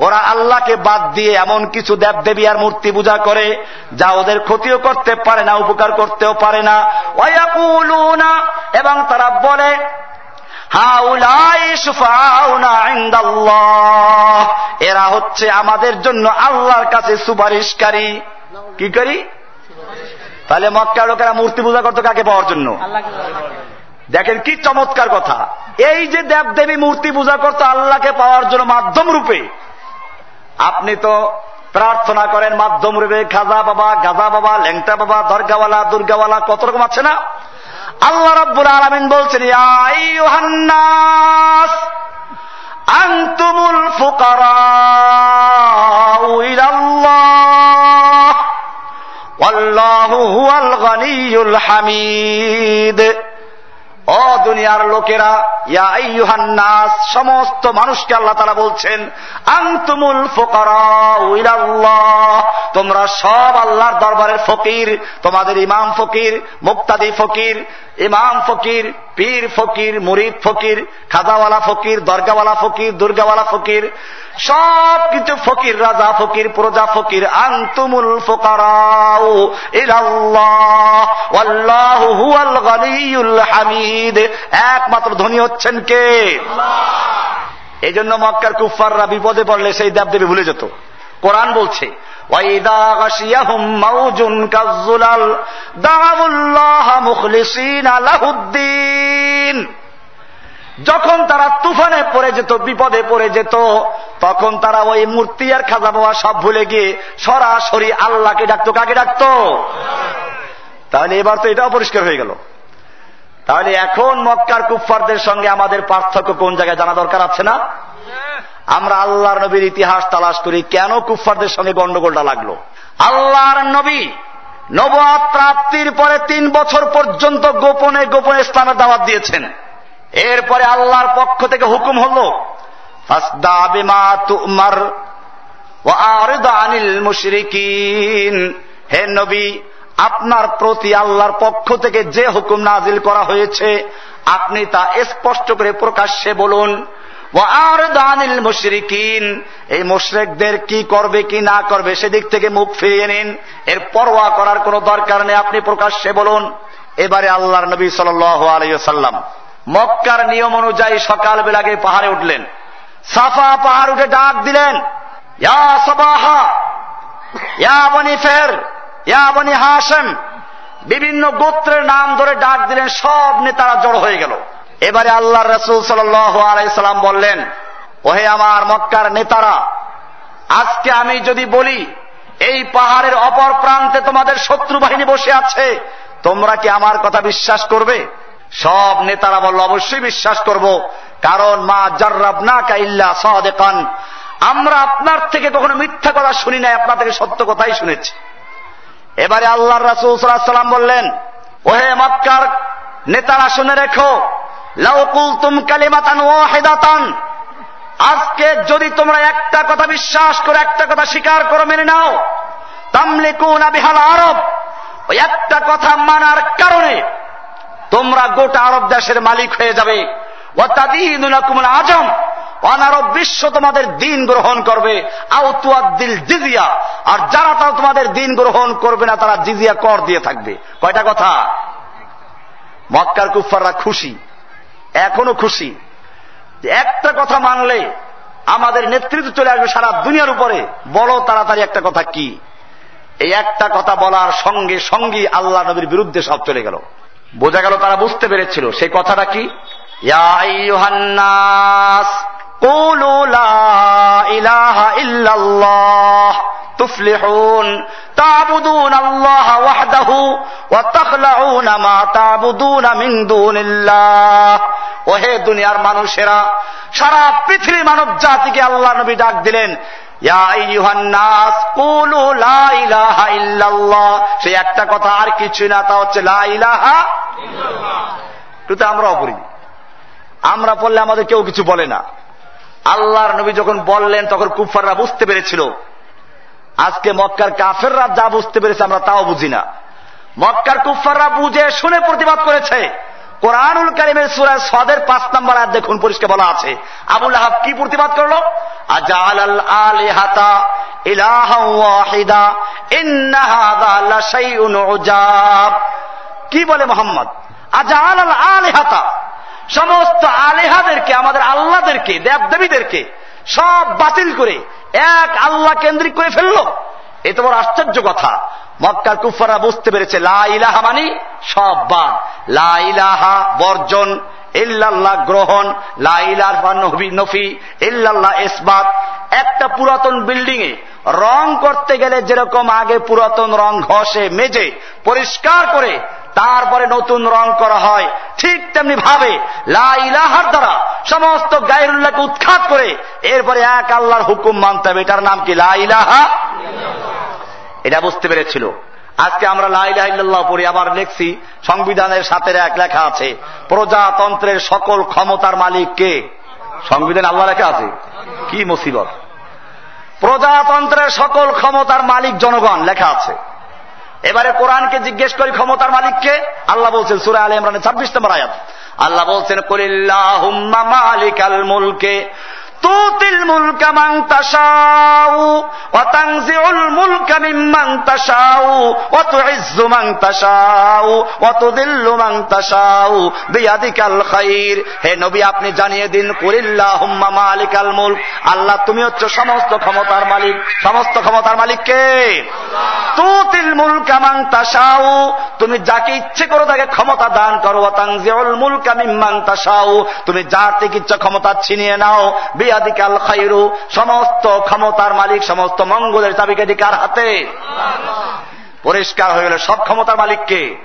ওরা 0.00 0.16
আল্লাহকে 0.16 0.76
বাদ 0.76 1.12
দিয়ে 1.12 1.32
এমন 1.34 1.66
কিছু 1.66 1.96
দেব 1.96 2.22
দেবী 2.22 2.46
আর 2.46 2.58
মূর্তি 2.58 2.92
পূজা 2.92 3.16
করে 3.16 3.66
যা 3.92 4.10
ওদের 4.10 4.40
ক্ষতিও 4.40 4.78
করতে 4.78 5.14
পারে 5.14 5.42
না, 5.42 5.54
উপকার 5.54 5.92
করতেও 5.92 6.34
পারে 6.34 6.62
না। 6.62 6.84
এবং 8.72 9.04
তারা 9.08 9.30
বলে 9.30 9.76
এরা 14.80 15.02
হচ্ছে 15.02 15.50
আমাদের 15.50 16.02
জন্য 16.02 16.28
আল্লাহর 16.28 16.84
কাছে 16.84 17.16
সুপারিশকারী। 17.16 18.20
কি 18.78 18.90
করি? 18.90 19.24
তাহলে 20.48 20.70
মক্কা 20.70 21.06
লোকেরা 21.06 21.32
মূর্তি 21.32 21.62
পূজা 21.62 21.82
করতো 21.82 22.02
কাকে 22.02 22.24
পাওয়ার 22.24 22.46
জন্য? 22.46 22.78
দেখেন 24.10 24.38
কি 24.38 24.56
চমৎকার 24.56 25.08
কথা। 25.08 25.48
এই 25.78 26.06
যে 26.06 26.22
দেব 26.22 26.52
দেবী 26.52 26.76
মূর্তি 26.76 27.10
পূজা 27.10 27.36
করতো 27.36 27.64
আল্লাহকে 27.64 28.12
পাওয়ার 28.12 28.48
জন্য 28.48 28.62
মাধ্যম 28.62 29.10
রূপে। 29.10 29.48
আপনি 30.58 30.96
তো 30.96 31.42
প্রার্থনা 31.72 32.26
করেন 32.26 32.54
মাধ্যম 32.54 32.98
রূপে 32.98 33.24
খাজা 33.24 33.62
বাবা 33.62 33.94
গাজা 33.94 34.30
বাবা 34.30 34.58
ল্যাংটা 34.58 34.96
বাবা 34.96 35.28
দরগাওয়ালা 35.28 35.84
দুর্গাওয়ালা 35.84 36.40
কত 36.40 36.64
রকম 36.64 36.82
আছে 36.82 37.02
না? 37.02 37.16
আল্লাহ 38.00 38.32
রব্বুল 38.42 38.66
আলমিন 38.66 39.08
বলছেন 39.08 39.42
আন্তুমুল 43.02 43.82
ফুকারা 43.98 44.54
আল্লাহু 49.48 50.18
হুয়াল 50.26 50.70
গনিয়ুল 50.76 51.56
হামিদ। 51.56 53.00
ও 54.08 54.44
দুনিয়ার 54.44 54.88
লোকেরা 54.88 55.48
নাস, 56.38 57.12
সমস্ত 57.12 57.66
মানুষকে 57.66 58.14
আল্লাহ 58.14 58.34
তারা 58.34 58.54
বলছেন 58.54 59.10
আংতুমুল 59.46 60.28
ফোকারাল্লাহ 60.36 62.42
তোমরা 62.72 63.06
সব 63.06 63.56
আল্লাহর 63.56 64.00
দরবারের 64.00 64.38
ফকির, 64.46 64.98
তোমাদের 65.22 65.58
ইমাম 65.58 65.94
ফকির, 65.98 66.40
মুক্তাদি 66.62 67.12
ফকির, 67.18 67.64
ইমাম 67.98 68.40
ফকির, 68.46 68.92
পীর 69.16 69.48
ফকির, 69.56 70.00
মুরিদ 70.00 70.32
ফকির, 70.44 70.86
খাজাওয়ালা 71.10 71.60
ফকির, 71.60 72.00
দরগাওয়ালা 72.00 72.54
ফকির, 72.54 72.98
দুর্গাওয়ালা 72.98 73.44
ফকির, 73.44 73.90
সব 74.38 75.00
কিছু 75.12 75.36
ফকির, 75.36 75.80
রাজা 75.80 76.12
ফকির, 76.18 76.48
প্রজা 76.48 76.86
ফকির, 76.86 77.26
আন্তুমুল 77.26 78.20
ফোকারাউ 78.26 79.54
হামিদ। 83.52 83.97
একমাত্র 84.50 85.14
ধনী 85.14 85.38
হচ্ছেন 85.38 85.80
কে? 85.80 86.38
এই 87.82 87.92
জন্য 87.92 88.14
মক্কার 88.14 88.52
কুফাররা 88.52 89.06
বিপদে 89.06 89.44
পড়লে 89.44 89.72
সেই 89.72 89.90
দেবদেবী 89.90 90.26
ভুলে 90.26 90.44
যেত। 90.44 90.66
কোরআন 91.22 91.52
বলছে 91.52 91.90
যখন 100.84 101.26
তারা 101.26 101.48
তুফানে 101.62 102.04
পড়ে 102.12 102.32
যেত 102.32 102.52
বিপদে 102.52 103.02
পড়ে 103.08 103.30
যেত 103.30 103.54
তখন 104.20 104.58
তারা 104.58 104.80
ওই 104.80 105.06
মূর্তি 105.06 105.52
আর 105.52 105.62
খাজা 105.62 105.90
বাবা 105.90 106.14
সব 106.14 106.42
ভুলে 106.42 106.66
গিয়ে 106.66 106.96
সরাসরি 107.18 107.92
আল্লাহকে 107.92 108.46
ডাকতো। 108.46 108.72
কাকে 108.72 108.94
ডাকতো? 108.94 109.28
তাহলে 110.90 111.18
এবার 111.18 111.36
তো 111.36 111.48
এটাও 111.48 111.70
পরিষ্কার 111.70 112.02
হয়ে 112.02 112.16
গেল। 112.16 112.34
তাহলে 113.48 113.70
এখন 113.72 114.14
মক্কার 114.22 114.62
কুফফারদের 114.62 115.18
সঙ্গে 115.18 115.48
আমাদের 115.48 115.82
পার্থক্য 115.82 116.32
কোন 116.32 116.56
জায়গায় 116.56 116.76
জানা 116.76 116.94
দরকার 116.94 117.20
আছে 117.20 117.42
না? 117.42 117.54
আমরা 118.66 118.94
আল্লাহর 118.96 119.40
নবীর 119.44 119.64
ইতিহাস 119.64 120.02
তালাশ 120.10 120.40
করি, 120.40 120.62
কেন 120.70 121.00
কুফফারদের 121.00 121.48
সঙ্গে 121.48 121.72
গন্ডগোলটা 121.72 122.22
লাগল? 122.22 122.48
আল্লাহর 122.98 123.60
নবী 123.66 124.02
নবাদ 124.72 125.20
প্রাপ্তির 125.32 125.92
পরে 125.92 126.18
তিন 126.26 126.50
বছর 126.50 126.82
পর্যন্ত 126.94 127.44
গোপনে 127.46 128.06
গোপনে 128.06 128.40
ইসলামের 128.40 128.76
দাওয়াত 128.76 129.00
দিয়েছেন। 129.00 129.42
এরপরে 130.12 130.64
আল্লাহর 130.64 131.08
পক্ষ 131.16 131.46
থেকে 131.46 131.64
হুকুম 131.64 131.96
হল 132.04 132.18
হে 138.92 139.02
নবী 139.08 139.46
আপনার 139.98 140.48
প্রতি 140.58 140.94
আল্লাহর 140.94 141.32
পক্ষ 141.40 141.76
থেকে 141.76 142.04
যে 142.04 142.28
হুকুম 142.28 142.60
নাজিল 142.60 142.98
করা 142.98 143.22
হয়েছে, 143.22 143.88
আপনি 144.26 144.66
তা 144.66 144.86
স্পষ্ট 145.04 145.52
করে 145.52 145.72
প্রকাশ্যে 145.72 146.34
বলুন। 146.34 146.86
আর 147.38 147.92
দানিল 147.92 148.40
মুশরিকিন, 148.40 149.42
এই 149.68 149.82
মুশরেকদের 149.82 150.66
কি 150.66 150.82
করবে, 150.82 151.22
কি 151.22 151.40
না 151.40 151.62
করবে, 151.68 151.94
সেদিক 151.94 152.28
থেকে 152.28 152.48
মুখ 152.48 152.68
ফিরিয়ে 152.74 153.06
নিন। 153.06 153.36
এর 153.66 153.78
পরোয়া 153.92 154.28
করার 154.28 154.58
কোনো 154.58 154.80
দরকার 154.80 155.26
নেই, 155.26 155.36
আপনি 155.36 155.60
প্রকাশ্যে 155.60 156.12
বলুন। 156.12 156.54
এবারে 156.96 157.28
আল্লাহর 157.28 157.68
নবী 157.68 157.90
সাল 157.90 158.22
আলাইসাল্লাম 158.22 159.22
মক্কার 159.68 160.28
নিয়ম 160.28 160.56
অনুযায়ী 160.56 160.98
সকাল 160.98 161.16
সকালবেলাকে 161.16 161.76
পাহাড়ে 161.76 162.08
উঠলেন। 162.08 162.44
সাফা 163.04 163.56
পাহাড় 163.64 163.92
উঠে 163.92 164.06
ডাক 164.06 164.34
দিলেন, 164.42 164.74
ইয়া 165.38 165.78
সবাহা, 165.86 166.40
ইয়া 167.58 167.88
বনি 167.92 168.16
ফের 168.16 168.77
ইয়া 169.08 169.32
বনি 169.32 169.52
হাসেম 169.52 170.06
বিভিন্ন 170.82 171.30
গোত্রের 171.30 171.84
নাম 171.84 172.16
ধরে 172.16 172.34
ডাক 172.34 172.58
দিলেন, 172.68 172.88
সব 172.88 173.32
নেতারা 173.40 173.74
জড় 173.74 173.98
হয়ে 173.98 174.18
গেল। 174.18 174.32
এবারে 174.80 175.10
আল্লাহ 175.10 175.42
রসুল 175.42 175.82
সাল্লাম 175.82 177.00
বললেন, 177.00 177.38
ওহে 178.04 178.24
আমার 178.26 178.62
মক্কার 178.66 179.12
নেতারা, 179.12 179.56
আজকে 180.48 180.90
আমি 180.92 181.20
যদি 181.20 181.44
বলি, 181.44 181.86
এই 182.40 182.64
পাহাড়ের 182.64 183.14
অপর 183.14 183.50
প্রান্তে 183.60 184.00
তোমাদের 184.00 184.36
শত্রু 184.36 184.78
বাহিনী 184.78 185.04
বসে 185.04 185.32
আছে, 185.32 185.80
তোমরা 186.22 186.56
কি 186.56 186.68
আমার 186.68 186.98
কথা 186.98 187.20
বিশ্বাস 187.20 187.62
করবে? 187.64 188.06
সব 188.52 188.94
নেতারা 189.02 189.40
বলল, 189.40 189.58
অবশ্যই 189.60 190.00
বিশ্বাস 190.00 190.38
করব, 190.40 190.66
কারণ 191.22 191.56
মা 191.60 191.90
জার্রাব 191.98 192.40
না 192.40 192.56
কাইল্লা 192.62 193.08
সদেকান। 193.14 193.76
আমরা 194.40 194.76
আপনার 194.76 195.20
থেকে 195.30 195.50
কখনো 195.50 195.74
মিথ্যা 195.74 196.12
কথা 196.12 196.32
শুনি 196.32 196.58
নাই 196.58 196.72
আপনার 196.72 196.98
থেকে 196.98 197.12
সত্য 197.12 197.40
কথাই 197.44 197.72
শুনেছি। 197.72 198.12
এবারে 199.18 199.46
আল্লাহ 199.46 199.78
রাসুল 199.78 200.18
সাল্লাম 200.18 200.70
বললেন, 200.70 201.12
ওহে 201.64 201.94
মক্কার 201.94 202.42
নেতারা 203.08 203.48
শুনে 203.48 203.74
রেখো 203.74 204.28
লাউকুল 204.76 205.36
তুম 205.42 205.66
কালিমাতান 205.66 206.20
ও 206.20 206.44
হেদাতান 206.54 207.12
আজকে 207.98 208.56
যদি 208.56 208.90
তোমরা 208.90 209.18
একটা 209.18 209.62
কথা 209.62 209.86
বিশ্বাস 209.86 210.40
করে, 210.40 210.58
একটা 210.58 210.86
কথা 210.86 211.06
স্বীকার 211.06 211.44
করো, 211.44 211.64
মেনে 211.64 211.84
নাও। 211.84 212.24
তামলিকুন 212.92 213.70
বিহাল 213.70 213.96
আরব। 213.96 214.36
ওই 215.08 215.18
একটা 215.18 215.60
কথা 215.66 215.96
মানার 215.96 216.42
কারণে 216.42 217.02
তোমরা 217.90 218.28
গোটা 218.28 218.60
আরব 218.60 218.88
দেশের 218.88 219.20
মালিক 219.20 219.50
হয়ে 219.58 219.72
যাবে। 219.72 220.14
আজম। 221.66 222.08
অনারব 222.62 223.12
বিশ্ব 223.12 223.48
তোমাদের 223.48 223.96
দিন 223.96 224.26
গ্রহণ 224.26 224.62
করবে। 224.62 225.02
আউতুয়াদ্দিল 225.30 226.16
জিজিয়া। 226.16 226.62
আর 227.04 227.18
যারা 227.18 227.54
তারা 227.54 227.70
তোমাদের 227.70 228.12
দিন 228.12 228.34
গ্রহণ 228.34 228.74
করবে 228.74 229.06
না, 229.06 229.16
তারা 229.16 229.36
জিজিয়া 229.36 229.74
কর 229.74 230.00
দিয়ে 230.06 230.20
থাকবে। 230.20 230.56
কয়টা 230.80 231.02
কথা? 231.06 231.56
মক্কার 232.92 233.28
কুফাররা 233.28 233.72
খুশি। 233.72 234.18
এখনও 234.94 235.34
খুশি। 235.34 235.74
একটা 236.68 237.12
কথা 237.12 237.38
মানলে 237.38 237.90
আমাদের 238.46 238.88
নেতৃত্ব 238.88 239.30
চলে 239.30 239.50
আসবে 239.50 239.66
সারা 239.66 239.92
দুনিয়ার 239.92 240.30
উপরে। 240.30 240.66
বলো 240.88 241.20
তাড়াতাড়ি 241.20 241.62
একটা 241.62 241.80
কথা 241.84 242.02
কি? 242.02 242.38
এই 243.18 243.32
একটা 243.32 243.68
কথা 243.68 243.96
বলার 243.96 244.32
সঙ্গে 244.32 244.80
সঙ্গে 244.80 245.28
আল্লাহ 245.32 245.70
নবীর 245.70 245.86
বিরুদ্ধে 245.86 246.22
সব 246.22 246.44
চলে 246.44 246.62
গেল। 246.62 246.78
বোঝা 247.36 247.60
গেল 247.60 247.76
তারা 247.76 247.96
বুঝতে 247.96 248.28
পেরেছিল। 248.28 248.72
সেই 248.72 248.88
কথাটা 248.88 249.24
কি? 249.24 249.48
তুফলিহুন 256.77 257.67
تعبدون 258.17 258.93
الله 258.93 259.47
وحده 259.67 260.09
وتخلعون 260.71 261.67
ما 261.75 261.97
تعبدون 262.13 262.85
من 262.97 263.11
دون 263.27 263.57
الله 263.57 264.59
ওহে 265.11 265.33
দুনিয়ার 265.47 265.77
মানুষেরা 265.87 266.39
সারা 266.99 267.23
পৃথিবীর 267.47 267.85
মানব 267.91 268.07
জাতিকে 268.25 268.61
আল্লাহ 268.69 268.91
নবী 269.01 269.15
ডাক 269.15 269.35
দিলেন 269.47 269.71
সে 274.43 274.49
একটা 274.63 274.83
কথা 274.93 275.11
আর 275.21 275.29
কিছু 275.37 275.63
না 275.67 275.79
তা 275.87 275.93
হচ্ছে 275.93 276.19
লাহা 276.21 276.97
কিন্তু 278.67 278.83
আমরাও 278.93 279.15
পড়ি 279.21 279.35
আমরা 280.53 280.73
পড়লে 280.81 280.99
আমাদের 280.99 281.25
কেউ 281.25 281.41
কিছু 281.43 281.61
বলে 281.63 281.85
না 281.93 281.99
আল্লাহর 282.90 283.36
নবী 283.36 283.52
যখন 283.52 283.80
বললেন, 283.80 284.26
তখন 284.26 284.48
কুফাররা 284.48 284.94
বুঝতে 284.94 285.26
পেরেছিল। 285.26 285.70
আজকে 286.76 287.12
মক্কার 287.12 287.50
কাফেররা 287.50 288.08
যা 288.08 288.28
বুঝতে 288.28 288.60
পেরেছে 288.60 288.84
আমরা 288.84 288.98
তাও 288.98 289.24
বুঝি 289.24 289.48
না। 289.48 289.64
মক্কার 290.38 290.78
কুফাররা 290.78 291.28
বুঝে 291.28 291.70
শুনে 291.70 292.00
প্রতিবাদ 292.00 292.38
করেছে। 292.44 292.90
কোরআনুল 293.40 293.90
কারিমের 293.94 294.28
সুরায় 294.28 294.58
সদের 294.58 295.00
পাঁচ 295.00 295.22
নম্বর 295.34 295.56
আর 295.56 295.66
দেখুন, 295.66 295.98
পরিষ্কার 295.98 296.30
বলা 296.30 296.44
আছে। 296.44 296.76
আবুল 297.06 297.34
আহাব 297.34 297.52
কি 297.64 297.74
প্রতিবাদ 297.74 298.10
করল? 298.20 298.32
আজাল 298.88 299.38
আল 299.38 299.60
আলিহাতা 299.60 300.64
কি 306.50 306.64
বলে 306.64 306.84
মোহাম্মদ? 306.84 307.26
আজাল 307.72 308.18
আল 308.18 308.30
আলেহাতা 308.30 309.02
সমস্ত 309.68 310.24
আলেহাদেরকে, 310.24 311.14
আমাদের 311.14 311.42
আল্লাহদেরকে 311.42 312.18
দেবদেবীদেরকে 312.18 313.04
সব 313.46 313.86
বাতিল 313.98 314.36
করে 314.36 314.58
এক 314.92 315.36
আল্লাহ 315.36 315.72
কেন্দ্রিক 315.80 316.14
করে 316.14 316.30
ফেলল। 316.30 316.56
এ 317.24 317.32
তো 317.32 317.42
বড় 317.42 317.56
আশ্চর্য 317.56 318.00
কথা। 318.00 318.48
মক্কার 318.82 319.16
কুফারা 319.16 319.58
বুঝতে 319.58 319.90
পেরেছে, 319.90 320.18
লা 320.18 320.46
ইলাহা 320.46 320.80
মানি 320.80 321.18
সব 321.42 321.88
বাদ। 321.88 322.14
লা 322.50 322.78
ইলাহা 322.78 323.56
বর্জন, 323.58 324.20
ইল্লাল্লাহ 324.54 325.24
গ্রহণ, 325.24 325.74
লা 325.98 326.20
ইলাহা 326.20 326.74
নফি, 326.74 327.58
ইল্লাল্লাহ 327.80 328.40
ইসবাত। 328.40 328.86
একটা 329.30 329.68
পুরাতন 329.68 330.24
বিল্ডিং 330.24 330.60
এ 330.60 330.76
রং 331.06 331.56
করতে 331.60 331.98
গেলে 331.98 332.22
যেরকম 332.22 332.68
আগে 332.70 332.98
পুরাতন 332.98 333.54
রং 333.54 333.80
ঘষে, 333.80 334.28
মেজে, 334.28 334.72
পরিষ্কার 335.04 335.66
করে 335.72 335.98
তারপরে 336.44 336.86
নতুন 336.86 337.28
রং 337.28 337.52
করা 337.58 337.74
হয়। 337.74 338.10
ঠিক 338.38 338.72
তেমনি 338.72 338.96
ভাবে 338.96 339.38
লাইলাহার 339.66 340.50
দ্বারা 340.50 340.86
সমস্ত 341.04 341.68
গায়রুল্লাহকে 341.68 342.20
উৎখাত 342.20 342.60
করে 342.68 342.96
এরপরে 343.22 343.60
এক 343.60 343.92
আল্লাহর 343.92 344.22
হুকুম 344.22 344.58
মানতে 344.58 344.90
হবে। 344.90 345.00
এটার 345.00 345.22
নাম 345.22 345.44
কি? 345.44 345.54
লাইলাহা 345.54 346.28
এটা 347.84 348.00
বুঝতে 348.00 348.28
পেরেছিল। 348.28 348.70
আজকে 349.18 349.46
আমরা 349.46 349.68
লাইলাহ 349.68 350.52
পড়ি 350.52 350.66
আবার 350.66 350.94
লিখছি। 350.94 351.36
সংবিধানের 351.62 352.22
সাথে 352.22 352.50
এক 352.50 352.72
লেখা 352.76 353.00
আছে। 353.00 353.36
প্রজাতন্ত্রের 353.68 354.60
সকল 354.60 355.02
ক্ষমতার 355.02 355.56
মালিক 355.56 355.94
কে? 355.94 356.28
সংবিধান 356.88 357.24
আল্লাহ 357.24 357.46
লেখা 357.46 357.66
আছে। 357.66 357.90
কি 358.48 358.64
মুসিবত। 358.64 359.06
প্রজাতন্ত্রের 360.20 361.10
সকল 361.10 361.52
ক্ষমতার 361.52 362.02
মালিক 362.02 362.38
জনগণ 362.38 362.84
লেখা 362.84 363.06
আছে। 363.06 363.36
এবারে 364.22 364.52
কোরআনকে 364.52 364.98
জিজ্ঞেস 365.00 365.34
করি 365.34 365.50
ক্ষমতার 365.50 365.90
মালিককে, 365.90 366.46
আল্লাহ 366.66 366.90
বলছেন 366.90 367.18
সুরা 367.18 367.44
আলী 367.44 367.56
ইমরানের 367.56 367.80
ছাব্বিশ 367.80 368.16
নম্বর 368.16 368.30
আয়াত। 368.30 368.50
আল্লাহ 368.98 369.24
বলছেন 369.24 369.60
কলিল্লাহ 369.60 370.50
মালিক 370.50 371.40
আল 371.40 371.64
মুলকে। 371.64 372.34
তুতিল 372.82 373.44
মুলকা 373.44 373.92
মুলকা 376.90 377.38
বিয়াদিকাল 383.50 384.22
খাইর। 384.30 384.84
হে 385.04 385.16
নবী, 385.16 385.42
আপনি 385.42 385.72
জানিয়ে 385.72 386.08
দিন 386.08 386.32
মালিকাল 387.30 387.92
মুলক। 387.92 388.18
আল্লাহ, 388.48 388.76
তুমি 388.86 389.02
হচ্ছে 389.02 389.28
সমস্ত 389.28 389.76
ক্ষমতার 389.76 390.26
মালিক। 390.26 390.56
সমস্ত 390.82 391.20
ক্ষমতার 391.20 391.56
মালিক 391.56 391.78
কে? 391.84 392.42
তুতিল 393.16 393.74
মুলকা 393.74 394.18
মান 394.18 394.44
তাশাউ, 394.44 395.32
তুমি 395.58 395.78
যাকে 395.78 396.12
ইচ্ছে 396.12 396.46
করো 396.46 396.64
তাকে 396.64 396.86
ক্ষমতা 396.86 397.28
দান 397.28 397.58
করো। 397.58 397.80
ওয়া 397.80 397.90
তানজিউল 397.90 398.54
মুলকা 398.54 398.94
মিম্মান 398.94 399.40
তাশাউ, 399.40 400.06
তুমি 400.26 400.44
যার 400.44 400.72
থেকে 400.78 400.98
ইচ্ছা 400.98 401.16
ক্ষমতা 401.16 401.54
ছিনিয়ে 401.62 401.96
নাও। 401.96 402.40
বিয়াদিকাল 402.68 403.18
খাইরু 403.18 403.62
সমস্ত 403.90 404.44
ক্ষমতার 404.60 405.12
মালিক 405.14 405.42
সমস্ত 405.42 405.78
মঙ্গলের 405.82 406.32
চাবিকে 406.34 406.64
দিকার 406.66 406.94
হাতে? 406.94 407.28
পরিষ্কার 408.82 409.32
হয়ে 409.32 409.42
গেল। 409.42 409.58
সব 409.58 409.82
ক্ষমতার 409.82 410.16
মালিককে 410.16 410.76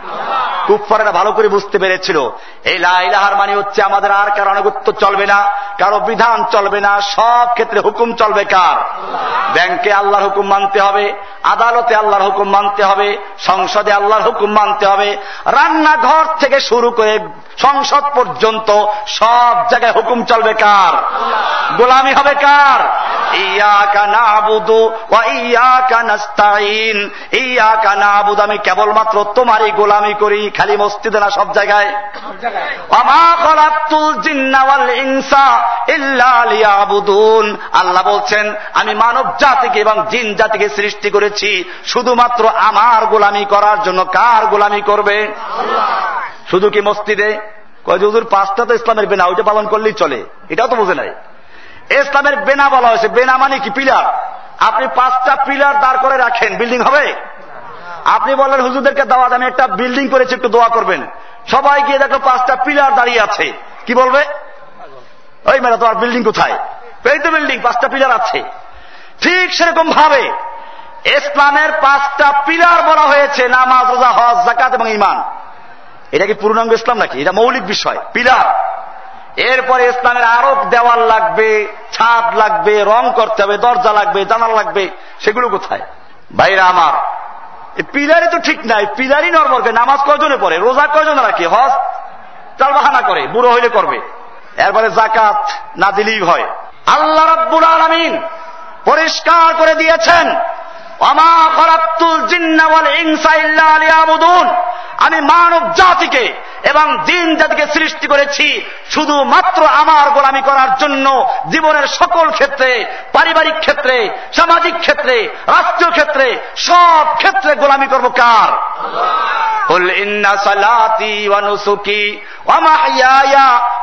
কুফারেরা 0.68 1.12
ভালো 1.12 1.32
করে 1.32 1.48
বুঝতে 1.48 1.80
পেরেছিল। 1.80 2.30
এই 2.64 2.80
লাইলাহার 2.80 3.36
মানে 3.36 3.56
হচ্ছে 3.56 3.84
আমাদের 3.84 4.12
আর 4.12 4.30
কারও 4.30 4.50
অনুগত্য 4.50 4.92
চলবে 4.92 5.26
না, 5.26 5.48
কারও 5.80 6.00
বিধান 6.00 6.44
চলবে 6.52 6.82
না, 6.82 7.02
সব 7.02 7.48
ক্ষেত্রে 7.54 7.80
হুকুম 7.80 8.14
চলবে 8.14 8.44
কার? 8.44 9.04
ব্যাংকে 9.54 9.94
আল্লাহর 9.94 10.24
হুকুম 10.24 10.48
মানতে 10.48 10.82
হবে, 10.82 11.14
আদালতে 11.44 11.96
আল্লাহর 11.96 12.24
হুকুম 12.24 12.50
মানতে 12.50 12.84
হবে, 12.84 13.18
সংসদে 13.40 13.92
আল্লাহর 13.92 14.22
হুকুম 14.22 14.52
মানতে 14.52 14.86
হবে, 14.86 15.18
রান্নাঘর 15.46 16.26
থেকে 16.40 16.60
শুরু 16.60 16.92
করে 16.92 17.20
সংসদ 17.58 18.04
পর্যন্ত 18.16 18.86
সব 19.08 19.56
জায়গায় 19.70 19.94
হুকুম 19.94 20.24
চলবে 20.24 20.54
কার? 20.54 21.02
গোলামি 21.78 22.14
হবে 22.14 22.34
কার? 22.34 23.04
আমি 27.88 28.58
কেবলমাত্র 28.58 29.26
তোমারই 29.36 29.72
গোলামি 29.72 30.14
করি 30.14 30.50
খালি 30.58 30.78
মসজিদে 30.78 31.20
না 31.20 31.30
সব 31.30 31.54
জায়গায়। 31.54 31.94
আল্লাহ 37.74 38.14
বলছেন 38.14 38.54
আমি 38.74 38.94
মানব 38.94 39.26
জাতিকে 39.40 39.80
এবং 39.80 40.06
জিন 40.10 40.36
জাতিকে 40.36 40.70
সৃষ্টি 40.70 41.10
করেছি 41.10 41.64
শুধুমাত্র 41.86 42.48
আমার 42.48 43.06
গোলামি 43.06 43.46
করার 43.46 43.84
জন্য 43.84 44.06
কার 44.06 44.46
গোলামি 44.46 44.82
করবে? 44.82 45.34
শুধু 46.52 46.70
কি 46.70 46.82
মসজিদে? 46.82 47.40
কয়জুর 47.86 48.28
পাঁচটা 48.32 48.66
তো 48.66 48.74
ইসলামের 48.74 49.08
বেনা 49.08 49.26
ওইটা 49.26 49.44
পালন 49.44 49.68
করলেই 49.68 49.94
চলে। 49.94 50.24
এটাও 50.50 50.68
তো 50.68 50.76
বোঝে 50.76 50.96
নাই। 50.96 51.14
ইসলামের 51.92 52.36
বেনা 52.36 52.70
বলা 52.70 52.88
হয়েছে। 52.88 53.08
বেনা 53.08 53.38
মানে 53.38 53.60
কি? 53.60 53.70
পিলার। 53.70 54.34
আপনি 54.60 54.88
পাঁচটা 54.96 55.36
পিলার 55.36 55.80
দাঁড় 55.80 55.98
করে 55.98 56.18
রাখেন 56.18 56.58
বিল্ডিং 56.58 56.82
হবে? 56.82 57.14
আপনি 58.06 58.36
বললেন, 58.36 58.62
হুজুরদেরকে 58.62 59.04
দাওয়াত, 59.04 59.34
আমি 59.34 59.46
একটা 59.46 59.68
বিল্ডিং 59.68 60.08
করেছি, 60.08 60.36
একটু 60.36 60.50
দোয়া 60.50 60.68
করবেন। 60.68 61.08
সবাই 61.52 61.82
গিয়ে 61.82 62.00
দেখো 62.00 62.20
পাঁচটা 62.20 62.56
পিলার 62.56 62.96
দাঁড়িয়ে 62.96 63.22
আছে। 63.22 63.54
কি 63.86 63.96
বলবে? 63.96 64.26
ওই 65.46 65.60
মেলা, 65.60 65.78
তোমার 65.78 65.96
বিল্ডিং 65.96 66.24
কোথায়? 66.24 66.58
এই 67.12 67.20
তো 67.20 67.32
বিল্ডিং 67.32 67.60
পাঁচটা 67.60 67.88
পিলার 67.88 68.12
আছে। 68.12 68.44
ঠিক 69.22 69.54
সেরকম 69.54 69.92
ভাবে 69.92 70.32
ইসলামের 71.06 71.72
পাঁচটা 71.82 72.44
পিলার 72.46 72.84
বলা 72.84 73.02
হয়েছে, 73.02 73.48
নামাজ, 73.48 73.92
রোজা, 73.92 74.12
হজ 74.12 74.46
জাকাত 74.46 74.74
এবং 74.74 74.90
ইমান 74.90 75.24
এটা 76.12 76.26
কি 76.26 76.34
পূর্ণাঙ্গ 76.34 76.74
ইসলাম 76.74 76.98
নাকি? 76.98 77.22
এটা 77.22 77.32
মৌলিক 77.32 77.66
বিষয়, 77.66 77.98
পিলার। 78.14 78.74
এরপরে 79.38 79.86
ইসলামের 79.86 80.24
আরও 80.24 80.56
দেওয়াল 80.70 81.00
লাগবে, 81.00 81.68
ছাদ 81.94 82.38
লাগবে, 82.38 82.84
রং 82.84 83.12
করতে 83.16 83.44
হবে, 83.44 83.58
দরজা 83.58 83.92
লাগবে, 83.92 84.26
জানাল 84.26 84.56
লাগবে, 84.56 84.90
সেগুলো 85.20 85.50
কোথায়? 85.50 85.82
ভাইরা 86.38 86.66
আমার 86.66 87.23
পিলারই 87.92 88.28
তো 88.32 88.40
ঠিক 88.40 88.66
নাই, 88.66 88.86
পিলারই 88.96 89.32
নর্মলকে 89.32 89.72
নামাজ 89.72 90.00
কয়জনে 90.00 90.38
পড়ে? 90.38 90.58
রোজা 90.58 90.88
কয়জনে 90.88 91.22
রাখে? 91.22 91.48
হজ? 91.48 91.72
চাল 92.60 92.74
বাহানা 92.74 93.02
করে, 93.08 93.28
বুড়ো 93.28 93.52
হইলে 93.52 93.70
করবে। 93.70 94.02
এরপরে 94.58 94.90
জাকাত 94.90 95.50
না 95.78 95.92
দিলেই 95.92 96.22
হয়। 96.22 96.46
আল্লাহ 96.88 97.36
রাব্বুল 97.36 97.64
আলমিন 97.64 98.22
পরিষ্কার 98.86 99.56
করে 99.56 99.76
দিয়েছেন। 99.76 100.36
আমি 105.05 105.19
মানব 105.33 105.63
জাতিকে 105.75 106.25
এবং 106.63 106.87
দিন 107.05 107.27
জাতিকে 107.37 107.67
সৃষ্টি 107.67 108.07
করেছি 108.07 108.47
শুধুমাত্র 108.91 109.61
আমার 109.83 110.07
গোলামি 110.11 110.43
করার 110.43 110.71
জন্য 110.79 111.07
জীবনের 111.49 111.87
সকল 112.01 112.27
ক্ষেত্রে 112.31 112.71
পারিবারিক 113.13 113.57
ক্ষেত্রে 113.61 113.97
সামাজিক 114.33 114.75
ক্ষেত্রে 114.81 115.17
রাষ্ট্রীয় 115.47 115.91
ক্ষেত্রে 115.91 116.27
সব 116.59 117.05
ক্ষেত্রে 117.17 117.53
গোলামি 117.55 117.87
করবো 117.87 118.11
কার 118.21 118.51
قل 119.69 119.85
إن 119.93 120.25
صلاتي 120.39 121.29
ونسكي 121.29 122.05
ومحياي 122.47 123.35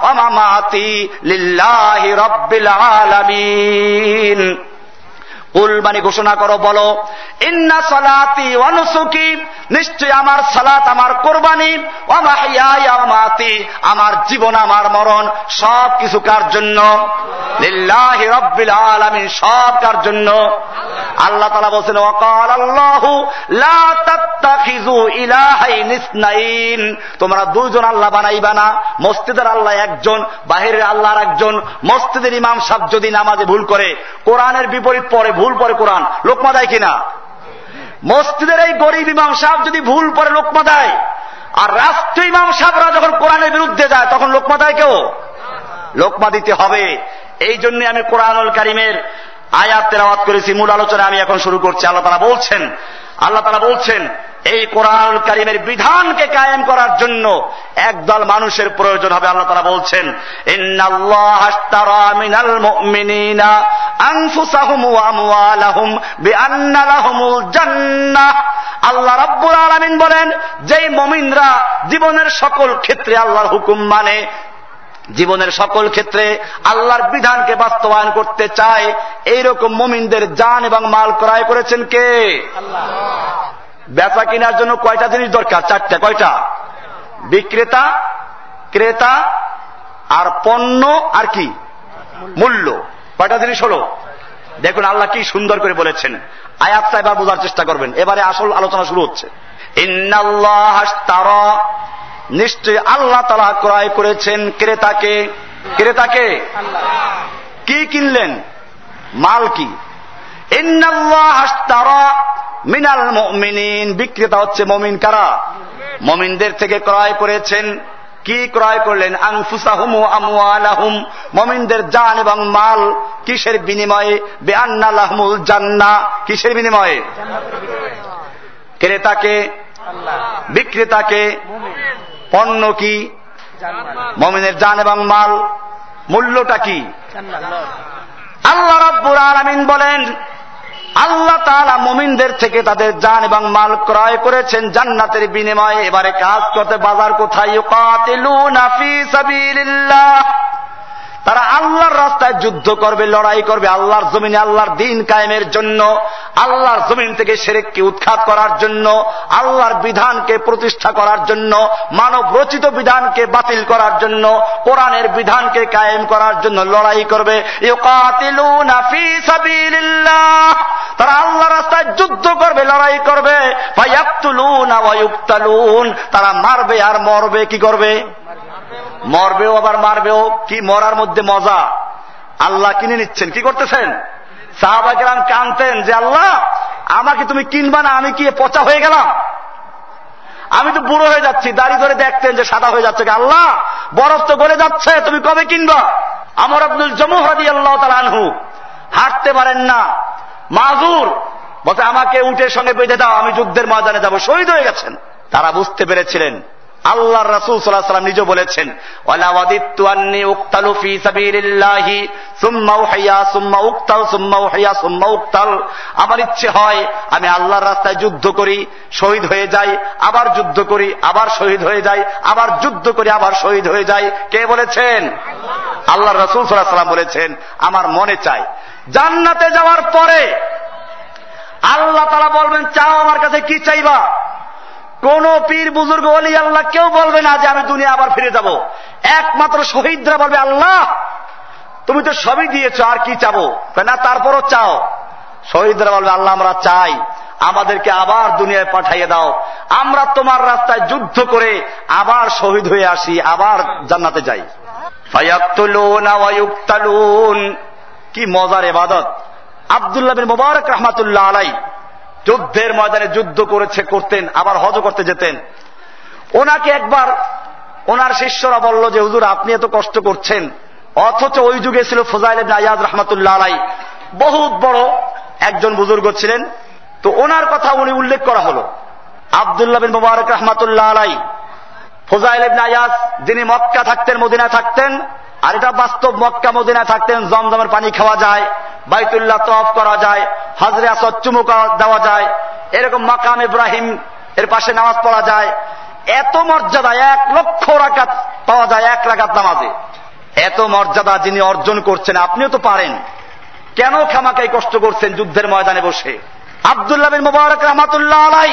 ومماتي 0.03 0.93
لله 1.23 2.01
رب 2.15 2.51
العالمين 2.53 4.39
কুল 5.52 5.72
মানে 5.80 6.00
ঘোষণা 6.00 6.34
করো, 6.34 6.56
বলো, 6.58 6.86
ইন্না 7.40 7.78
সালাতি 7.82 8.56
অনুসুকি 8.56 9.28
নিশ্চয় 9.70 10.10
আমার 10.10 10.40
সালাত, 10.54 10.84
আমার 10.88 11.14
কোরবানি 11.14 11.72
মাতি 13.08 13.64
আমার 13.82 14.12
জীবন, 14.28 14.54
আমার 14.54 14.84
মরণ, 14.90 15.24
সব 15.48 15.88
কিছু 15.98 16.18
কার 16.20 16.50
জন্য? 16.50 16.78
লিল্লাহি 17.60 18.26
রব্বিল 18.26 18.70
আলামিন 18.70 19.28
সব 19.28 19.72
কার 19.80 20.02
জন্য। 20.02 20.28
আল্লাহ 21.26 21.48
তালা 21.48 21.70
বলছেন 21.70 21.96
ওয়াকাল 21.96 22.50
আল্লাহু, 22.60 23.10
লা 23.50 23.80
তাত্তাখিযু 24.06 25.08
ইলাহাইন 25.08 25.88
ইসনাইন 25.92 26.80
তোমরা 27.18 27.44
দুইজন 27.44 27.84
আল্লাহ 27.84 28.10
বানাইবা 28.10 28.52
না, 28.54 28.66
মসজিদের 29.00 29.46
আল্লাহ 29.46 29.74
একজন, 29.74 30.18
বাহিরের 30.46 30.82
আল্লাহর 30.82 31.22
একজন 31.22 31.54
মসজিদের 31.84 32.32
ইমাম 32.32 32.60
সাহেব 32.60 32.82
যদি 32.88 33.08
নামাজে 33.10 33.44
ভুল 33.44 33.62
করে, 33.64 33.88
কোরআনের 34.24 34.66
বিপরীত 34.68 35.06
পরে 35.10 35.30
ভুল 35.40 35.52
পরে 35.58 35.74
কোরআন। 35.74 36.04
লোকমা 36.24 36.52
দেয় 36.52 36.66
কিনা? 36.66 36.92
মসজিদের 38.04 38.58
এই 38.60 38.72
গরিব 38.72 39.08
ইমাম 39.08 39.34
সাহেব 39.34 39.66
যদি 39.66 39.80
ভুল 39.80 40.06
পরে 40.14 40.30
লোকমা 40.30 40.62
দেয়। 40.62 40.90
আর 41.52 41.70
রাষ্ট্র 41.76 42.22
ইমাম 42.22 42.52
সাহেবরা 42.52 42.90
যখন 42.90 43.18
কোরআনের 43.18 43.50
বিরুদ্ধে 43.50 43.88
যায়, 43.88 44.06
তখন 44.10 44.30
লোকমা 44.30 44.56
দেয় 44.56 44.72
কেউ? 44.72 44.92
লোকমা 45.94 46.30
দিতে 46.30 46.52
হবে। 46.52 46.98
এই 47.40 47.58
জন্য 47.58 47.84
আমি 47.84 48.02
কোরআনুল 48.02 48.50
কারিমের 48.50 48.94
আয়াত 49.52 49.84
তেলাওয়াত 49.90 50.20
করেছি। 50.26 50.54
মূল 50.54 50.70
আলোচনা 50.70 51.04
আমি 51.04 51.18
এখন 51.20 51.38
শুরু 51.38 51.58
করছি। 51.58 51.86
আল্লাহ 51.86 52.04
তারা 52.04 52.18
বলছেন, 52.18 52.70
আল্লাহ 53.18 53.42
তারা 53.42 53.58
বলছেন 53.58 54.08
এই 54.44 54.66
কোরআন 54.66 55.18
কারিমের 55.26 55.58
বিধানকে 55.58 56.26
কায়েম 56.26 56.64
করার 56.64 56.96
জন্য 56.96 57.50
একদল 57.76 58.24
মানুষের 58.24 58.68
প্রয়োজন 58.68 59.12
হবে, 59.12 59.26
আল্লাহ 59.28 59.48
তারা 59.48 59.62
বলছেন 59.62 60.14
আল্লাহ 68.88 69.16
রাব্বুল 69.16 69.54
আলামিন 69.54 69.94
বলেন, 69.98 70.32
যেই 70.60 70.88
মমিনরা 70.88 71.50
জীবনের 71.88 72.30
সকল 72.30 72.68
ক্ষেত্রে 72.74 73.16
আল্লাহর 73.16 73.48
হুকুম 73.48 73.78
মানে 73.82 74.26
জীবনের 75.10 75.50
সকল 75.50 75.88
ক্ষেত্রে 75.88 76.38
আল্লাহর 76.64 77.02
বিধানকে 77.02 77.54
বাস্তবায়ন 77.54 78.10
করতে 78.10 78.48
চায়, 78.48 78.94
এইরকম 79.24 79.70
মমিনদের 79.74 80.34
যান 80.34 80.64
এবং 80.64 80.82
মাল 80.90 81.10
ক্রয় 81.12 81.44
করেছেন 81.44 81.84
কে? 81.84 82.08
বেচা 83.90 84.24
কেনার 84.24 84.56
জন্য 84.56 84.76
কয়টা 84.76 85.08
জিনিস 85.08 85.30
দরকার? 85.30 85.62
চারটা, 85.62 85.98
কয়টা? 85.98 86.50
বিক্রেতা, 87.20 88.12
ক্রেতা, 88.70 89.40
আর 90.08 90.30
পণ্য, 90.44 91.10
আর 91.12 91.24
কি? 91.24 91.52
মূল্য। 92.36 92.82
কয়টা 93.18 93.38
জিনিস 93.38 93.62
হলো? 93.62 93.96
দেখুন, 94.62 94.84
আল্লাহ 94.84 95.08
কি 95.08 95.24
সুন্দর 95.24 95.60
করে 95.60 95.72
বলেছেন। 95.72 96.20
আয়াতটা 96.60 96.98
এবার 96.98 97.14
বোঝার 97.14 97.36
চেষ্টা 97.36 97.64
করবেন। 97.64 97.94
এবারে 97.94 98.22
আসল 98.22 98.52
আলোচনা 98.52 98.84
শুরু 98.84 99.02
হচ্ছে। 99.02 99.28
নিশ্চয় 102.30 102.78
আল্লাহ 102.78 103.22
তালা 103.22 103.54
ক্রয় 103.60 103.88
করেছেন 103.88 104.50
ক্রেতাকে। 104.50 105.28
ক্রেতাকে? 105.76 106.40
কি 107.66 107.86
কিনলেন? 107.86 108.42
মাল 109.14 109.48
কি? 109.48 109.76
মিনাল 112.66 113.10
মমিনিন, 113.10 113.92
বিক্রেতা 113.92 114.36
হচ্ছে 114.36 114.64
মমিন 114.64 114.98
কারা? 114.98 115.52
মমিনদের 116.02 116.52
থেকে 116.52 116.78
ক্রয় 116.78 117.12
করেছেন। 117.18 117.78
কি 118.24 118.48
ক্রয় 118.48 118.78
করলেন? 118.78 119.14
আংফুসাহুম 119.14 120.04
আমুয়ালাহুম 120.04 121.04
মমিনদের 121.34 121.90
জান 121.90 122.18
এবং 122.18 122.48
মাল 122.48 122.94
কিসের 123.26 123.58
বিনিময়ে? 123.58 124.18
বেআনালাহমুল 124.42 125.44
জান্না। 125.44 126.10
কিসের 126.26 126.54
বিনিময়ে? 126.54 127.02
ক্রেতাকে, 128.78 129.48
বিক্রেতাকে। 130.48 131.36
পণ্য 132.30 132.72
কি? 132.72 133.10
মমিনের 134.18 134.58
জান 134.58 134.80
এবং 134.80 135.06
মাল। 135.06 135.48
মূল্যটা 136.10 136.56
কি? 136.56 136.92
আল্লাহ 138.44 138.88
রব্বুর 138.88 139.16
আলমিন 139.16 139.66
বলেন 139.66 140.14
আল্লাহ 140.94 141.36
তালা 141.44 141.76
মমিনদের 141.76 142.32
থেকে 142.32 142.62
তাদের 142.62 142.98
যান 142.98 143.24
এবং 143.24 143.50
মাল 143.50 143.76
ক্রয় 143.76 144.16
করেছেন 144.16 144.70
জান্নাতের 144.70 145.28
বিনিময়ে। 145.28 145.86
এবারে 145.86 146.12
কাজ 146.12 146.42
করতে 146.54 146.76
বাজার 146.76 147.12
কোথায়? 147.12 147.62
তারা 151.24 151.40
আল্লাহর 151.40 151.96
রাস্তায় 151.96 152.32
যুদ্ধ 152.32 152.70
করবে, 152.70 153.06
লড়াই 153.06 153.42
করবে, 153.42 153.68
আল্লাহর 153.68 154.04
জমিনে 154.12 154.38
আল্লাহর 154.38 154.76
দিন 154.76 155.04
কায়েমের 155.04 155.50
জন্য, 155.50 156.00
আল্লাহর 156.36 156.78
জমিন 156.88 157.14
থেকে 157.14 157.36
সেরেককে 157.36 157.82
উৎখাত 157.82 158.20
করার 158.26 158.58
জন্য, 158.58 159.12
আল্লাহর 159.30 159.74
বিধানকে 159.74 160.38
প্রতিষ্ঠা 160.38 160.92
করার 160.92 161.24
জন্য, 161.24 161.68
মানব 161.92 162.36
রচিত 162.36 162.66
বিধানকে 162.66 163.26
বাতিল 163.26 163.64
করার 163.64 163.98
জন্য, 163.98 164.40
কোরআনের 164.64 165.08
বিধানকে 165.08 165.66
কায়েম 165.66 166.06
করার 166.06 166.40
জন্য 166.40 166.60
লড়াই 166.60 167.04
করবে। 167.04 167.42
তারা 170.96 171.12
আল্লাহ 171.12 171.48
রাস্তায় 171.48 171.84
যুদ্ধ 171.84 172.28
করবে, 172.28 172.64
লড়াই 172.64 172.98
করবে। 172.98 173.54
তারা 176.12 176.32
মারবে 176.32 176.82
আর 176.82 177.00
মরবে, 177.02 177.46
কি 177.46 177.58
করবে? 177.58 178.19
মরবেও 179.04 179.56
আবার 179.56 179.78
মারবেও, 179.78 180.38
কি 180.48 180.60
মরার 180.60 180.96
মধ্যে 180.96 181.22
মজা? 181.22 181.70
আল্লাহ 182.38 182.72
কিনে 182.72 182.96
নিচ্ছেন, 182.96 183.30
কি 183.30 183.40
করতেছেন? 183.40 184.00
সাহাবাকেরাম 184.60 185.24
কানতেন 185.28 185.82
যে, 185.82 185.92
আল্লাহ, 185.92 186.44
আমাকে 186.98 187.24
তুমি 187.24 187.44
কিনবা 187.44 187.82
না, 187.82 187.88
আমি 187.88 188.12
কি 188.12 188.30
পচা 188.38 188.60
হয়ে 188.60 188.80
গেলাম? 188.80 189.12
আমি 190.50 190.72
তো 190.72 190.80
বুড়ো 190.80 191.06
হয়ে 191.06 191.20
যাচ্ছি, 191.20 191.52
দাড়ি 191.52 191.76
ধরে 191.76 191.94
দেখতেন 191.94 192.36
যে 192.36 192.44
সাদা 192.44 192.66
হয়ে 192.66 192.82
যাচ্ছে। 192.82 193.10
আল্লাহ, 193.10 193.60
বরফ 193.94 194.26
তো 194.26 194.36
গড়ে 194.36 194.56
যাচ্ছে, 194.56 195.00
তুমি 195.00 195.20
কবে 195.20 195.44
কিনবা? 195.44 195.92
আমার 196.36 196.62
আব্দুল 196.62 196.94
জমুহাদি 196.94 197.48
আল্লাহ 197.48 197.82
আনহু, 197.82 198.30
হাঁটতে 198.92 199.32
পারেন 199.32 199.58
না। 199.58 199.84
মাজুর। 200.50 201.20
বলতে 201.66 201.82
আমাকে 201.82 202.20
উঠের 202.20 202.48
সঙ্গে 202.48 202.72
বেঁধে 202.72 202.96
দাও, 202.96 203.14
আমি 203.14 203.32
যুদ্ধের 203.32 203.66
ময়দানে 203.66 204.00
যাব। 204.00 204.18
শহীদ 204.18 204.50
হয়ে 204.50 204.62
গেছেন। 204.62 204.96
তারা 205.30 205.52
বুঝতে 205.52 205.84
পেরেছিলেন। 205.84 206.42
আল্লাহ 206.84 207.22
রাসুল 207.22 207.60
সাল্লাহ 207.60 207.86
সাল্লাম 207.86 208.04
নিজে 208.04 208.22
বলেছেন 208.22 208.68
আমার 215.94 216.20
ইচ্ছে 216.20 216.48
হয়, 216.48 216.86
আমি 217.10 217.28
আল্লাহর 217.28 217.64
রাস্তায় 217.64 217.94
যুদ্ধ 217.94 218.28
করি, 218.28 218.66
শহীদ 218.92 219.24
হয়ে 219.26 219.46
যাই, 219.46 219.76
আবার 220.00 220.34
যুদ্ধ 220.34 220.60
করি, 220.60 220.94
আবার 221.02 221.28
শহীদ 221.28 221.64
হয়ে 221.64 221.82
যাই, 221.82 222.04
আবার 222.22 222.60
যুদ্ধ 222.60 222.90
করি, 222.90 223.10
আবার 223.10 223.32
শহীদ 223.32 223.68
হয়ে 223.68 223.84
যাই। 223.84 224.10
কে 224.30 224.46
বলেছেন? 224.46 225.16
আল্লাহ 225.86 226.14
রসুল 226.14 226.46
সাল্লাহ 226.46 226.68
সাল্লাম 226.68 226.88
বলেছেন, 226.88 227.34
আমার 227.58 227.88
মনে 227.88 228.16
চাই, 228.16 228.42
জান্নাতে 228.90 229.50
যাওয়ার 229.50 229.82
পরে 229.82 230.40
আল্লাহ 231.62 232.04
তারা 232.04 232.28
বলবেন, 232.28 232.64
চাও 232.64 232.98
আমার 232.98 233.18
কাছে 233.18 233.40
কি 233.40 233.58
চাইবা? 233.58 234.30
কোন 235.02 235.40
পীর 235.48 235.70
বুজুর্গ 235.70 236.06
অলি 236.06 236.36
আল্লাহ 236.36 236.62
কেউ 236.70 236.88
বলবে 236.88 237.22
না 237.22 237.38
যে 237.38 237.48
আমি 237.48 237.62
দুনিয়া 237.62 237.92
আবার 237.92 238.10
ফিরে 238.10 238.30
যাব। 238.30 238.60
একমাত্র 239.02 239.64
শহীদরা 239.64 240.18
বলবে, 240.18 240.36
আল্লাহ, 240.36 240.94
তুমি 241.86 242.02
তো 242.02 242.12
সবই 242.12 242.48
দিয়েছ, 242.48 242.80
আর 242.80 242.98
কি 242.98 243.16
চাবো? 243.16 243.56
না, 243.84 243.96
তারপরও 243.96 244.40
চাও। 244.40 244.88
শহীদরা 245.52 245.90
বলবে, 245.90 246.10
আল্লাহ, 246.10 246.34
আমরা 246.34 246.52
চাই, 246.52 246.98
আমাদেরকে 247.40 247.90
আবার 247.90 248.36
দুনিয়ায় 248.36 248.66
পাঠাইয়ে 248.72 249.06
দাও। 249.06 249.42
আমরা 249.68 250.04
তোমার 250.04 250.46
রাস্তায় 250.46 250.80
যুদ্ধ 250.80 251.20
করে 251.20 251.64
আবার 251.88 252.30
শহীদ 252.30 252.68
হয়ে 252.68 252.86
আসি, 252.86 253.20
আবার 253.20 253.86
জান্নাতে 253.86 254.20
যাই। 254.20 254.42
কি 258.14 258.26
মজার 258.26 258.64
এবাদত 258.64 259.12
আবদুল্লাহ 259.68 260.14
বিন 260.14 260.24
মুবারক 260.24 260.70
রহমাতুল্লাহ 260.70 261.28
আলাই 261.28 261.52
যুদ্ধের 262.26 262.74
ময়দানে 262.74 263.08
যুদ্ধ 263.08 263.40
করেছে, 263.40 263.82
করতেন, 263.82 264.28
আবার 264.34 264.58
হজ 264.58 264.78
করতে 264.78 265.04
যেতেন। 265.04 265.36
ওনাকে 266.34 266.70
একবার 266.70 267.08
ওনার 267.86 268.10
শিষ্যরা 268.10 268.58
বলল 268.58 268.90
যে, 268.90 269.00
হুজুর, 269.00 269.22
আপনি 269.22 269.52
এত 269.52 269.64
কষ্ট 269.72 269.98
করছেন। 269.98 270.50
অথচ 270.96 271.38
ওই 271.38 271.58
যুগে 271.58 271.84
ছিল 271.84 272.02
ফজাইল 272.02 272.52
আয়াজ 272.52 272.82
রহমতুল্লাহ 272.82 273.34
আলাই 273.34 273.58
বহুত 274.14 274.52
বড় 274.52 274.78
একজন 275.40 275.74
বুজুর্গ 275.74 276.12
ছিলেন। 276.12 276.44
তো 277.02 277.10
ওনার 277.10 277.46
কথা 277.46 277.72
উনি 277.72 277.92
উল্লেখ 277.92 278.24
করা 278.24 278.38
হল। 278.38 278.62
আবদুল্লাহ 279.32 279.80
বিন 279.80 279.90
মুবারক 279.90 280.30
রহমাতুল্লাহ 280.30 280.90
আলাই 280.90 281.16
ফজাইল 282.10 282.44
আয়াজ 282.66 282.92
যিনি 283.26 283.42
মক্কা 283.52 283.82
থাকতেন 283.90 284.16
মদিনা 284.24 284.46
থাকতেন, 284.56 284.90
আর 285.46 285.52
এটা 285.58 285.70
বাস্তব 285.82 286.12
মক্কা 286.24 286.50
মদিনা 286.58 286.82
থাকতেন, 286.84 287.18
জমজমের 287.30 287.70
পানি 287.74 287.88
খাওয়া 287.98 288.16
যায়, 288.24 288.44
বাইতুল্লাহ 288.90 289.38
তফ 289.48 289.66
করা 289.78 289.96
যায়, 290.04 290.22
হজরে 290.60 290.88
আসদ 290.94 291.14
চুমু 291.24 291.42
দেওয়া 291.80 291.98
যায়, 292.08 292.26
এরকম 292.78 293.02
মাকাম 293.10 293.38
ইব্রাহিম 293.48 293.86
এর 294.40 294.46
পাশে 294.52 294.70
নামাজ 294.78 294.96
পড়া 295.04 295.22
যায়, 295.30 295.48
এত 296.20 296.34
মর্যাদা, 296.50 296.92
এক 297.12 297.20
লক্ষ 297.36 297.64
রাকাত 297.84 298.10
পাওয়া 298.48 298.66
যায় 298.66 298.84
এক 298.94 299.02
রাকাত 299.10 299.30
নামাজে। 299.38 299.70
এত 300.48 300.58
মর্যাদা 300.74 301.14
যিনি 301.24 301.40
অর্জন 301.50 301.78
করছেন, 301.88 302.16
আপনিও 302.26 302.48
তো 302.54 302.58
পারেন। 302.68 302.92
কেন 303.78 303.94
খামাকাই 304.12 304.48
কষ্ট 304.56 304.72
করছেন 304.84 305.10
যুদ্ধের 305.18 305.46
ময়দানে 305.52 305.82
বসে? 305.88 306.12
আবদুল্লাহ 306.72 307.10
বিন 307.14 307.24
মুবারক 307.28 307.60
রহমাতুল্লাহ 307.64 308.20
আলাই 308.28 308.52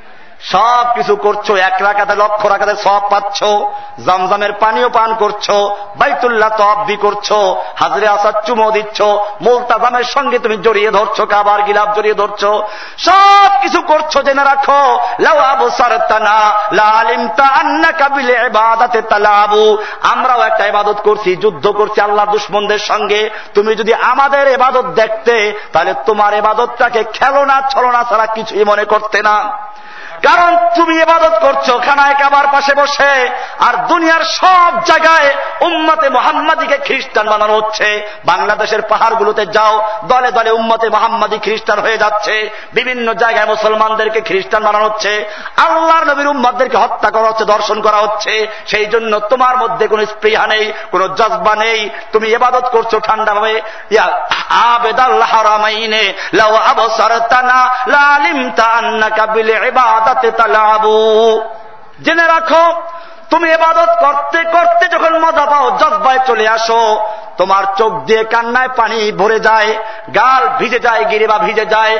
সব 0.49 0.85
কিছু 0.95 1.15
করছ, 1.15 1.51
এক 1.51 1.77
রাখাতে 1.81 2.15
লক্ষ 2.15 2.45
রাখাতে 2.45 2.75
সব 2.75 3.01
পাচ্ছ, 3.09 3.43
জমজমের 4.05 4.53
পানীয় 4.53 4.89
পান 4.89 5.15
করছ, 5.15 5.51
বাইতুল্লাহ 5.99 6.49
তব্দি 6.57 6.95
করছ, 6.95 7.31
হাজরে 7.81 8.07
আসার 8.07 8.33
চুমো 8.45 8.71
দিচ্ছ, 8.71 9.01
মোলতাজামের 9.41 10.03
সঙ্গে 10.03 10.39
তুমি 10.39 10.57
জড়িয়ে 10.57 10.91
ধরছো, 10.91 11.25
কাবার 11.25 11.61
গিলাপ 11.61 11.89
জড়িয়ে 11.95 12.19
ধরছো, 12.21 12.63
সব 12.97 13.49
কিছু 13.61 13.81
করছ 13.81 14.17
জেনে 14.17 14.43
রাখো 14.43 14.81
আমরাও 20.13 20.41
একটা 20.41 20.63
ইবাদত 20.67 20.99
করছি, 21.07 21.35
যুদ্ধ 21.35 21.67
করছি 21.67 22.01
আল্লাহ 22.01 22.25
দুশ্মনদের 22.25 22.79
সঙ্গে, 22.79 23.29
তুমি 23.53 23.75
যদি 23.75 23.93
আমাদের 23.93 24.47
এবাদত 24.47 24.85
দেখতে, 24.85 25.35
তাহলে 25.73 25.93
তোমার 26.05 26.33
এবাদতটাকে 26.33 27.03
খেলনা 27.03 27.61
ছলনা 27.73 28.03
ছাড়া 28.03 28.25
কিছুই 28.25 28.63
মনে 28.63 28.85
করতে 28.85 29.21
না। 29.21 29.57
কারণ 30.23 30.57
তুমি 30.75 31.01
এবাদত 31.01 31.33
করছ, 31.41 31.85
খানায় 31.85 32.13
কাবার 32.13 32.47
পাশে 32.51 32.73
বসে, 32.73 33.29
আর 33.59 33.87
দুনিয়ার 33.87 34.21
সব 34.21 34.83
জায়গায় 34.85 35.35
উম্মতে 35.61 36.09
মোহাম্মদীকে 36.09 36.77
খ্রিস্টান 36.77 37.29
বানানো 37.29 37.53
হচ্ছে। 37.53 38.07
বাংলাদেশের 38.25 38.81
পাহাড়গুলোতে 38.81 39.45
যাও, 39.45 39.87
দলে 40.03 40.31
দলে 40.31 40.51
উম্মতে 40.51 40.89
মোহাম্মদী 40.89 41.37
খ্রিস্টান 41.37 41.79
হয়ে 41.79 41.97
যাচ্ছে। 41.97 42.49
বিভিন্ন 42.73 43.13
জায়গায় 43.13 43.45
মুসলমানদেরকে 43.45 44.21
খ্রিস্টান 44.21 44.63
বানানো 44.63 44.85
হচ্ছে। 44.85 45.25
আল্লাহর 45.57 46.05
নবীর 46.07 46.27
উম্মাদদেরকে 46.27 46.77
হত্যা 46.77 47.09
করা 47.09 47.27
হচ্ছে, 47.27 47.45
দর্শন 47.45 47.81
করা 47.81 47.97
হচ্ছে। 47.97 48.47
সেই 48.67 48.85
জন্য 48.85 49.19
তোমার 49.19 49.57
মধ্যে 49.57 49.87
কোনো 49.87 50.05
স্পৃহা 50.05 50.47
নেই, 50.47 50.73
কোনো 50.91 51.07
জজবা 51.07 51.55
নেই। 51.55 51.89
তুমি 52.11 52.27
এবাদত 52.31 52.69
করছ 52.69 52.95
ঠান্ডা 53.03 53.33
ভাবে 53.33 53.61
আবেদাল্লাহ 54.49 55.41
রামাইনে 55.41 56.13
লাউ 56.33 56.55
আবসারতানা, 56.55 57.75
লালিমতা 57.87 58.63
আন্নাকা 58.63 59.25
বিল 59.25 59.49
ইবাদা। 59.49 60.10
জেনে 62.01 62.27
রাখো 62.27 62.65
তুমি 63.31 63.47
এবাদত 63.51 63.91
করতে 63.99 64.39
করতে 64.43 64.85
যখন 64.87 65.13
মজা 65.19 65.45
পাও 65.45 65.65
জজ্বায় 65.71 66.19
চলে 66.27 66.45
আসো। 66.47 66.81
তোমার 67.37 67.63
চোখ 67.77 67.91
দিয়ে 67.93 68.23
কান্নায় 68.23 68.71
পানি 68.77 69.11
ভরে 69.11 69.39
যায়, 69.39 69.69
গাল 70.15 70.43
ভিজে 70.59 70.79
যায়, 70.79 71.03
গিরিবা 71.05 71.37
ভিজে 71.37 71.65
যায়। 71.65 71.99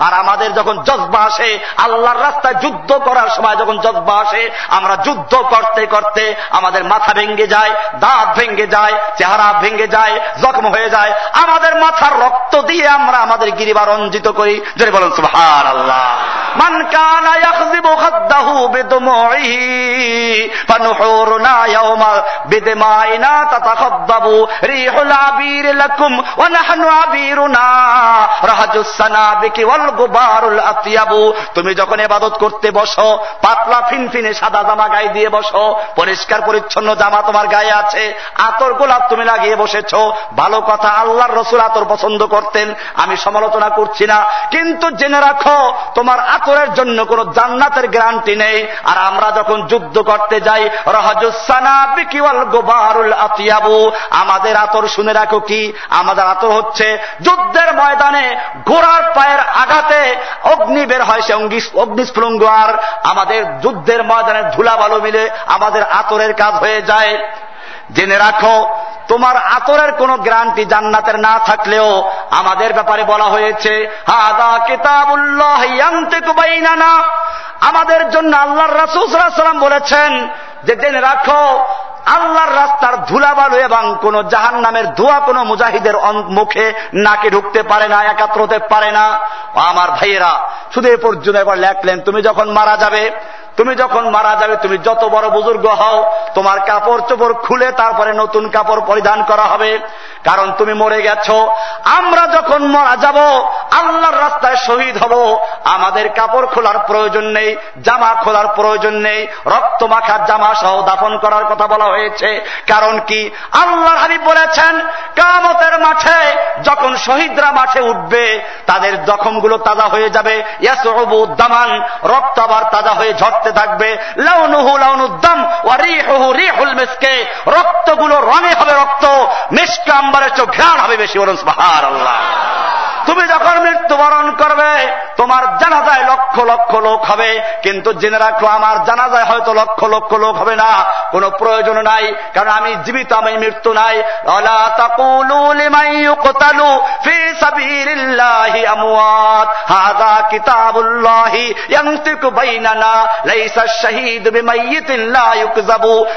আর 0.00 0.12
আমাদের 0.14 0.54
যখন 0.54 0.76
জজবা 0.82 1.20
আসে, 1.20 1.58
আল্লাহর 1.76 2.22
রাস্তায় 2.22 2.54
যুদ্ধ 2.54 2.90
করার 2.92 3.28
সময় 3.28 3.56
যখন 3.56 3.78
জজবা 3.78 4.14
আসে, 4.14 4.50
আমরা 4.68 4.96
যুদ্ধ 4.96 5.32
করতে 5.36 5.86
করতে 5.86 6.34
আমাদের 6.50 6.84
মাথা 6.84 7.12
ভেঙ্গে 7.14 7.46
যায়, 7.46 7.70
দাঁত 7.94 8.28
ভেঙ্গে 8.38 8.66
যায়, 8.66 8.94
চেহারা 9.18 9.48
ভেঙ্গে 9.60 9.86
যায়, 9.88 10.14
জখম 10.42 10.66
হয়ে 10.70 10.90
যায়। 10.90 11.12
আমাদের 11.32 11.76
মাথার 11.76 12.14
রক্ত 12.20 12.54
দিয়ে 12.60 12.75
দিয়ে 12.76 12.88
আমরা 12.88 13.18
আমাদের 13.18 13.50
গিরিবার 13.50 13.88
অঞ্জিত 13.88 14.28
করি। 14.28 14.60
যদি 14.76 14.90
বলেন 14.90 15.10
সুহার 15.10 15.66
আল্লাহ 15.66 16.26
তুমি 16.60 17.74
যখন 31.74 32.00
এবাদত 32.00 32.36
করতে 32.38 32.70
বসো, 32.70 33.18
পাতলা 33.42 33.80
ফিনফিনে 33.88 34.34
সাদা 34.34 34.62
জামা 34.62 34.88
গায়ে 34.88 35.08
দিয়ে 35.08 35.28
বসো, 35.28 35.80
পরিষ্কার 35.96 36.42
পরিচ্ছন্ন 36.42 36.94
জামা 36.94 37.22
তোমার 37.22 37.46
গায়ে 37.46 37.72
আছে, 37.72 38.14
আতর 38.38 38.74
গোলাপ 38.74 39.02
তুমি 39.08 39.24
লাগিয়ে 39.24 39.56
বসেছ, 39.56 39.94
ভালো 40.36 40.60
কথা 40.60 40.88
আল্লাহর 40.88 41.36
রসুল 41.36 41.60
আতর 41.60 41.84
পছন্দ 41.88 42.26
করতে 42.26 42.65
আমি 42.94 43.16
সমালোচনা 43.16 43.68
করছি 43.68 44.06
না। 44.06 44.24
কিন্তু 44.50 44.90
জেনে 44.90 45.20
রাখো, 45.20 45.74
তোমার 45.94 46.20
আতরের 46.20 46.74
জন্য 46.74 47.04
কোন 47.04 47.32
জান্নাতের 47.32 47.88
গ্যারান্টি 47.88 48.36
নেই। 48.36 48.66
আর 48.84 48.98
আমরা 48.98 49.30
যখন 49.30 49.66
যুদ্ধ 49.66 49.98
করতে 49.98 50.40
যাই 50.40 50.70
আতিয়াবু। 53.18 53.90
আমাদের 54.10 54.56
আতর 54.56 54.88
শুনে 54.88 55.12
রাখো 55.12 55.40
কি? 55.40 55.72
আমাদের 55.90 56.24
আতর 56.24 56.48
হচ্ছে 56.48 56.98
যুদ্ধের 57.22 57.74
ময়দানে 57.74 58.36
ঘোড়ার 58.66 59.02
পায়ের 59.14 59.40
আঘাতে 59.40 60.16
অগ্নি 60.44 60.86
বের 60.86 61.02
হয়, 61.04 61.20
সে 61.20 61.34
অগ্নিস্ফুলঙ্গ। 61.74 62.44
আর 62.44 62.74
আমাদের 63.04 63.60
যুদ্ধের 63.60 64.04
ময়দানে 64.04 64.42
ধুলা 64.42 64.76
বালু 64.76 65.00
মিলে 65.00 65.30
আমাদের 65.46 65.82
আতরের 65.82 66.34
কাজ 66.34 66.54
হয়ে 66.54 66.82
যায়। 66.82 67.28
জেনে 67.92 68.16
রাখো, 68.16 68.56
তোমার 69.08 69.36
আতরের 69.36 69.92
কোন 69.92 70.16
গ্রান্টি 70.16 70.64
জান্নাতের 70.64 71.18
না 71.20 71.38
থাকলেও 71.46 72.10
আমাদের 72.30 72.72
ব্যাপারে 72.72 73.04
বলা 73.04 73.24
হয়েছে 73.24 73.90
আমাদের 77.60 78.10
জন্য 78.10 78.36
আল্লাহর 78.36 78.76
রাসুসাল্লাম 78.78 79.60
বলেছেন 79.60 80.28
যে, 80.64 80.76
জেনে 80.76 81.00
রাখো, 81.00 81.64
আল্লাহর 82.06 82.56
রাস্তার 82.56 83.04
ধুলাবালু 83.04 83.56
এবং 83.56 83.96
কোন 84.00 84.28
জাহান 84.28 84.56
নামের 84.60 84.94
ধোয়া 84.94 85.18
কোন 85.20 85.42
মুজাহিদের 85.42 85.96
মুখে, 86.28 86.72
নাকে 86.94 87.30
ঢুকতে 87.30 87.62
পারে 87.62 87.88
না, 87.88 88.04
একাত্র 88.04 88.42
হতে 88.42 88.58
পারে 88.58 88.90
না। 88.92 89.18
আমার 89.54 89.90
ভাইয়েরা, 89.90 90.32
শুধু 90.74 90.88
এ 90.88 90.96
পর্যন্ত 90.96 91.36
একবার 91.36 91.58
লেখলেন 91.58 92.00
তুমি 92.00 92.22
যখন 92.22 92.50
মারা 92.50 92.76
যাবে 92.76 93.10
তুমি 93.56 93.74
যখন 93.74 94.10
মারা 94.10 94.36
যাবে, 94.40 94.56
তুমি 94.56 94.78
যত 94.78 95.04
বড় 95.04 95.28
বুজুর্গ 95.28 95.66
হও, 95.66 96.12
তোমার 96.34 96.60
কাপড় 96.60 97.00
চোপড় 97.08 97.34
খুলে 97.34 97.72
তারপরে 97.72 98.12
নতুন 98.12 98.48
কাপড় 98.48 98.80
পরিধান 98.86 99.24
করা 99.24 99.42
হবে। 99.42 99.78
কারণ 100.24 100.52
তুমি 100.58 100.74
মরে 100.74 101.02
গেছ। 101.02 101.30
আমরা 101.84 102.26
যখন 102.26 102.64
মারা 102.64 102.96
যাব, 102.96 103.18
আল্লাহর 103.70 104.20
রাস্তায় 104.20 104.56
শহীদ 104.56 105.04
হব। 105.04 105.40
আমাদের 105.64 106.08
কাপড় 106.08 106.46
খোলার 106.46 106.78
প্রয়োজন 106.86 107.24
নেই, 107.24 107.56
জামা 107.82 108.14
খোলার 108.24 108.48
প্রয়োজন 108.48 108.94
নেই, 108.94 109.26
রক্ত 109.46 109.84
মাখার 109.84 110.26
জামা 110.26 110.54
সহ 110.54 110.82
দাফন 110.82 111.18
করার 111.18 111.44
কথা 111.44 111.66
বলা 111.66 111.84
হয়েছে। 111.84 112.44
কারণ 112.68 113.00
কি? 113.06 113.30
আল্লাহ 113.52 113.96
হাবিব 113.96 114.22
বলেছেন 114.22 114.80
কামতের 115.16 115.80
মাঠে 115.80 116.36
যখন 116.64 116.96
শহীদরা 116.96 117.52
মাঠে 117.52 117.80
উঠবে, 117.80 118.40
তাদের 118.66 119.04
জখমগুলো 119.04 119.58
তাজা 119.58 119.84
হয়ে 119.84 120.10
যাবে। 120.10 120.42
দামান, 121.36 121.82
রক্ত 122.04 122.38
আবার 122.38 122.64
তাজা 122.70 122.90
হয়ে 122.90 123.14
ঝরতে 123.14 123.45
থাকবে। 123.52 123.96
লাউনুহু 124.16 124.78
লাউনুদ্দাম 124.78 125.44
ওয়ারিহুহু 125.64 126.32
রিহুল 126.32 126.74
মিসকে। 126.74 127.26
রক্তগুলো 127.46 128.20
রঙে 128.20 128.54
হবে 128.54 128.72
রক্ত, 128.72 129.04
মিসকে 129.52 129.92
আম্বারের 129.92 130.30
চোখ 130.36 130.48
ঘ্রাণ 130.48 130.80
হবে 130.80 130.96
বেশি 130.96 131.18
বলুন, 131.18 131.36
সুবহানাল্লাহ। 131.36 132.16
তুমি 133.06 133.26
যখন 133.26 133.58
মৃত্যুবরণ 133.58 134.30
করবে, 134.30 134.92
তোমার 135.16 135.58
জানাজায় 135.58 136.04
লক্ষ 136.04 136.38
লক্ষ 136.38 136.74
লোক 136.74 137.04
হবে। 137.04 137.40
কিন্তু 137.62 137.92
জেনে 137.92 138.18
রাখো, 138.18 138.46
আমার 138.46 138.84
জানাজায় 138.84 139.24
হয়তো 139.24 139.54
লক্ষ 139.54 139.84
লক্ষ 139.84 140.12
লোক 140.12 140.36
হবে 140.36 140.56
না। 140.56 140.84
কোন 141.10 141.30
প্রয়োজন 141.30 141.82
নাই, 141.82 142.14
কারণ 142.34 142.48
আমি 142.48 142.76
জীবিত, 142.84 143.12
আমি 143.12 143.38
মৃত্যু 143.38 143.72
নাই। 143.72 144.02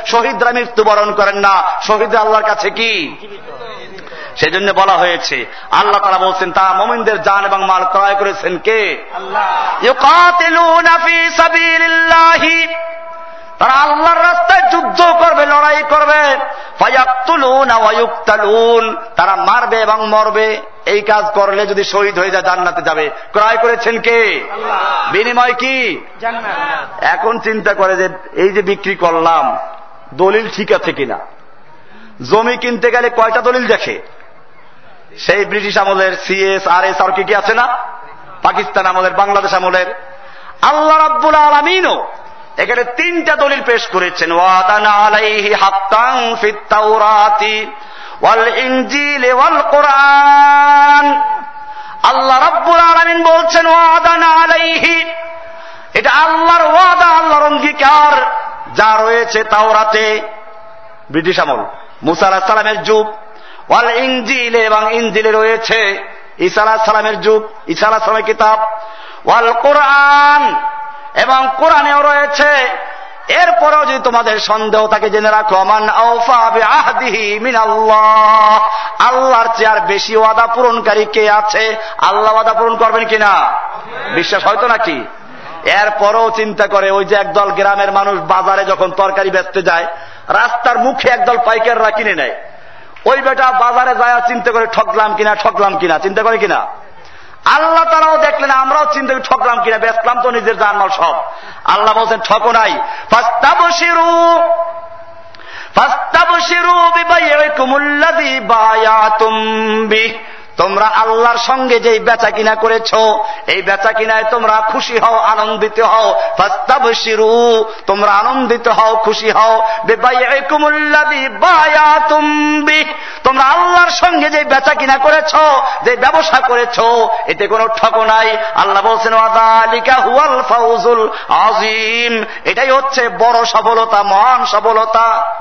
শহীদরা 0.05 0.51
মৃত্যুবরণ 0.51 1.11
করেন 1.11 1.35
না। 1.35 1.61
শহীদ 1.81 2.15
আল্লাহর 2.15 2.43
কাছে 2.43 2.69
কি? 2.69 3.15
সেজন্য 4.39 4.71
বলা 4.71 4.93
হয়েছে 4.93 5.45
আল্লাহ 5.71 5.99
তারা 5.99 6.17
বলছেন 6.17 6.51
তা 6.51 6.73
মোমিনদের 6.73 7.21
জান 7.21 7.45
এবং 7.45 7.65
মাল 7.65 7.83
ক্রয় 7.83 8.15
করেছেন 8.15 8.57
কে? 8.57 9.05
তারা 13.59 13.73
আল্লাহর 13.73 14.19
রাস্তায় 14.19 14.71
যুদ্ধ 14.71 15.01
করবে 15.01 15.45
লড়াই 15.45 15.83
করবে। 15.89 16.37
তারা 19.15 19.35
মারবে 19.35 19.81
এবং 19.81 20.09
মরবে। 20.09 20.61
এই 20.85 21.01
কাজ 21.01 21.25
করলে 21.33 21.65
যদি 21.65 21.83
শহীদ 21.83 22.19
হয়ে 22.19 22.29
যায় 22.29 22.43
জান্নাতে 22.43 22.81
যাবে। 22.81 23.09
ক্রয় 23.31 23.57
করেছেন 23.57 23.99
কে? 23.99 24.43
বিনিময় 25.11 25.53
কি? 25.53 26.05
এখন 27.01 27.39
চিন্তা 27.39 27.73
করে 27.73 27.95
যে 27.95 28.09
এই 28.33 28.49
যে 28.49 28.61
বিক্রি 28.61 28.95
করলাম 28.95 29.57
দলিল 30.13 30.49
ঠিক 30.55 30.71
আছে 30.71 30.93
কিনা? 30.93 31.19
জমি 32.31 32.57
কিনতে 32.57 32.91
গেলে 32.91 33.09
কয়টা 33.09 33.41
দলিল 33.41 33.67
দেখে? 33.67 34.18
সেই 35.17 35.45
ব্রিটিশ 35.45 35.77
আমলের 35.77 36.17
সিএস 36.17 36.67
আর 36.67 36.83
এস 36.83 37.01
আর 37.01 37.11
কি 37.11 37.23
কি 37.23 37.35
আছে 37.35 37.53
না? 37.53 37.77
পাকিস্তান 38.43 38.85
আমলের, 38.85 39.13
বাংলাদেশ 39.13 39.53
আমলের। 39.53 39.93
আল্লাহ 40.61 40.97
রাব্বুল 40.97 41.35
আলমিনও 41.35 42.07
এখানে 42.57 42.83
তিনটা 42.83 43.35
দলিল 43.35 43.61
পেশ 43.65 43.87
করেছেন। 43.87 44.31
ওয়াদানা 44.31 44.89
আলাইহি 44.89 45.53
হাক্কান 45.53 46.35
ফিত 46.41 46.55
তাওরাতি 46.69 47.71
ওয়াল 48.21 48.57
ইনজিল 48.57 49.33
ওয়াল 49.33 49.61
কোরআন। 49.61 51.21
আল্লাহ 52.03 52.51
রাব্বুল 52.51 52.79
আলামিন 52.79 53.23
বলছেন, 53.23 53.67
ওয়াদানা 53.67 54.27
আলাইহি। 54.27 55.05
এটা 55.93 56.11
আল্লাহর 56.11 56.61
ওয়াদা, 56.61 57.05
আল্লাহর 57.05 57.43
অঙ্গীকার 57.43 58.21
যা 58.75 58.97
রয়েছে 59.01 59.43
তাওরাতে। 59.43 60.21
ব্রিটিশ 61.11 61.39
আমল। 61.39 61.65
মুসা 62.03 62.27
আলাহ 62.27 62.47
সালামের 62.47 62.83
যুগ 62.83 63.11
ওয়াল 63.69 63.89
ইঞ্জিল 63.95 64.55
এবং 64.55 64.93
ইঞ্জিলে 64.93 65.31
রয়েছে 65.31 66.09
আলাহ 66.61 66.85
সালামের 66.85 67.21
যুগ 67.21 67.43
আলাহ 67.85 67.99
সালামের 67.99 68.23
কিতাব। 68.23 68.59
ওয়াল 69.25 69.53
কোরআন 69.53 70.55
এবং 71.21 71.47
কোরআনেও 71.57 72.01
রয়েছে। 72.01 72.67
এরপরেও 73.27 73.85
যদি 73.85 73.99
তোমাদের 74.03 74.39
সন্দেহ 74.39 74.87
থাকে, 74.87 75.09
জেনে 75.09 75.31
রাখো, 75.31 75.63
মান 75.63 75.89
আহদিহি 75.89 77.39
মিন 77.39 77.55
আল্লাহ 77.55 78.69
আল্লাহর 78.99 79.47
চেয়ার 79.57 79.79
বেশি 79.79 80.17
ওয়াদা 80.17 80.47
পূরণকারী 80.47 81.05
কে 81.05 81.29
আছে? 81.29 81.75
আল্লাহ 81.97 82.33
ওয়াদা 82.33 82.53
পূরণ 82.53 82.75
করবেন 82.75 83.05
কিনা? 83.05 83.51
বিশ্বাস 84.15 84.47
হয়তো 84.47 84.67
নাকি? 84.67 85.05
এরপরও 85.63 86.29
চিন্তা 86.29 86.67
করে, 86.67 86.91
ওই 86.91 87.05
যে 87.05 87.15
একদল 87.15 87.51
গ্রামের 87.51 87.91
মানুষ 87.91 88.19
বাজারে 88.19 88.65
যখন 88.65 88.91
তরকারি 88.91 89.29
বেচতে 89.29 89.61
যায়, 89.61 89.85
রাস্তার 90.27 90.79
মুখে 90.79 91.09
একদল 91.09 91.37
পাইকাররা 91.37 91.89
কিনে 91.89 92.15
নেয়। 92.15 92.35
ওই 93.05 93.21
বেটা 93.21 93.51
বাজারে 93.51 93.95
যায় 93.95 94.21
চিন্তা 94.27 94.51
করে 94.51 94.67
ঠকলাম 94.73 95.15
কিনা 95.15 95.35
ঠকলাম 95.35 95.77
কিনা, 95.77 95.99
চিন্তা 95.99 96.23
করে 96.23 96.37
কিনা? 96.37 96.67
আল্লাহ 97.45 97.83
তারাও 97.83 98.17
দেখলেন 98.17 98.51
আমরাও 98.51 98.85
চিন্তা 98.93 99.13
করি 99.13 99.23
ঠকলাম 99.23 99.63
কিনা 99.63 99.77
বেসলাম 99.77 100.21
তো 100.21 100.31
নিজের 100.31 100.57
জানমাল 100.57 100.89
সব। 100.89 101.15
আল্লাহ 101.65 101.93
বলছেন, 101.93 102.19
ঠকো 102.19 102.51
নাই। 102.51 102.79
ফাস্তাবশিরু 103.11 104.39
ফাস্তাবশিরু 105.75 106.71
বিবাইয়াকুমুল্লাযী 106.71 108.39
বায়াতুম 108.39 109.35
বিহি। 109.87 110.17
তোমরা 110.59 110.85
আল্লাহর 110.85 111.37
সঙ্গে 111.37 111.79
যে 111.79 111.99
বেচা 111.99 112.29
কিনা 112.29 112.55
করেছ, 112.55 112.91
এই 113.47 113.61
বেচা 113.61 113.91
কিনায় 113.91 114.23
তোমরা 114.31 114.55
খুশি 114.71 114.99
হও, 114.99 115.15
আনন্দিত 115.15 115.79
হও। 115.79 116.21
ফাস্তাবশিরু, 116.37 117.65
তোমরা 117.87 118.11
আনন্দিত 118.11 118.67
হও, 118.67 118.95
খুশি 118.95 119.31
হও। 119.31 119.61
তোমরা 123.23 123.45
আল্লাহর 123.45 123.89
সঙ্গে 123.89 124.29
যে 124.29 124.43
বেচা 124.43 124.73
কিনা 124.73 124.97
করেছ 124.97 125.33
যে 125.83 125.95
ব্যবসা 125.95 126.39
করেছ, 126.47 126.79
এতে 127.27 127.47
কোনো 127.47 127.67
ঠক 127.67 127.97
নাই। 127.97 128.37
আল্লাহ 128.55 128.81
বলছেন 128.83 129.13
হুয়াল 129.13 130.41
ফাউজুল 130.49 131.09
আজিম 131.29 132.23
এটাই 132.45 132.69
হচ্ছে 132.69 133.09
বড় 133.09 133.45
সফলতা, 133.45 134.03
মহান 134.03 134.45
সফলতা। 134.45 135.35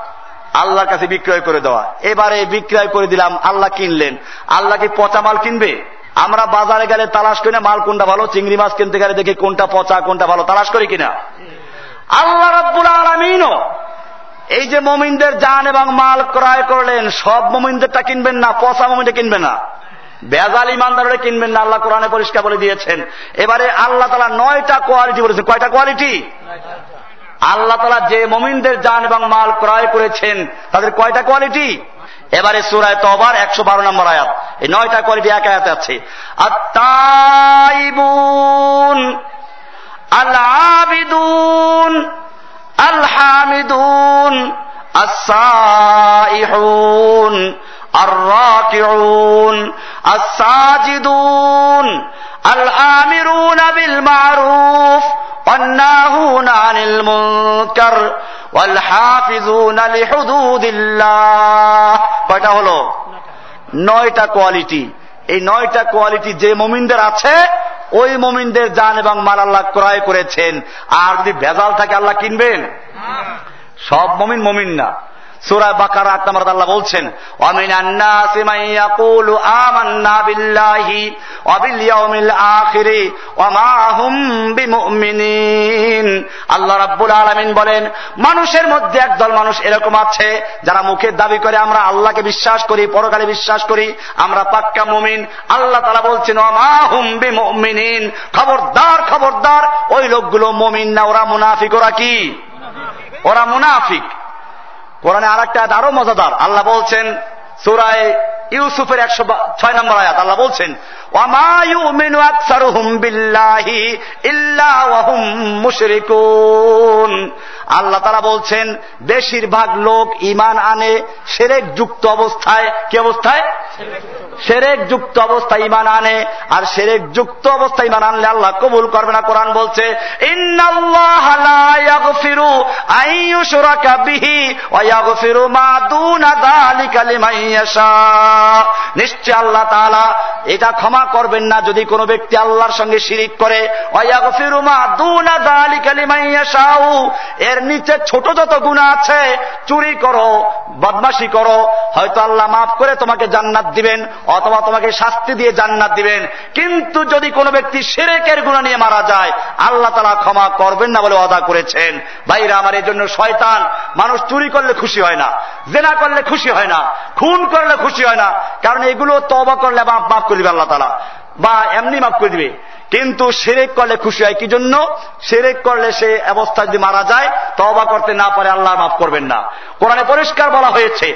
আল্লাহর 0.53 0.87
কাছে 0.87 1.07
বিক্রয় 1.07 1.39
করে 1.39 1.59
দেওয়া। 1.59 1.93
এবারে 2.01 2.45
বিক্রয় 2.45 2.87
করে 2.87 3.07
দিলাম, 3.07 3.37
আল্লাহ 3.37 3.69
কিনলেন। 3.69 4.17
আল্লাহ 4.47 4.77
কি 4.77 4.87
পচা 4.95 5.21
মাল 5.21 5.37
কিনবে? 5.37 5.85
আমরা 6.15 6.45
বাজারে 6.45 6.87
গেলে 6.87 7.07
তালাশ 7.07 7.39
করি 7.39 7.51
না, 7.51 7.59
মাল 7.59 7.79
কোনটা 7.79 8.05
ভালো? 8.05 8.27
চিংড়ি 8.27 8.57
মাছ 8.57 8.73
কিনতে 8.73 8.99
গেলে 8.99 9.13
দেখি 9.13 9.33
কোনটা 9.33 9.67
পচা, 9.67 9.99
কোনটা 9.99 10.27
ভালো। 10.27 10.43
তালাশ 10.43 10.69
করি 10.69 10.87
কিনা? 10.87 11.07
আল্লাহ 12.09 12.61
রব্বুল 12.61 12.85
আলমিনও 12.85 13.73
এই 14.49 14.67
যে 14.67 14.79
মমিনদের 14.79 15.39
যান 15.39 15.67
এবং 15.67 15.93
মাল 15.93 16.23
ক্রয় 16.23 16.63
করলেন, 16.63 17.09
সব 17.09 17.43
মমিনদেরটা 17.51 18.01
কিনবেন 18.01 18.35
না, 18.35 18.51
পচা 18.51 18.87
মমিনটা 18.87 19.11
কিনবেন 19.11 19.41
না। 19.41 19.57
বেজাল 20.23 20.69
ইমানদারে 20.69 21.17
কিনবেন 21.17 21.49
না, 21.49 21.59
আল্লাহ 21.59 21.79
কোরআনে 21.79 22.07
পরিষ্কার 22.07 22.43
বলে 22.43 22.57
দিয়েছেন। 22.57 23.05
এবারে 23.33 23.71
আল্লাহ 23.71 24.07
তালা 24.07 24.29
নয়টা 24.29 24.79
কোয়ালিটি 24.79 25.21
বলেছেন। 25.21 25.43
কয়টা 25.43 25.69
কোয়ালিটি 25.69 26.31
আল্লাহ 27.41 27.77
তালা 27.77 27.99
যে 27.99 28.25
মমিনদের 28.25 28.81
যান 28.81 29.05
এবং 29.05 29.27
মাল 29.27 29.51
ক্রয় 29.51 29.87
করেছেন, 29.87 30.47
তাদের 30.71 30.91
কয়টা 30.91 31.21
কোয়ালিটি 31.21 31.81
এবারে 32.31 32.63
সুরায় 32.63 32.95
তবার 32.95 33.35
একশো 33.35 33.63
বারো 33.63 33.81
নম্বর 33.81 34.07
আয়াত। 34.07 34.35
এই 34.59 34.67
নয়টা 34.67 35.01
কোয়ালিটি 35.01 35.29
এক 35.29 35.47
আয়াত 35.47 35.67
আছে। 35.67 35.99
আর 36.37 36.49
তাইবুন 36.73 39.17
আল 40.11 40.37
আবিদুন 40.81 42.11
আল 42.77 43.05
আসাইহুন 44.93 47.53
আর 47.93 48.07
রাকিউন 48.07 49.71
আসাজিদুন 50.03 52.07
আল 52.43 52.69
আমিরুন 52.69 53.59
বিল 53.75 54.01
মারুফ 54.01 55.18
والناهون 55.48 56.48
عن 56.64 56.76
المنكر 56.78 57.94
والحافظون 58.52 59.78
لحدود 59.94 60.64
الله 60.64 61.94
কয়টা 62.28 62.50
হলো 62.58 62.78
নয়টা 63.88 64.24
কোয়ালিটি 64.36 64.82
এই 65.28 65.40
নয়টা 65.50 65.82
কোয়ালিটি 65.94 66.30
যে 66.42 66.50
মমিনদের 66.54 67.00
আছে 67.00 67.34
ওই 67.92 68.10
মমিনদের 68.16 68.66
যান 68.72 68.94
এবং 68.98 69.16
মাল 69.26 69.38
আল্লাহ 69.38 69.64
ক্রয় 69.74 70.00
করেছেন 70.00 70.52
আর 71.02 71.12
যদি 71.18 71.32
ভেজাল 71.42 71.72
থাকে 71.80 71.94
আল্লাহ 71.94 72.16
কিনবেন 72.22 72.60
সব 73.88 74.08
মমিন 74.20 74.40
মমিন 74.42 74.70
না 74.80 74.88
সুরা 75.47 75.73
বাকার 75.73 76.07
আট 76.07 76.27
নম্বর 76.27 76.49
আল্লাহ 76.49 76.69
বলছেন 76.75 77.11
অমিন 77.39 77.71
আন্নাসি 77.71 78.43
মাইয়াকুলু 78.43 79.37
আমান্না 79.37 80.23
বিল্লাহি 80.23 81.15
ওয়াবিল 81.45 81.81
ইয়াউমিল 81.81 82.31
আখিরি 82.31 83.11
ওয়া 83.37 84.09
বিমুমিনিন। 84.55 86.07
আল্লাহ 86.49 86.77
রাব্বুল 86.77 87.11
আলামিন 87.11 87.53
বলেন, 87.53 87.89
মানুষের 88.17 88.67
মধ্যে 88.67 88.99
একদল 88.99 89.31
মানুষ 89.31 89.61
এরকম 89.61 89.95
আছে, 89.95 90.41
যারা 90.63 90.81
মুখের 90.81 91.17
দাবি 91.17 91.37
করে 91.37 91.57
আমরা 91.57 91.79
আল্লাহকে 91.79 92.21
বিশ্বাস 92.21 92.63
করি, 92.63 92.87
পরকালে 92.87 93.25
বিশ্বাস 93.25 93.63
করি, 93.63 93.93
আমরা 94.17 94.43
পাক্কা 94.43 94.85
মুমিন। 94.85 95.25
আল্লাহ 95.49 95.81
তাআলা 95.81 96.01
বলছেন, 96.01 96.37
ওয়া 96.37 96.87
হুম 96.91 97.17
বিমুমিনিন। 97.17 98.11
খবরদার 98.37 98.99
খবরদার, 99.09 99.63
ওই 99.89 100.07
লোকগুলো 100.07 100.51
মুমিন 100.51 100.87
না, 100.87 101.01
ওরা 101.03 101.25
মুনাফিক, 101.25 101.73
ওরা 101.73 101.91
কি? 101.91 102.41
ওরা 103.23 103.45
মুনাফিক। 103.45 104.03
কোরআনে 105.01 105.27
আর 105.27 105.39
একটা 105.39 105.75
আরও 105.75 105.91
মজাদার। 105.91 106.33
আল্লাহ 106.33 106.63
বলছেন, 106.63 107.15
সুরায় 107.63 108.13
ইউসুফের 108.51 108.99
একশো 108.99 109.23
ছয় 109.57 109.73
নম্বর 109.73 109.97
আয়াত। 109.97 110.15
আল্লাহ 110.15 110.37
বলছেন 110.37 110.75
আল্লাহ 117.67 117.99
তারা 117.99 118.21
বলছেন, 118.21 118.75
বেশিরভাগ 119.01 119.77
লোক 119.77 120.23
ইমান 120.23 120.57
আনে 120.57 121.01
সেরেক 121.27 121.75
যুক্ত 121.75 122.05
অবস্থায়। 122.05 122.71
কি 122.89 122.99
অবস্থায়? 122.99 123.41
সেরেক 124.47 124.87
যুক্ত 124.87 125.19
অবস্থায় 125.19 125.61
ইমান 125.61 125.87
আনে, 125.87 126.25
আর 126.49 126.63
সেরেক 126.65 127.11
যুক্ত 127.11 127.47
অবস্থায় 127.47 127.87
ইমান 127.87 128.03
আনলে 128.03 128.27
আল্লাহ 128.27 128.51
কবুল 128.51 128.87
করবে 128.87 129.11
না। 129.11 129.21
কোরআন 129.21 129.53
বলছে 129.53 129.95
নিশ্চয় 138.95 139.33
আল্লাহ 139.33 139.63
তালা 139.63 140.19
এটা 140.45 140.71
ক্ষমা 140.71 140.98
করবেন 141.05 141.43
না 141.43 141.61
যদি 141.61 141.85
কোনো 141.85 142.05
ব্যক্তি 142.05 142.37
আল্লাহর 142.37 142.71
সঙ্গে 142.71 142.99
শিরিক 142.99 143.31
করে। 143.37 143.59
এর 147.39 147.63
নিচে 147.63 147.97
ছোট 148.07 148.25
যত 148.37 148.53
গুণা 148.59 148.85
আছে, 148.91 149.37
চুরি 149.67 149.93
করো 149.95 150.51
বদমাসি 150.69 151.27
করো। 151.27 151.57
হয়তো 151.95 152.21
আল্লাহ 152.21 152.47
মাফ 152.47 152.69
করে 152.77 152.95
তোমাকে 152.95 153.27
জান্নাত 153.27 153.65
দিবেন, 153.65 154.05
অথবা 154.27 154.61
তোমাকে 154.61 154.91
শাস্তি 154.91 155.33
দিয়ে 155.33 155.51
জান্নাত 155.51 155.91
দিবেন। 155.91 156.27
কিন্তু 156.53 157.05
যদি 157.05 157.29
কোনো 157.31 157.51
ব্যক্তি 157.51 157.83
সেরেকের 157.83 158.41
গুণা 158.41 158.61
নিয়ে 158.61 158.77
মারা 158.77 159.01
যায়, 159.07 159.31
আল্লাহ 159.57 159.91
তালা 159.95 160.15
ক্ষমা 160.15 160.49
করবেন 160.57 160.89
না 160.89 161.01
বলে 161.01 161.15
অদা 161.15 161.39
করেছেন। 161.39 161.99
ভাইরা, 162.27 162.55
আমার 162.57 162.73
এই 162.73 162.81
জন্য 162.81 163.07
শয়তান, 163.07 163.69
মানুষ 163.95 164.21
চুরি 164.29 164.49
করলে 164.49 164.73
খুশি 164.73 165.01
হয় 165.01 165.15
না, 165.15 165.29
জেনা 165.73 165.91
করলে 165.95 166.21
খুশি 166.21 166.49
হয় 166.49 166.67
না, 166.67 166.79
খুন 167.15 167.47
করলে 167.47 167.75
খুশি 167.75 168.03
হয় 168.05 168.15
না। 168.15 168.29
কারণ 168.63 168.83
এগুলো 168.83 169.19
তবা 169.19 169.55
করলে 169.55 169.83
মাফ 169.83 170.11
মাফ 170.11 170.23
করে 170.23 170.49
আল্লাহ 170.49 170.67
তালা। 170.69 170.88
বা 171.39 171.65
এমনি 171.71 171.99
মাফ 171.99 172.19
করে 172.19 172.29
দিবে। 172.29 172.49
কিন্তু 172.91 173.31
সেরেক 173.31 173.73
করলে 173.73 173.95
খুশি 173.95 174.23
হয় 174.23 174.33
কি 174.33 174.47
জন্য 174.47 174.99
সেরেক 175.21 175.61
করলে 175.63 175.91
সে 175.91 176.19
অবস্থা 176.29 176.65
যদি 176.65 176.77
মারা 176.77 177.03
যায় 177.03 177.29
তবা 177.57 177.85
করতে 177.85 178.13
না 178.13 178.29
পারে 178.29 178.49
আল্লাহ 178.49 178.73
মাফ 178.75 178.91
করবেন 178.97 179.23
না। 179.23 179.51
কোরআনে 179.79 180.03
পরিষ্কার 180.07 180.49
বলা 180.49 180.67
হয়েছে 180.67 181.07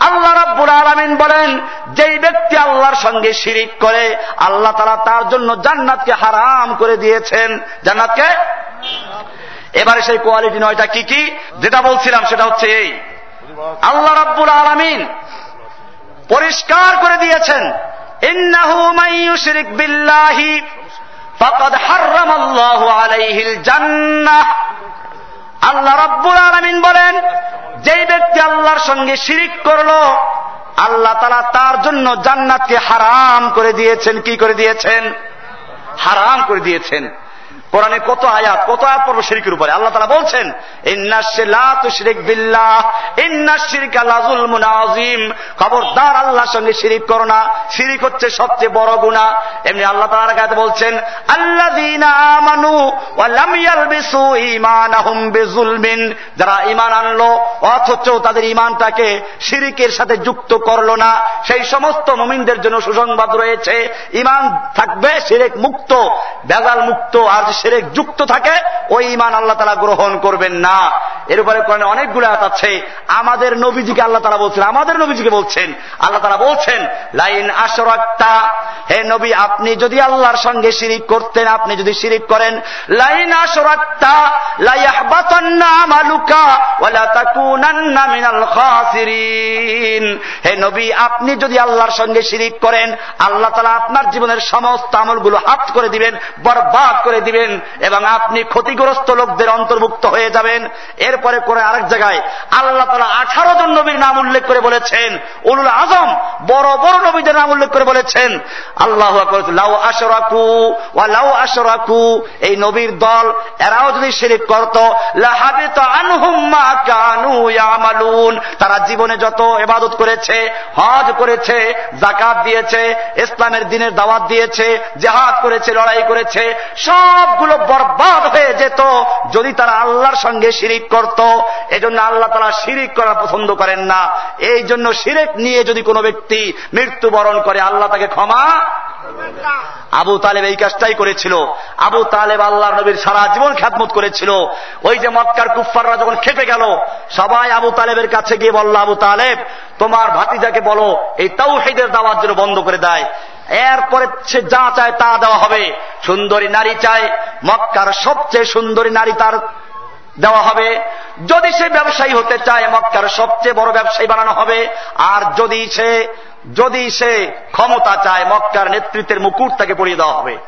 আল্লাহ 0.00 0.32
রাব্বুল 0.32 0.68
আলামিন 0.68 1.16
বলেন, 1.16 1.66
যেই 1.88 2.18
ব্যক্তি 2.18 2.56
আল্লাহর 2.56 2.94
সঙ্গে 2.94 3.32
শিরিক 3.32 3.70
করে, 3.80 4.16
আল্লাহ 4.36 4.72
তারা 4.72 4.96
তার 4.96 5.28
জন্য 5.28 5.62
জান্নাতকে 5.62 6.12
হারাম 6.12 6.74
করে 6.74 6.96
দিয়েছেন। 6.96 7.58
জান্নাতকে? 7.84 8.28
এবারে 9.80 10.02
সেই 10.02 10.18
কোয়ালিটি 10.18 10.58
নয়টা 10.58 10.86
কি 10.86 11.02
কি? 11.02 11.36
যেটা 11.58 11.82
বলছিলাম 11.82 12.24
সেটা 12.24 12.44
হচ্ছে 12.44 12.66
এই। 12.66 13.00
আল্লাহ 13.82 14.24
রাব্বুল 14.24 14.48
আলমিন 14.48 15.06
পরিষ্কার 16.28 17.04
করে 17.04 17.16
দিয়েছেন 17.16 17.72
আলাইহিল 22.88 23.64
আল্লাহ 25.62 25.96
রাব্বুল 25.96 26.36
আলামিন 26.36 26.80
বলেন, 26.80 27.20
যেই 27.78 28.06
ব্যক্তি 28.06 28.40
আল্লাহর 28.40 28.78
সঙ্গে 28.78 29.16
শিরিক 29.16 29.50
করল, 29.64 29.88
আল্লাহ 30.76 31.14
তারা 31.14 31.42
তার 31.42 31.82
জন্য 31.82 32.22
জান্নাতকে 32.22 32.76
হারাম 32.76 33.50
করে 33.50 33.72
দিয়েছেন। 33.72 34.20
কি 34.20 34.36
করে 34.36 34.54
দিয়েছেন? 34.54 35.12
হারাম 35.98 36.44
করে 36.48 36.60
দিয়েছেন। 36.60 37.10
কোরআনে 37.72 37.98
কত 38.06 38.22
আয়াত 38.38 38.60
কত 38.70 38.82
আয়াত 38.84 39.02
পর্ব 39.06 39.20
শিরিকের 39.28 39.56
উপরে। 39.56 39.70
আল্লাহ 39.72 39.92
তারা 39.92 40.14
বলছেন 40.16 40.46
খবরদার 45.60 46.14
আল্লাহর 46.22 46.52
সঙ্গে 46.54 46.72
শিরিক 46.80 47.04
করো 47.12 47.24
না, 47.24 47.40
শিরিক 47.70 48.00
হচ্ছে 48.04 48.26
সবচেয়ে 48.30 48.76
বড় 48.78 48.92
গুণা 49.04 49.24
এমনি 49.64 49.84
আল্লাহ 49.84 50.08
তালার 50.10 50.38
কাছে 50.40 50.54
বলছেন 50.54 50.92
যারা 56.38 56.56
ইমান 56.72 56.92
আনলো, 57.00 57.30
অথচ 57.74 58.06
তাদের 58.26 58.44
ইমানটাকে 58.54 59.08
শিরিকের 59.40 59.90
সাথে 59.98 60.14
যুক্ত 60.26 60.52
করল 60.68 60.88
না। 61.04 61.10
সেই 61.48 61.62
সমস্ত 61.72 62.06
মমিনদের 62.20 62.58
জন্য 62.64 62.76
সুসংবাদ 62.86 63.30
রয়েছে 63.36 63.74
ইমান 64.12 64.42
থাকবে 64.78 65.10
শিরেক 65.28 65.52
মুক্ত 65.64 65.92
বেজাল 66.48 66.80
মুক্ত, 66.90 67.14
আর 67.36 67.44
সেরেক 67.62 67.92
যুক্ত 67.92 68.22
থাকে 68.22 68.56
ওই 68.90 69.04
ইমান 69.12 69.34
আল্লাহ 69.34 69.56
তালা 69.56 69.74
গ্রহণ 69.74 70.18
করবেন 70.18 70.52
না। 70.52 70.90
এর 71.28 71.40
উপরে 71.40 71.58
অনেকগুলো 71.84 72.26
আয়াত 72.26 72.42
আছে। 72.42 72.82
আমাদের 73.08 73.58
নবীজিকে 73.58 74.02
আল্লাহ 74.02 74.22
তালা 74.22 74.36
বলছেন, 74.36 74.62
আমাদের 74.62 74.96
নবীজিকে 74.98 75.30
বলছেন, 75.30 75.72
আল্লাহ 75.98 76.22
তালা 76.22 76.36
বলছেন, 76.36 76.86
লাইন 77.14 77.50
আসরাক্তা 77.50 78.34
হে 78.90 79.04
নবী, 79.04 79.32
আপনি 79.32 79.70
যদি 79.76 80.00
আল্লাহর 80.00 80.36
সঙ্গে 80.36 80.70
শিরিক 80.72 81.06
করতেন, 81.06 81.46
আপনি 81.46 81.76
যদি 81.76 81.92
শিরিক 81.94 82.26
করেন, 82.26 82.60
লাইন 82.88 83.32
আসরাক্তা 83.32 84.14
হে 90.44 90.56
নবী, 90.56 90.92
আপনি 90.92 91.36
যদি 91.36 91.58
আল্লাহর 91.58 91.90
সঙ্গে 91.90 92.22
শিরিক 92.22 92.60
করেন, 92.60 92.88
আল্লাহ 93.18 93.50
তালা 93.50 93.70
আপনার 93.70 94.10
জীবনের 94.10 94.40
সমস্ত 94.40 94.94
আমলগুলো 94.94 95.38
হাত 95.46 95.70
করে 95.74 95.88
দিবেন, 95.88 96.14
বরবাদ 96.44 97.04
করে 97.04 97.20
দিবেন। 97.20 97.49
এবং 97.80 98.00
আপনি 98.16 98.40
ক্ষতিগ্রস্ত 98.42 99.08
লোকদের 99.10 99.48
অন্তর্ভুক্ত 99.50 100.04
হয়ে 100.06 100.30
যাবেন। 100.30 100.60
এরপরে 100.96 101.38
করে 101.38 101.60
আরেক 101.62 101.84
জায়গায় 101.88 102.20
আল্লাহ 102.58 102.86
তালা 102.86 103.08
আঠারো 103.20 103.52
জন 103.60 103.70
নবীর 103.78 103.98
নাম 103.98 104.14
উল্লেখ 104.18 104.42
করে 104.46 104.60
বলেছেন। 104.60 105.10
উলুল 105.44 105.72
আজম, 105.82 106.08
বড় 106.46 106.70
বড় 106.76 106.96
নবীদের 107.08 107.36
নাম 107.36 107.48
উল্লেখ 107.50 107.70
করে 107.70 107.84
বলেছেন। 107.84 108.30
আল্লাহ 108.76 109.14
লাউ 109.48 109.72
আশরাকু 109.74 110.44
ওয়া 110.94 111.06
লাউ 111.06 111.28
আশরাকু, 111.44 112.02
এই 112.40 112.54
নবীর 112.56 112.98
দল, 112.98 113.26
এরাও 113.66 113.88
যদি 113.92 114.10
শিরিক 114.12 114.42
করত 114.46 114.76
তারা 118.58 118.76
জীবনে 118.86 119.16
যত 119.16 119.40
এবাদত 119.40 119.92
করেছে, 119.96 120.36
হজ 120.76 121.06
করেছে 121.18 121.58
জাকাত 122.00 122.36
দিয়েছে, 122.44 122.82
ইসলামের 123.16 123.64
দিনের 123.68 123.92
দাওয়াত 123.94 124.22
দিয়েছে, 124.22 124.66
জেহাদ 124.96 125.34
করেছে, 125.42 125.70
লড়াই 125.72 126.02
করেছে 126.08 126.44
সবগুলো 127.40 127.58
বরবাদ 127.58 128.22
হয়ে 128.26 128.54
যেত 128.54 128.80
যদি 129.32 129.52
তারা 129.52 129.72
আল্লাহর 129.72 130.16
সঙ্গে 130.16 130.52
শিরিক 130.52 130.84
করত। 130.90 131.20
এজন্য 131.70 132.02
আল্লাহ 132.02 132.28
তারা 132.28 132.50
শিরিক 132.52 132.94
করা 132.94 133.14
পছন্দ 133.14 133.54
করেন 133.54 133.80
না। 133.80 134.10
এই 134.38 134.62
জন্য 134.62 134.94
শিরেক 134.94 135.30
নিয়ে 135.36 135.64
যদি 135.64 135.82
কোনো 135.82 136.02
ব্যক্তি 136.02 136.52
মৃত্যুবরণ 136.74 137.42
করে, 137.42 137.60
আল্লাহ 137.60 137.88
তাকে 137.88 138.06
ক্ষমা 138.06 138.44
আবু 139.92 140.18
তালেব 140.18 140.44
এই 140.44 140.56
কাজটাই 140.56 140.94
করেছিল। 140.94 141.46
আবু 141.76 142.04
তালেব 142.04 142.40
আল্লাহ 142.40 142.80
নবীর 142.80 142.96
সারা 142.96 143.34
জীবন 143.34 143.54
খ্যাতমত 143.54 143.92
করেছিল। 143.92 144.30
ওই 144.82 144.98
যে 144.98 145.08
মক্কার 145.08 145.48
কুফাররা 145.48 145.96
যখন 145.96 146.16
খেপে 146.16 146.44
গেল, 146.46 146.76
সবাই 147.10 147.50
আবু 147.50 147.70
তালেবের 147.70 148.08
কাছে 148.08 148.36
গিয়ে 148.36 148.52
বলল, 148.52 148.76
আবু 148.76 148.94
তালেব, 148.94 149.38
তোমার 149.78 150.10
ভাতিজাকে 150.10 150.60
বলো, 150.60 151.14
এই 151.18 151.28
তাও 151.28 151.56
হেদের 151.56 151.90
দাওয়ার 151.90 152.20
জন্য 152.20 152.32
বন্ধ 152.32 152.58
করে 152.58 152.78
দেয়। 152.78 153.04
এরপরে 153.48 154.06
সে 154.26 154.42
যা 154.42 154.72
চায় 154.76 154.92
তা 154.92 155.18
দেওয়া 155.18 155.38
হবে। 155.38 155.72
সুন্দরী 156.02 156.48
নারী 156.48 156.74
চায়, 156.74 157.08
মক্কার 157.44 157.92
সবচেয়ে 157.92 158.44
সুন্দরী 158.44 158.90
নারী 158.90 159.12
তার 159.12 159.38
দেওয়া 160.20 160.42
হবে। 160.42 160.80
যদি 161.26 161.52
সে 161.52 161.68
ব্যবসায়ী 161.68 162.14
হতে 162.14 162.38
চায়, 162.38 162.68
মক্কার 162.68 163.08
সবচেয়ে 163.08 163.54
বড় 163.54 163.72
ব্যবসায়ী 163.72 164.06
বানানো 164.06 164.32
হবে। 164.32 164.68
আর 164.98 165.22
যদি 165.36 165.68
সে 165.70 166.06
যদি 166.54 166.90
সে 166.90 167.32
ক্ষমতা 167.52 167.96
চায়, 167.96 168.24
মক্কার 168.24 168.70
নেতৃত্বের 168.70 169.20
মুকুট 169.20 169.52
তাকে 169.58 169.74
পড়িয়ে 169.74 169.96
দেওয়া 169.96 170.12
হবে। 170.12 170.38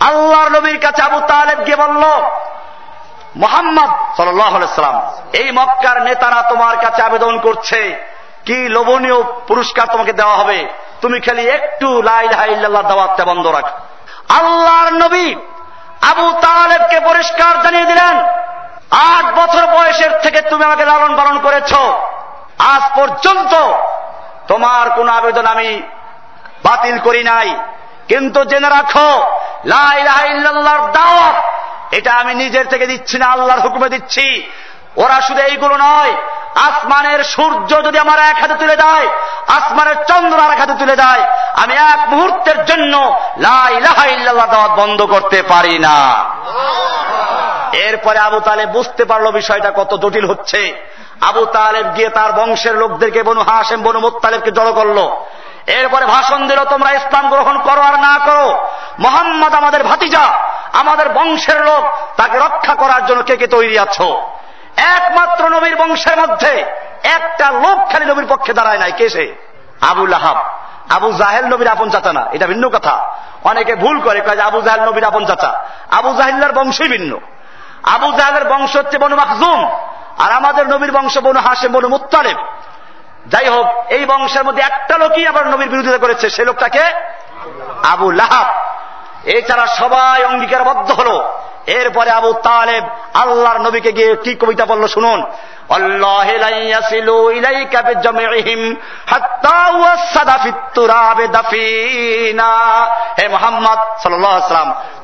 আল্লাহর 0.00 0.50
নবীর 0.50 0.78
কাছে 0.78 1.02
আবু 1.02 1.20
তালেব 1.20 1.58
গিয়ে 1.64 1.76
বলল, 1.76 2.04
মোহাম্মদ 3.36 3.90
সাল্লাম, 4.16 5.12
এই 5.32 5.50
মক্কার 5.50 6.02
নেতারা 6.02 6.42
তোমার 6.42 6.76
কাছে 6.76 7.02
আবেদন 7.02 7.38
করছে। 7.38 8.04
কি 8.44 8.68
লোভনীয় 8.68 9.22
পুরস্কার 9.22 9.86
তোমাকে 9.86 10.12
দেওয়া 10.12 10.36
হবে? 10.36 10.68
তুমি 11.00 11.20
খালি 11.20 11.48
একটু 11.48 12.02
লাইল 12.02 12.30
লাইল্লাহ 12.30 12.82
দাওয়াতটা 12.82 13.24
বন্ধ 13.24 13.46
রাখ। 13.46 13.66
আল্লাহর 14.28 14.92
নবী 14.92 15.34
আবু 16.10 16.32
তালেবকে 16.32 17.00
পরিষ্কার 17.00 17.62
জানিয়ে 17.62 17.84
দিলেন, 17.84 18.18
আট 18.90 19.26
বছর 19.34 19.66
বয়সের 19.66 20.12
থেকে 20.22 20.42
তুমি 20.42 20.64
আমাকে 20.64 20.84
লালন 20.84 21.16
পালন 21.16 21.38
করেছ। 21.38 21.74
আজ 22.58 22.82
পর্যন্ত 22.96 23.52
তোমার 24.50 24.90
কোন 24.90 25.08
আবেদন 25.08 25.46
আমি 25.46 25.70
বাতিল 26.64 26.96
করি 26.98 27.22
নাই। 27.24 27.48
কিন্তু 28.08 28.40
জেনে 28.44 28.68
রাখো 28.68 29.10
লাইল্লাহর 29.64 30.82
দাওয়াত 30.92 31.36
এটা 31.96 32.10
আমি 32.12 32.32
নিজের 32.34 32.66
থেকে 32.66 32.86
দিচ্ছি 32.86 33.16
না 33.18 33.26
আল্লাহর 33.26 33.60
হুকুমে 33.60 33.88
দিচ্ছি। 33.88 34.26
ওরা 34.96 35.18
শুধু 35.20 35.40
এইগুলো 35.40 35.74
নয় 35.76 36.14
আসমানের 36.68 37.20
সূর্য 37.24 37.70
যদি 37.86 37.98
আমার 37.98 38.18
এক 38.18 38.36
হাতে 38.42 38.54
তুলে 38.54 38.76
দেয় 38.76 39.06
আসমানের 39.48 39.98
চন্দ্র 40.04 40.38
আর 40.40 40.52
এক 40.52 40.60
হাতে 40.60 40.74
তুলে 40.74 40.96
দেয় 40.96 41.22
আমি 41.62 41.74
এক 41.94 42.00
মুহূর্তের 42.12 42.58
জন্য 42.64 42.94
লাই 43.38 43.74
লাহাইল্লাহ 43.80 44.46
দাওয়াত 44.46 44.72
বন্ধ 44.80 45.02
করতে 45.02 45.38
পারি 45.42 45.78
না। 45.78 45.98
এরপরে 47.86 48.18
আবু 48.18 48.38
তালেব 48.40 48.68
বুঝতে 48.68 49.02
পারল 49.04 49.26
বিষয়টা 49.30 49.70
কত 49.70 49.90
জটিল 49.96 50.26
হচ্ছে। 50.30 50.60
আবু 51.20 51.46
তালেব 51.46 51.86
গিয়ে 51.96 52.08
তার 52.08 52.32
বংশের 52.32 52.76
লোকদেরকে 52.76 53.22
বনু 53.22 53.40
হাসেম 53.40 53.82
বনু 53.82 54.00
মোত্তালেবকে 54.00 54.50
জড়ো 54.50 54.72
করল। 54.72 54.98
এরপরে 55.66 56.06
ভাষণ 56.06 56.48
দিল, 56.48 56.64
তোমরা 56.64 56.92
ইসলাম 56.92 57.28
গ্রহণ 57.28 57.58
করো 57.62 57.80
আর 57.80 57.94
না 57.94 58.18
করো। 58.24 58.66
মোহাম্মদ 58.98 59.54
আমাদের 59.54 59.84
ভাতিজা, 59.84 60.32
আমাদের 60.72 61.08
বংশের 61.08 61.64
লোক, 61.64 61.84
তাকে 62.16 62.38
রক্ষা 62.38 62.74
করার 62.74 63.06
জন্য 63.06 63.22
কে 63.22 63.36
কে 63.36 63.46
তৈরি 63.46 63.78
আছো? 63.78 64.22
একমাত্র 64.76 65.48
নবীর 65.48 65.76
বংশের 65.76 66.18
মধ্যে 66.18 66.64
একটা 67.04 67.50
লোক 67.50 67.92
খালি 67.92 68.04
নবীর 68.04 68.26
পক্ষে 68.26 68.52
দাঁড়ায় 68.52 68.78
নাই। 68.78 68.92
কে 68.92 69.08
সে? 69.08 69.34
আবুল 69.80 70.12
আহাব 70.12 70.36
আবু 70.90 71.12
জাহেল 71.12 71.44
নবীর 71.44 71.68
আপন 71.68 71.90
চাচা 71.90 72.12
না। 72.12 72.26
এটা 72.32 72.46
ভিন্ন 72.46 72.68
কথা। 72.68 73.14
অনেকে 73.44 73.74
ভুল 73.74 74.00
করে, 74.00 74.20
কয় 74.20 74.38
আবু 74.38 74.60
জাহেল 74.60 74.80
নবীর 74.80 75.04
আপন 75.04 75.26
চাচা। 75.26 75.64
আবু 75.90 76.14
জাহিল্লার 76.14 76.52
বংশই 76.52 76.88
ভিন্ন। 76.88 77.20
আবু 77.82 78.12
জাহেলের 78.12 78.44
বংশ 78.44 78.76
হচ্ছে 78.76 78.98
বনু 78.98 79.16
মাকজুম 79.16 79.70
আর 80.18 80.32
আমাদের 80.32 80.68
নবীর 80.68 80.92
বংশ 80.92 81.18
বনু 81.18 81.40
হাসে 81.40 81.68
বনু 81.68 81.88
মুতালেব 81.88 82.36
যাই 83.26 83.48
হোক, 83.48 83.66
এই 83.88 84.06
বংশের 84.06 84.44
মধ্যে 84.44 84.62
একটা 84.62 84.98
লোকই 84.98 85.26
আবার 85.26 85.46
নবীর 85.46 85.68
বিরোধিতা 85.68 85.98
করেছে, 85.98 86.30
সে 86.30 86.44
লোকটাকে 86.44 86.82
আবু 87.82 88.10
লাহাব। 88.10 88.46
এছাড়া 89.24 89.66
সবাই 89.66 90.24
অঙ্গীকারবদ্ধ 90.24 90.90
হল। 90.90 91.22
এরপরে 91.66 92.10
আবু 92.10 92.32
তালেব 92.32 92.84
আল্লাহর 93.14 93.60
নবীকে 93.60 93.92
গিয়ে 93.92 94.16
কি 94.16 94.34
কবিতা 94.34 94.66
বলল 94.66 94.86
শুনুন। 94.86 95.24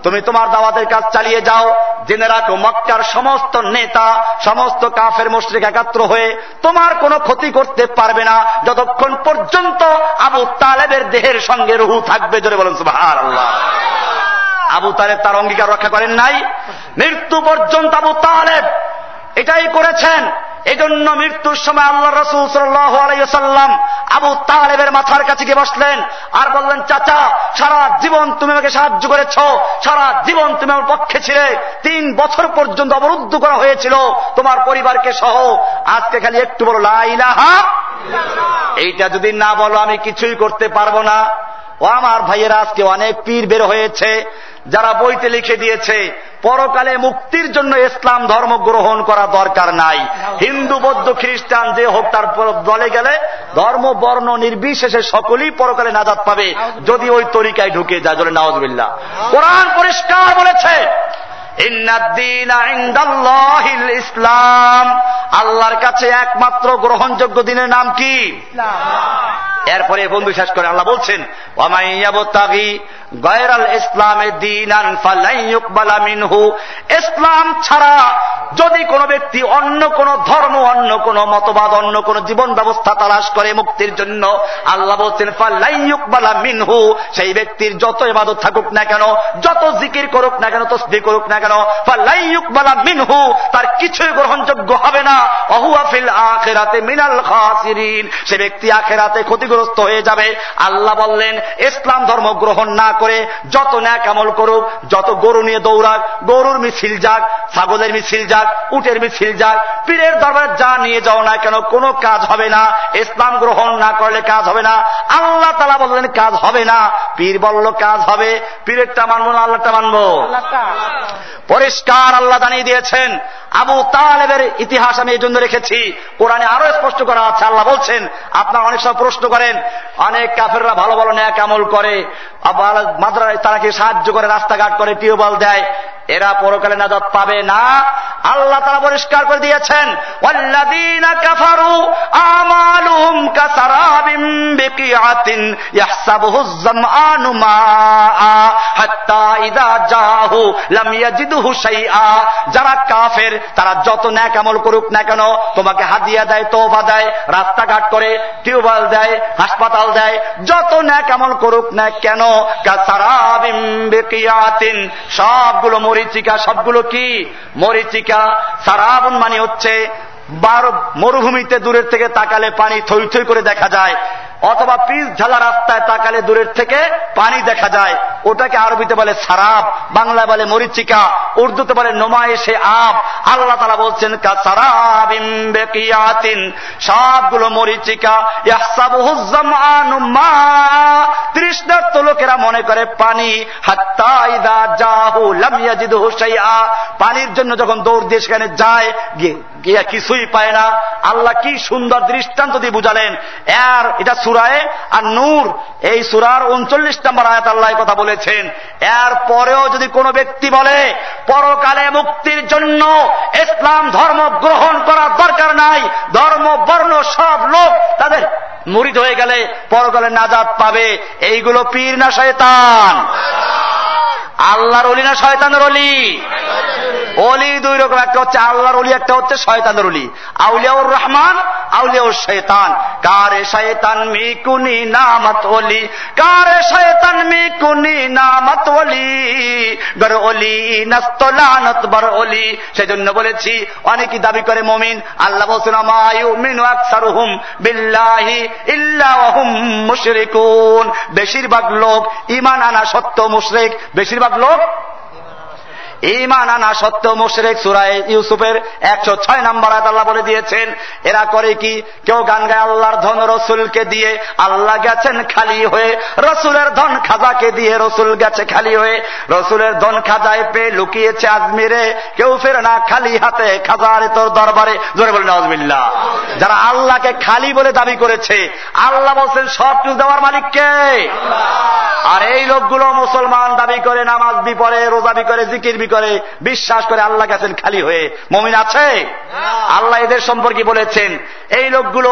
তুমি 0.02 0.20
তোমার 0.20 0.50
দাওয়াতের 0.50 0.86
কাজ 0.86 1.02
চালিয়ে 1.12 1.40
যাও। 1.40 1.74
জেনে 2.06 2.28
রাখো, 2.28 2.56
মক্কার 2.56 3.02
সমস্ত 3.02 3.56
নেতা, 3.56 4.24
সমস্ত 4.44 4.88
কাফের 4.88 5.30
মুশ্রিক 5.30 5.64
একাত্র 5.64 6.04
হয়ে 6.04 6.42
তোমার 6.62 6.94
কোনো 6.94 7.18
ক্ষতি 7.18 7.50
করতে 7.50 7.86
পারবে 7.86 8.24
না। 8.24 8.44
যতক্ষণ 8.66 9.16
পর্যন্ত 9.24 9.82
আবু 10.18 10.46
তালেবের 10.60 11.10
দেহের 11.10 11.40
সঙ্গে 11.40 11.76
রুহু 11.76 12.00
থাকবে, 12.00 12.40
জোরে 12.40 12.56
বলুন 12.56 12.76
সুবাহ 12.76 13.18
আল্লাহ 13.18 13.44
আবু 14.76 14.92
তালেব 14.92 15.18
তার 15.22 15.36
অঙ্গীকার 15.36 15.68
রক্ষা 15.68 15.88
করেন 15.88 16.10
নাই। 16.10 16.44
মৃত্যু 16.98 17.40
পর্যন্ত 17.40 17.94
আবু 17.94 18.12
তালেব 18.12 18.64
এটাই 19.36 19.68
করেছেন। 19.72 20.30
এজন্য 20.64 21.10
মৃত্যুর 21.10 21.56
সময় 21.56 21.84
আল্লাহ 21.84 22.22
রসুল 22.22 22.48
সাল্লাম 22.48 23.70
আবু 24.16 24.36
তালেবের 24.46 24.92
মাথার 24.92 25.24
কাছে 25.24 25.44
গিয়ে 25.44 25.56
বসলেন 25.56 26.02
আর 26.32 26.48
বললেন, 26.50 26.82
চাচা, 26.82 27.30
সারা 27.54 27.98
জীবন 27.98 28.32
তুমি 28.32 28.52
আমাকে 28.52 28.70
সাহায্য 28.70 29.08
করেছ, 29.08 29.34
সারা 29.84 30.22
জীবন 30.26 30.56
তুমি 30.56 30.72
আমার 30.72 30.96
পক্ষে 30.96 31.20
ছিলে। 31.20 31.56
তিন 31.82 32.16
বছর 32.16 32.48
পর্যন্ত 32.48 32.92
অবরুদ্ধ 32.92 33.36
করা 33.36 33.54
হয়েছিল। 33.54 33.94
তোমার 34.36 34.58
পরিবারকে 34.66 35.12
সহ 35.12 35.56
আজকে 35.86 36.20
খালি 36.20 36.38
একটু 36.38 36.64
বলো 36.64 36.78
লাইলাহা 36.78 37.52
এইটা 38.76 39.08
যদি 39.08 39.32
না 39.32 39.54
বলো, 39.54 39.76
আমি 39.78 39.98
কিছুই 39.98 40.34
করতে 40.34 40.68
পারব 40.68 41.00
না। 41.00 41.28
ও 41.80 41.84
আমার 41.84 42.22
ভাইয়েরা, 42.22 42.54
আজকে 42.54 42.82
অনেক 42.82 43.14
পীর 43.24 43.46
বের 43.46 43.64
হয়েছে। 43.64 44.10
যারা 44.68 44.90
বইতে 44.92 45.28
লিখে 45.28 45.56
দিয়েছে, 45.56 45.98
পরকালে 46.42 46.96
মুক্তির 46.96 47.46
জন্য 47.52 47.72
ইসলাম 47.76 48.26
ধর্ম 48.26 48.52
গ্রহণ 48.58 48.98
করা 49.02 49.24
দরকার 49.26 49.68
নাই। 49.74 49.98
হিন্দু, 50.40 50.76
বৌদ্ধ, 50.78 51.06
খ্রিস্টান, 51.20 51.66
যে 51.72 51.84
হোক 51.86 52.06
তার 52.12 52.26
দলে 52.64 52.88
গেলে 52.90 53.12
ধর্ম, 53.54 53.84
বর্ণ, 53.92 54.28
নির্বিশেষে 54.36 55.02
সকলেই 55.02 55.50
পরকালে 55.50 55.90
নাজাদ 55.92 56.18
পাবে। 56.24 56.48
যদি 56.86 57.06
ওই 57.10 57.24
তরিকায় 57.32 57.70
ঢুকে 57.70 57.96
যায় 58.00 58.16
জলে 58.16 58.30
নওয়াজবিল্লা 58.30 58.86
কোরআন 59.30 59.66
পরিষ্কার 59.78 60.26
বলেছে 60.40 60.74
ইসলাম। 63.98 65.00
আল্লাহর 65.38 65.76
কাছে 65.76 66.08
একমাত্র 66.08 66.76
গ্রহণযোগ্য 66.76 67.42
দিনের 67.42 67.68
নাম 67.68 67.92
কি? 67.92 68.40
এরপরে 69.66 70.08
বন্ধু 70.08 70.32
শেষ 70.32 70.50
করে 70.50 70.66
আল্লাহ 70.66 70.86
বলছেন 70.86 71.24
ইসলাম 76.90 77.62
ছাড়া 77.62 77.98
যদি 78.56 78.84
কোন 78.84 79.06
ব্যক্তি 79.06 79.42
অন্য 79.42 79.88
কোন 79.88 80.16
ধর্ম 80.16 80.56
অন্য 80.58 80.98
কোন 80.98 81.24
মতবাদ 81.24 81.74
অন্য 81.74 82.02
কোন 82.02 82.20
জীবন 82.20 82.54
ব্যবস্থা 82.54 82.94
তালাশ 82.94 83.30
করে 83.30 83.52
মুক্তির 83.52 83.94
জন্য 83.94 84.46
আল্লাহ 84.66 84.96
বলছেন 84.96 85.30
ফাল্লাইয়ুকবালা 85.30 86.32
মিনহু। 86.32 86.94
সেই 87.12 87.34
ব্যক্তির 87.34 87.78
যত 87.78 88.02
ইবাদত 88.02 88.36
থাকুক 88.40 88.72
না 88.72 88.84
কেন 88.84 89.02
যত 89.40 89.78
জিকির 89.78 90.06
করুক 90.06 90.34
না 90.34 90.50
কেন 90.50 90.64
তসবি 90.64 91.00
করুক 91.00 91.28
না 91.28 91.40
কেন 91.40 91.45
ফাল্লাইয়ুকবালা 91.86 92.74
মিনহু, 92.74 93.34
তার 93.52 93.66
কিছুই 93.78 94.12
গ্রহণযোগ্য 94.12 94.74
হবে 94.74 95.02
না। 95.02 95.28
অহুয়াফিল 95.48 96.08
আখেরাতে 96.08 96.80
মিনাল 96.80 97.22
খাসিরিন, 97.22 98.10
সে 98.26 98.38
ব্যক্তি 98.38 98.72
আখেরাতে 98.72 99.22
ক্ষতিগ্রস্ত 99.22 99.80
হয়ে 99.80 100.02
যাবে। 100.02 100.36
আল্লাহ 100.56 100.94
বললেন, 100.94 101.38
ইসলাম 101.58 102.06
ধর্ম 102.06 102.32
গ্রহণ 102.32 102.68
না 102.70 102.92
করে 102.98 103.26
যত 103.50 103.74
ন্যাক 103.74 104.08
আমল 104.08 104.30
করুক, 104.30 104.70
যত 104.88 105.10
গরু 105.10 105.42
নিয়ে 105.42 105.58
দৌড়াক, 105.58 106.00
গরুর 106.24 106.58
মিছিল 106.58 106.98
যাক, 106.98 107.22
ছাগলের 107.54 107.92
মিছিল 107.92 108.26
যাক, 108.26 108.46
উটের 108.72 109.00
মিছিল 109.00 109.36
যাক, 109.36 109.86
পীরের 109.86 110.20
দরবারে 110.20 110.48
যা 110.58 110.78
নিয়ে 110.78 111.00
যাও 111.00 111.22
না 111.22 111.36
কেন, 111.36 111.60
কোনো 111.60 111.92
কাজ 111.92 112.20
হবে 112.24 112.48
না। 112.48 112.72
ইসলাম 112.94 113.38
গ্রহণ 113.38 113.78
না 113.78 113.92
করলে 113.98 114.20
কাজ 114.20 114.44
হবে 114.44 114.62
না। 114.62 114.74
আল্লাহ 115.08 115.52
তালা 115.58 115.78
বললেন, 115.78 116.06
কাজ 116.12 116.34
হবে 116.34 116.64
না। 116.64 116.90
পীর 117.16 117.38
বলল, 117.38 117.70
কাজ 117.70 118.00
হবে। 118.00 118.40
পীরেরটা 118.64 119.06
মানবো 119.06 119.32
না 119.32 119.40
আল্লাহটা 119.40 119.72
মানবো? 119.72 120.28
পরিষ্কার 121.48 122.14
আল্লাহ 122.14 122.38
জানিয়ে 122.38 122.64
দিয়েছেন। 122.64 123.18
আবু 123.60 123.76
তালেবের 123.92 124.42
ইতিহাস 124.58 124.94
আমি 125.00 125.10
এই 125.12 125.22
জন্য 125.24 125.36
রেখেছি। 125.38 125.78
কোরআনে 126.18 126.46
আরও 126.54 126.66
স্পষ্ট 126.72 127.00
করা 127.02 127.22
আছে। 127.30 127.44
আল্লাহ 127.44 127.64
বলছেন, 127.64 128.02
আপনারা 128.32 128.64
অনেক 128.66 128.80
সময় 128.80 129.00
প্রশ্ন 129.02 129.24
করেন, 129.28 129.54
অনেক 130.08 130.28
কাফেররা 130.36 130.74
ভালো 130.74 130.94
ভালো 130.96 131.12
ন্যাক 131.12 131.38
আমল 131.38 131.64
করে 131.64 131.94
মাদ্রায় 132.98 133.36
তারা 133.36 133.58
কি 133.58 133.68
সাহায্য 133.72 134.06
করে, 134.12 134.26
রাস্তাঘাট 134.26 134.72
করে, 134.78 134.92
টিউবওয়েল 134.94 135.36
দেয়, 135.44 135.62
এরা 136.08 136.30
পরকালে 136.40 136.76
নাজাত 136.76 137.04
পাবে 137.12 137.38
না। 137.42 137.62
আল্লাহ 138.32 138.60
তারা 138.60 138.80
পরিষ্কার 138.80 139.22
করে 139.24 139.40
দিয়েছেন 139.46 139.86
যারা 152.54 152.74
কাফের 152.90 153.32
তারা 153.54 153.74
যত 153.84 154.06
ন্যাক 154.06 154.36
আমল 154.36 154.58
করুক 154.58 154.92
না 154.92 155.02
কেন, 155.02 155.20
তোমাকে 155.54 155.84
হাদিয়া 155.84 156.24
দেয় 156.24 156.44
তোফা 156.44 156.82
দেয়, 156.82 157.08
রাস্তাঘাট 157.28 157.90
করে, 157.90 158.18
টিউবওয়েল 158.44 158.86
দেয়, 158.86 159.20
হাসপাতাল 159.38 159.92
দেয়, 159.92 160.18
যত 160.44 160.74
ন্যাক 160.74 161.10
আমল 161.10 161.32
করুক 161.34 161.72
না 161.72 161.90
কেন, 161.90 162.22
কাসারাবিম 162.64 163.90
সবগুলো 165.10 165.78
মরিচিকা, 165.78 166.38
সবগুলো 166.38 166.82
কি? 166.82 167.34
মরিচিকা, 167.56 168.40
সারাবন 168.64 169.18
মানে 169.18 169.38
হচ্ছে 169.38 169.88
বারো 170.30 170.72
মরুভূমিতে 170.96 171.58
দূরের 171.58 171.90
থেকে 171.90 172.08
তাকালে 172.08 172.50
পানি 172.50 172.80
থই 172.80 173.08
থই 173.12 173.24
করে 173.24 173.42
দেখা 173.42 173.68
যায়। 173.68 173.94
অথবা 174.42 174.76
পিস 174.76 175.06
ঝালা 175.18 175.38
রাস্তায় 175.38 175.80
তাকালে 175.80 176.22
দূরের 176.22 176.52
থেকে 176.52 176.90
পানি 177.14 177.42
দেখা 177.42 177.68
যায়। 177.68 177.94
ওটাকে 178.24 178.56
আরবিতে 178.56 178.94
বলে 178.94 179.14
সারাব, 179.14 179.72
বাংলায় 179.90 180.26
বলে 180.26 180.44
মরিচিকা, 180.44 181.10
উর্দুতে 181.36 181.74
বলে 181.74 181.92
নোমায়েশে 181.92 182.56
আব। 182.56 182.94
আল্লাহ 183.30 183.56
তালা 183.56 183.76
বলছেন 183.76 184.12
সবগুলো 186.80 187.48
মরিচিকা। 187.48 188.16
তৃষ্ণার্ত 191.34 191.96
লোকেরা 191.96 192.36
মনে 192.36 192.62
করে 192.62 192.84
পানি 192.84 193.44
হাত্তাইদা 193.62 194.76
জাহু 194.78 195.32
লামিয়াজিদ 195.32 195.94
হুসাইয়া 195.94 196.74
পানির 196.98 197.34
জন্য 197.34 197.58
যখন 197.58 197.82
দৌড় 197.82 198.06
দিয়ে 198.06 198.20
সেখানে 198.20 198.48
যায়, 198.48 198.92
গিয়া 199.18 199.34
কিছুই 199.74 200.26
পায় 200.26 200.52
না। 200.52 200.62
আল্লাহ 201.02 201.42
কি 201.42 201.58
সুন্দর 201.58 202.00
দৃষ্টান্ত 202.00 202.56
দিয়ে 202.56 202.70
বুঝালেন। 202.70 203.14
এর, 203.46 203.92
এটা 203.98 204.14
সুরায় 204.14 204.60
আর 204.90 205.04
নূর 205.04 205.58
এই 205.82 206.02
সুরার 206.02 206.50
উনচল্লিশ 206.50 206.98
নম্বর 207.06 207.26
আয়াত 207.26 207.46
আল্লাহ 207.46 207.82
কথা 207.82 207.94
বলেছেন। 207.94 208.50
এর 208.80 209.14
পরেও 209.28 209.68
যদি 209.68 209.86
কোনো 209.86 210.12
ব্যক্তি 210.12 210.50
বলে, 210.50 210.94
পরকালে 211.26 211.90
মুক্তির 211.90 212.46
জন্য 212.46 213.12
ইসলাম 213.34 213.90
ধর্ম 213.90 214.28
গ্রহণ 214.28 214.84
করার 214.84 215.16
দরকার 215.16 215.56
নাই, 215.56 215.80
ধর্ম, 216.12 216.56
বর্ণ 216.56 217.02
সব 217.02 217.46
লোক 217.46 217.98
তাদের 217.98 218.22
মুড়িদ 218.66 218.98
হয়ে 218.98 219.14
গেলে 219.14 219.54
পরকালে 219.70 220.10
নাজাদ 220.10 220.46
পাবে। 220.60 220.98
এইগুলো 221.20 221.64
পীর 221.64 221.98
না 221.98 222.10
শয়তান? 222.10 223.06
আল্লাহর 224.38 224.86
অলি 224.86 225.02
না 225.02 225.14
শয়তানের 225.14 225.62
অলি? 225.62 226.20
অলি 227.16 227.58
দুই 227.58 227.78
রকম, 227.78 227.98
একটা 227.98 228.20
হচ্ছে 228.20 228.38
আল্লাহর 228.38 228.76
অলি, 228.76 228.92
একটা 228.92 229.14
হচ্ছে 229.14 229.36
শয়তানের 229.36 229.86
অলি। 229.86 230.10
আউলিয়াউর 230.38 230.92
রহমান, 230.92 231.38
আউলিয়াউর 231.72 232.12
শৈতান 232.12 232.74
কারে 233.02 233.44
শয়তান 233.44 234.08
মিকুনি 234.08 234.84
নামত 234.84 235.46
অলি, 235.46 235.88
কারে 236.16 236.62
শয়তান 236.62 237.28
মিকুনি 237.28 238.08
নামত 238.08 238.68
অলি। 238.68 239.76
গর 240.00 240.16
অলি 240.16 240.84
নস্তলানত 240.86 241.86
বর 241.86 242.08
অলি। 242.08 242.56
সেজন্য 242.74 243.10
বলেছি, 243.10 243.66
অনেকেই 243.84 244.18
দাবি 244.18 244.40
করে 244.40 244.62
মমিন, 244.62 245.00
আল্লাহ 245.18 245.48
বলছেন 245.48 245.74
আমায়ু 245.74 246.36
মিনু 246.36 246.64
আকসারুহুম 246.64 247.38
বিল্লাহি 247.60 248.48
ইল্লাহুম 248.66 249.48
মুশরিকুন। 249.86 250.92
বেশিরভাগ 251.10 251.72
লোক 251.72 252.30
ইমান 252.30 252.62
আনা 252.62 252.84
সত্য 252.84 253.22
মুশরিক, 253.22 253.78
বেশিরভাগ 253.94 254.36
লোক 254.36 254.60
ইমান 256.02 256.48
আনা 256.48 256.74
সত্য 256.74 257.08
মুশরেক 257.08 257.58
সুরায় 257.58 258.02
ইউসুফের 258.06 258.60
একশো 258.80 259.16
ছয় 259.16 259.42
নম্বর 259.42 259.72
আল্লাহ 259.72 260.04
বলে 260.04 260.22
দিয়েছেন 260.22 260.74
এরা 261.04 261.24
করে 261.24 261.54
কি? 261.54 261.82
কেউ 262.06 262.22
গান 262.22 262.46
গায় 262.46 262.60
আল্লাহর 262.60 262.96
ধন 262.96 263.20
রসুলকে 263.20 263.84
দিয়ে 263.84 264.18
আল্লাহ 264.38 264.78
গেছেন 264.78 265.22
খালি 265.22 265.66
হয়ে 265.66 265.96
রসুলের 266.18 266.74
ধন 266.74 266.98
খাজাকে 266.98 267.52
দিয়ে 267.52 267.78
রসুল 267.78 268.14
গেছে 268.14 268.44
খালি 268.44 268.76
হয়ে 268.76 269.02
রসুলের 269.30 269.78
ধন 269.78 270.00
খাজায় 270.00 270.44
পেয়ে 270.52 270.70
লুকিয়েছে 270.70 271.28
আজমিরে 271.28 271.94
কেউ 272.16 272.38
ফের 272.42 272.60
না 272.60 272.80
খালি 272.88 273.18
হাতে 273.18 273.58
খাজারে 273.58 274.08
তোর 274.14 274.28
দরবারে। 274.28 274.78
জোরে 274.96 275.12
বলে 275.12 275.24
নজমিল্লা 275.24 275.92
যারা 276.38 276.54
আল্লাহকে 276.54 277.12
খালি 277.12 277.52
বলে 277.52 277.72
দাবি 277.72 277.96
করেছে 277.96 278.50
আল্লাহ 278.74 279.14
বলছেন 279.14 279.46
সব 279.46 279.76
কিছু 279.82 279.94
দেওয়ার 279.94 280.20
মালিককে। 280.20 281.08
আর 282.04 282.22
এই 282.22 282.46
লোকগুলো 282.46 282.92
মুসলমান 282.92 283.56
দাবি 283.56 283.78
করে 283.78 284.04
নামাজ 284.04 284.36
বি 284.36 284.54
পরে 284.54 284.86
রোজা 284.86 285.12
বি 285.12 285.24
করে 285.24 285.46
জিকির 285.46 285.85
বি 285.86 285.94
করে, 285.94 286.20
বিশ্বাস 286.40 286.82
করে 286.86 287.00
আল্লাহ 287.00 287.26
গেছেন 287.28 287.52
খালি 287.54 287.80
হয়ে 287.82 288.02
মমিন 288.32 288.54
আছে? 288.54 288.86
আল্লাহ 289.78 289.98
এদের 290.00 290.20
সম্পর্কে 290.20 290.64
বলেছেন, 290.64 291.10
এই 291.56 291.70
লোকগুলো 291.70 292.10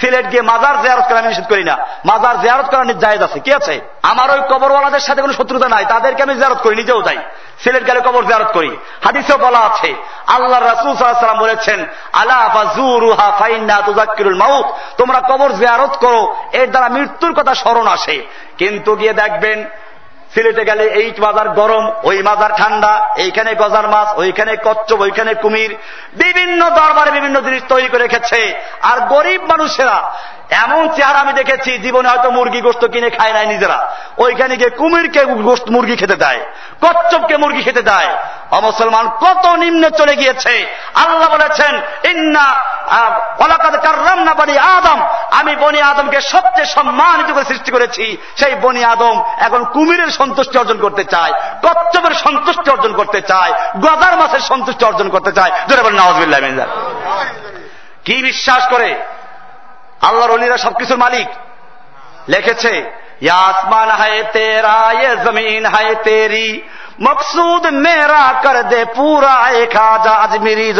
সিলেট 0.00 0.26
গিয়ে 0.30 0.42
মাজার 0.42 0.82
জেয়ারত 0.82 1.04
করা 1.08 1.18
আমি 1.18 1.28
নিষেধ 1.28 1.46
করি 1.48 1.64
না। 1.64 1.76
মাজার 2.04 2.40
জেয়ারত 2.40 2.66
করা 2.70 2.84
জায়দ 2.84 3.22
আছে। 3.22 3.38
কি 3.40 3.50
আছে? 3.54 3.74
আমার 4.02 4.28
ওই 4.30 4.40
কবরওয়ালাদের 4.50 5.00
সাথে 5.00 5.20
কোনো 5.20 5.32
শত্রুতা 5.32 5.68
নাই। 5.68 5.84
তাদেরকে 5.88 6.22
আমি 6.22 6.34
জেয়ারত 6.34 6.60
করি, 6.62 6.74
নিজেও 6.76 7.02
যাই। 7.02 7.18
সিলেট 7.64 7.84
গেলে 7.86 8.00
কবর 8.00 8.22
জেয়ারত 8.24 8.50
করি। 8.52 8.76
হাদিসেও 9.04 9.38
বলা 9.38 9.58
আছে, 9.58 9.90
আল্লাহ 10.26 10.60
রাসুল 10.60 10.92
সাল্লাম 10.96 11.38
বলেছেন 11.38 11.86
আল্লাহ 12.12 12.40
তোমরা 14.98 15.20
কবর 15.20 15.50
জেয়ারত 15.52 15.94
করো, 15.96 16.22
এর 16.52 16.68
দ্বারা 16.70 16.88
মৃত্যুর 16.88 17.32
কথা 17.32 17.54
স্মরণ 17.54 17.86
আসে। 17.86 18.16
কিন্তু 18.58 18.96
গিয়ে 18.96 19.12
দেখবেন 19.12 19.58
সিলেটে 20.34 20.64
গেলে 20.64 20.84
এই 20.84 21.12
বাজার 21.20 21.48
গরম, 21.48 21.92
ওই 22.02 22.22
মাজার 22.22 22.50
ঠান্ডা, 22.56 23.08
এইখানে 23.16 23.54
গজার 23.54 23.88
মাছ, 23.88 24.08
ওইখানে 24.18 24.56
কচ্ছপ, 24.56 25.00
ওইখানে 25.00 25.34
কুমির, 25.34 25.76
বিভিন্ন 26.12 26.70
দরবারে 26.70 27.10
বিভিন্ন 27.10 27.40
জিনিস 27.40 27.62
তৈরি 27.68 27.88
করে 27.88 27.98
রেখেছে। 27.98 28.60
আর 28.82 29.00
গরিব 29.00 29.42
মানুষেরা 29.42 30.12
এমন 30.50 30.82
চেহারা 30.96 31.18
আমি 31.18 31.32
দেখেছি, 31.32 31.70
জীবনে 31.78 32.08
হয়তো 32.08 32.30
মুরগি 32.30 32.60
গোস্ত 32.60 32.82
কিনে 32.86 33.10
খায় 33.10 33.32
নাই 33.32 33.46
নিজেরা। 33.46 33.78
ওইখানে 34.18 34.56
গিয়ে 34.56 34.70
কুমিরকে 34.70 35.24
গোস্ত 35.24 35.66
মুরগি 35.70 35.96
খেতে 35.96 36.16
দেয়, 36.16 36.40
কচ্ছপকে 36.82 37.36
মুরগি 37.36 37.62
খেতে 37.62 37.82
দেয়। 37.82 38.10
অমুসলমান 38.50 39.06
কত 39.24 39.44
নিম্নে 39.62 39.88
চলে 39.90 40.14
গিয়েছে। 40.16 40.54
আল্লাহ 40.94 41.28
বলেছেন, 41.36 41.72
ইন্না 42.10 42.46
বনি 44.40 44.56
আদম। 44.58 44.98
আমি 45.38 45.52
বনি 45.56 45.80
আদমকে 45.80 46.20
সবচেয়ে 46.32 46.72
সম্মানিত 46.74 47.28
করে 47.34 47.44
সৃষ্টি 47.44 47.70
করেছি। 47.70 48.04
সেই 48.36 48.54
বনি 48.54 48.82
আদম 48.84 49.16
এখন 49.38 49.60
কুমিরের 49.64 50.10
সন্তুষ্টি 50.10 50.56
অর্জন 50.58 50.78
করতে 50.78 51.04
চায়, 51.04 51.32
কচ্ছপের 51.62 52.14
সন্তুষ্টি 52.14 52.68
অর্জন 52.70 52.92
করতে 52.92 53.20
চায়, 53.20 53.52
গদার 53.80 54.14
মাছের 54.16 54.42
সন্তুষ্টি 54.50 54.84
অর্জন 54.84 55.08
করতে 55.08 55.32
চায়। 55.32 55.52
জোরে 55.68 55.82
বলেন 55.82 55.98
নওয়াজ 56.00 56.16
কি 58.04 58.16
বিশ্বাস 58.22 58.62
করে? 58.70 58.90
আল্লাহর 60.02 60.30
অলিরা 60.30 60.56
সবকিছুর 60.56 60.98
মালিক। 60.98 61.28
লিখেছে 62.28 63.04
আসমান, 63.32 63.90
হায় 63.90 64.24
তেরা 64.32 64.92
জমিন, 65.24 65.66
হায় 65.66 65.94
তেরি। 65.94 66.62
মকসুদ 67.00 67.66
মেরা 67.66 68.34
কর 68.42 68.62
দে 68.62 68.84
পুরা, 68.84 69.50
এ 69.50 69.66
খাজা 69.66 70.10
আজমিরি। 70.10 70.70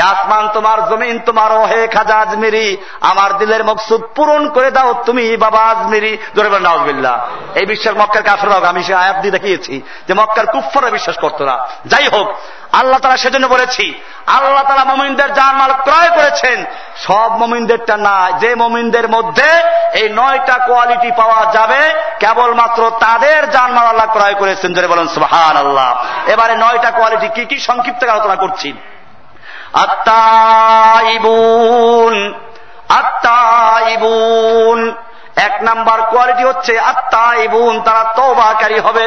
আসমান, 0.00 0.48
তোমার 0.52 0.88
জমিন, 0.88 1.18
তোমার 1.18 1.52
ওহে 1.52 1.86
খাজা 1.86 2.16
আজমিরি। 2.16 2.76
আমার 3.00 3.38
দিলের 3.38 3.64
মকসুদ 3.64 4.02
পূরণ 4.14 4.48
করে 4.48 4.70
দাও 4.70 4.94
তুমি, 5.06 5.36
বাবা 5.36 5.60
আজমিরি। 5.60 6.18
জোরে 6.36 6.48
নজবিল্লা 6.48 7.28
এই 7.54 7.66
বিশ্বের 7.66 7.94
মক্কার 7.94 8.22
কাফের 8.22 8.52
আমি 8.52 8.82
সে 8.82 8.94
আয়াত 8.94 9.16
দিয়ে 9.16 9.32
দেখিয়েছি 9.32 9.82
যে 10.08 10.14
মক্কার 10.14 10.46
কুফরা 10.46 10.90
বিশ্বাস 10.90 11.18
করতো 11.18 11.44
না। 11.44 11.68
যাই 11.86 12.08
হোক 12.08 12.34
আল্লাহ 12.78 12.98
তারা 13.00 13.16
সেজন্য 13.16 13.46
বলেছি, 13.46 13.84
আল্লাহ 14.26 14.64
তারা 14.68 14.84
মমিনদের 14.84 15.30
মাল 15.60 15.72
ক্রয় 15.86 16.10
করেছেন, 16.18 16.58
সব 17.06 17.30
মমিনদেরটা 17.42 17.96
না 18.08 18.18
যে 18.42 18.50
মমিনদের 18.62 19.06
মধ্যে 19.08 19.48
এই 20.00 20.08
নয়টা 20.18 20.56
কোয়ালিটি 20.68 21.10
পাওয়া 21.20 21.42
যাবে, 21.52 21.82
কেবলমাত্র 22.20 22.80
তাদের 23.00 23.40
মাল 23.76 23.86
আল্লাহ 23.92 24.08
ক্রয় 24.16 24.36
করেছেন। 24.40 24.70
যদি 24.76 24.88
বলেন 24.92 25.08
সুহান 25.16 25.56
আল্লাহ 25.56 25.90
এবারে 26.26 26.54
নয়টা 26.56 26.90
কোয়ালিটি 26.90 27.28
কি 27.36 27.42
কি 27.50 27.56
সংক্ষিপ্ত 27.68 28.00
আলোচনা 28.14 28.36
করছি। 28.36 28.68
আত্মাইবুন 29.84 31.34
আত্মাইবুন 33.00 34.78
এক 35.48 35.54
নাম্বার 35.62 35.98
কোয়ালিটি 36.12 36.44
হচ্ছে 36.44 36.72
আত্মাইবুন 36.92 37.74
তারা 37.86 38.02
তৌবাকারী 38.16 38.78
হবে। 38.86 39.06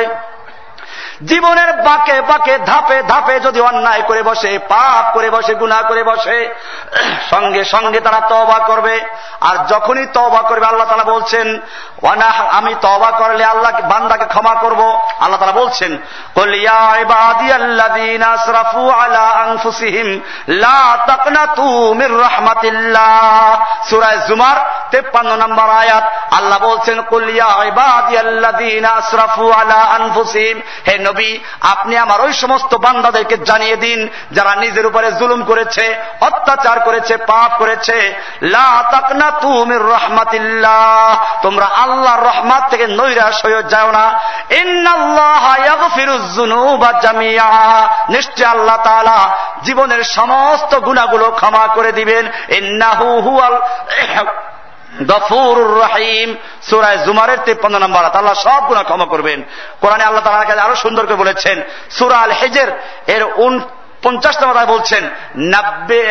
জীবনের 1.24 1.74
বাকে 1.74 2.22
বাকে 2.22 2.58
ধাপে 2.58 3.04
ধাপে 3.04 3.40
যদি 3.40 3.60
অন্যায় 3.60 4.02
করে 4.02 4.24
বসে, 4.24 4.60
পাপ 4.60 5.14
করে 5.14 5.30
বসে 5.30 5.56
গুণা 5.56 5.82
করে 5.82 6.04
বসে, 6.04 6.56
সঙ্গে 7.32 7.66
সঙ্গে 7.66 8.00
তারা 8.00 8.20
তবা 8.20 8.60
করবে। 8.60 9.02
আর 9.42 9.68
যখনই 9.68 10.06
তবা 10.06 10.42
করবে, 10.42 10.66
আল্লাহ 10.66 10.90
তারা 10.90 11.04
বলছেন 11.04 11.60
আমি 12.52 12.76
তবা 12.82 13.12
করলে 13.12 13.44
আল্লাহ 13.44 13.72
বান্দাকে 13.72 14.26
ক্ষমা 14.26 14.56
করব। 14.56 15.00
আল্লাহ 15.20 15.40
তালা 15.40 15.52
বলছেন 15.52 15.98
তেপ্পান্ন 24.92 25.36
নম্বর 25.36 25.70
আয়াত, 25.70 26.04
আল্লাহ 26.34 26.60
বলছেন 26.60 27.00
হে 30.88 30.98
নবী, 30.98 31.40
আপনি 31.62 31.98
আমার 31.98 32.22
ওই 32.22 32.34
সমস্ত 32.34 32.76
বান্দাদেরকে 32.76 33.38
জানিয়ে 33.38 33.76
দিন, 33.76 34.10
যারা 34.32 34.56
নিজের 34.56 34.86
উপরে 34.86 35.12
জুলুম 35.12 35.44
করেছে, 35.44 35.96
অত্যাচার 36.22 36.80
করেছে, 36.80 37.18
পাপ 37.18 37.52
করেছে। 37.58 38.14
লা 38.42 38.84
তাকনা 38.92 39.32
তুমির 39.32 39.82
রহমাতিল্লাহ, 39.82 41.26
তোমরা 41.42 41.85
আল্লাহর 41.86 42.26
রহমাত 42.26 42.64
থেকে 42.70 42.86
নৈরাশ 42.88 43.38
হয়ে 43.45 43.64
যাও 43.64 43.90
না। 43.91 44.06
নিশ্চয় 48.10 48.48
আল্লাহ 48.48 48.78
তালা 48.84 49.20
জীবনের 49.64 50.03
সমস্ত 50.03 50.72
গুণাগুলো 50.80 51.26
ক্ষমা 51.32 51.64
করে 51.76 51.91
দিবেন। 51.91 52.26
গফুর 55.07 55.57
রাহিম। 55.80 56.30
সুরায় 56.62 56.98
জুমারের 56.98 57.38
তেপ্পান্ন 57.45 57.78
নম্বর 57.80 58.03
আল্লাহ 58.03 58.34
সব 58.34 58.62
গুণা 58.68 58.84
ক্ষমা 58.84 59.06
করবেন। 59.06 59.40
কোরআনে 59.82 60.03
আল্লাহ 60.03 60.24
তালার 60.24 60.48
কাছে 60.48 60.60
আরও 60.60 60.76
সুন্দর 60.76 61.06
করে 61.06 61.16
বলেছেন, 61.16 61.57
সুরা 61.91 62.18
আল 62.18 62.32
হেজের 62.32 62.70
এর 63.07 63.24
উন 63.36 63.53
পঞ্চাশ 64.03 64.36
নম্বর 64.41 64.66
বলছেন, 64.66 65.03
নব্বে 65.38 66.02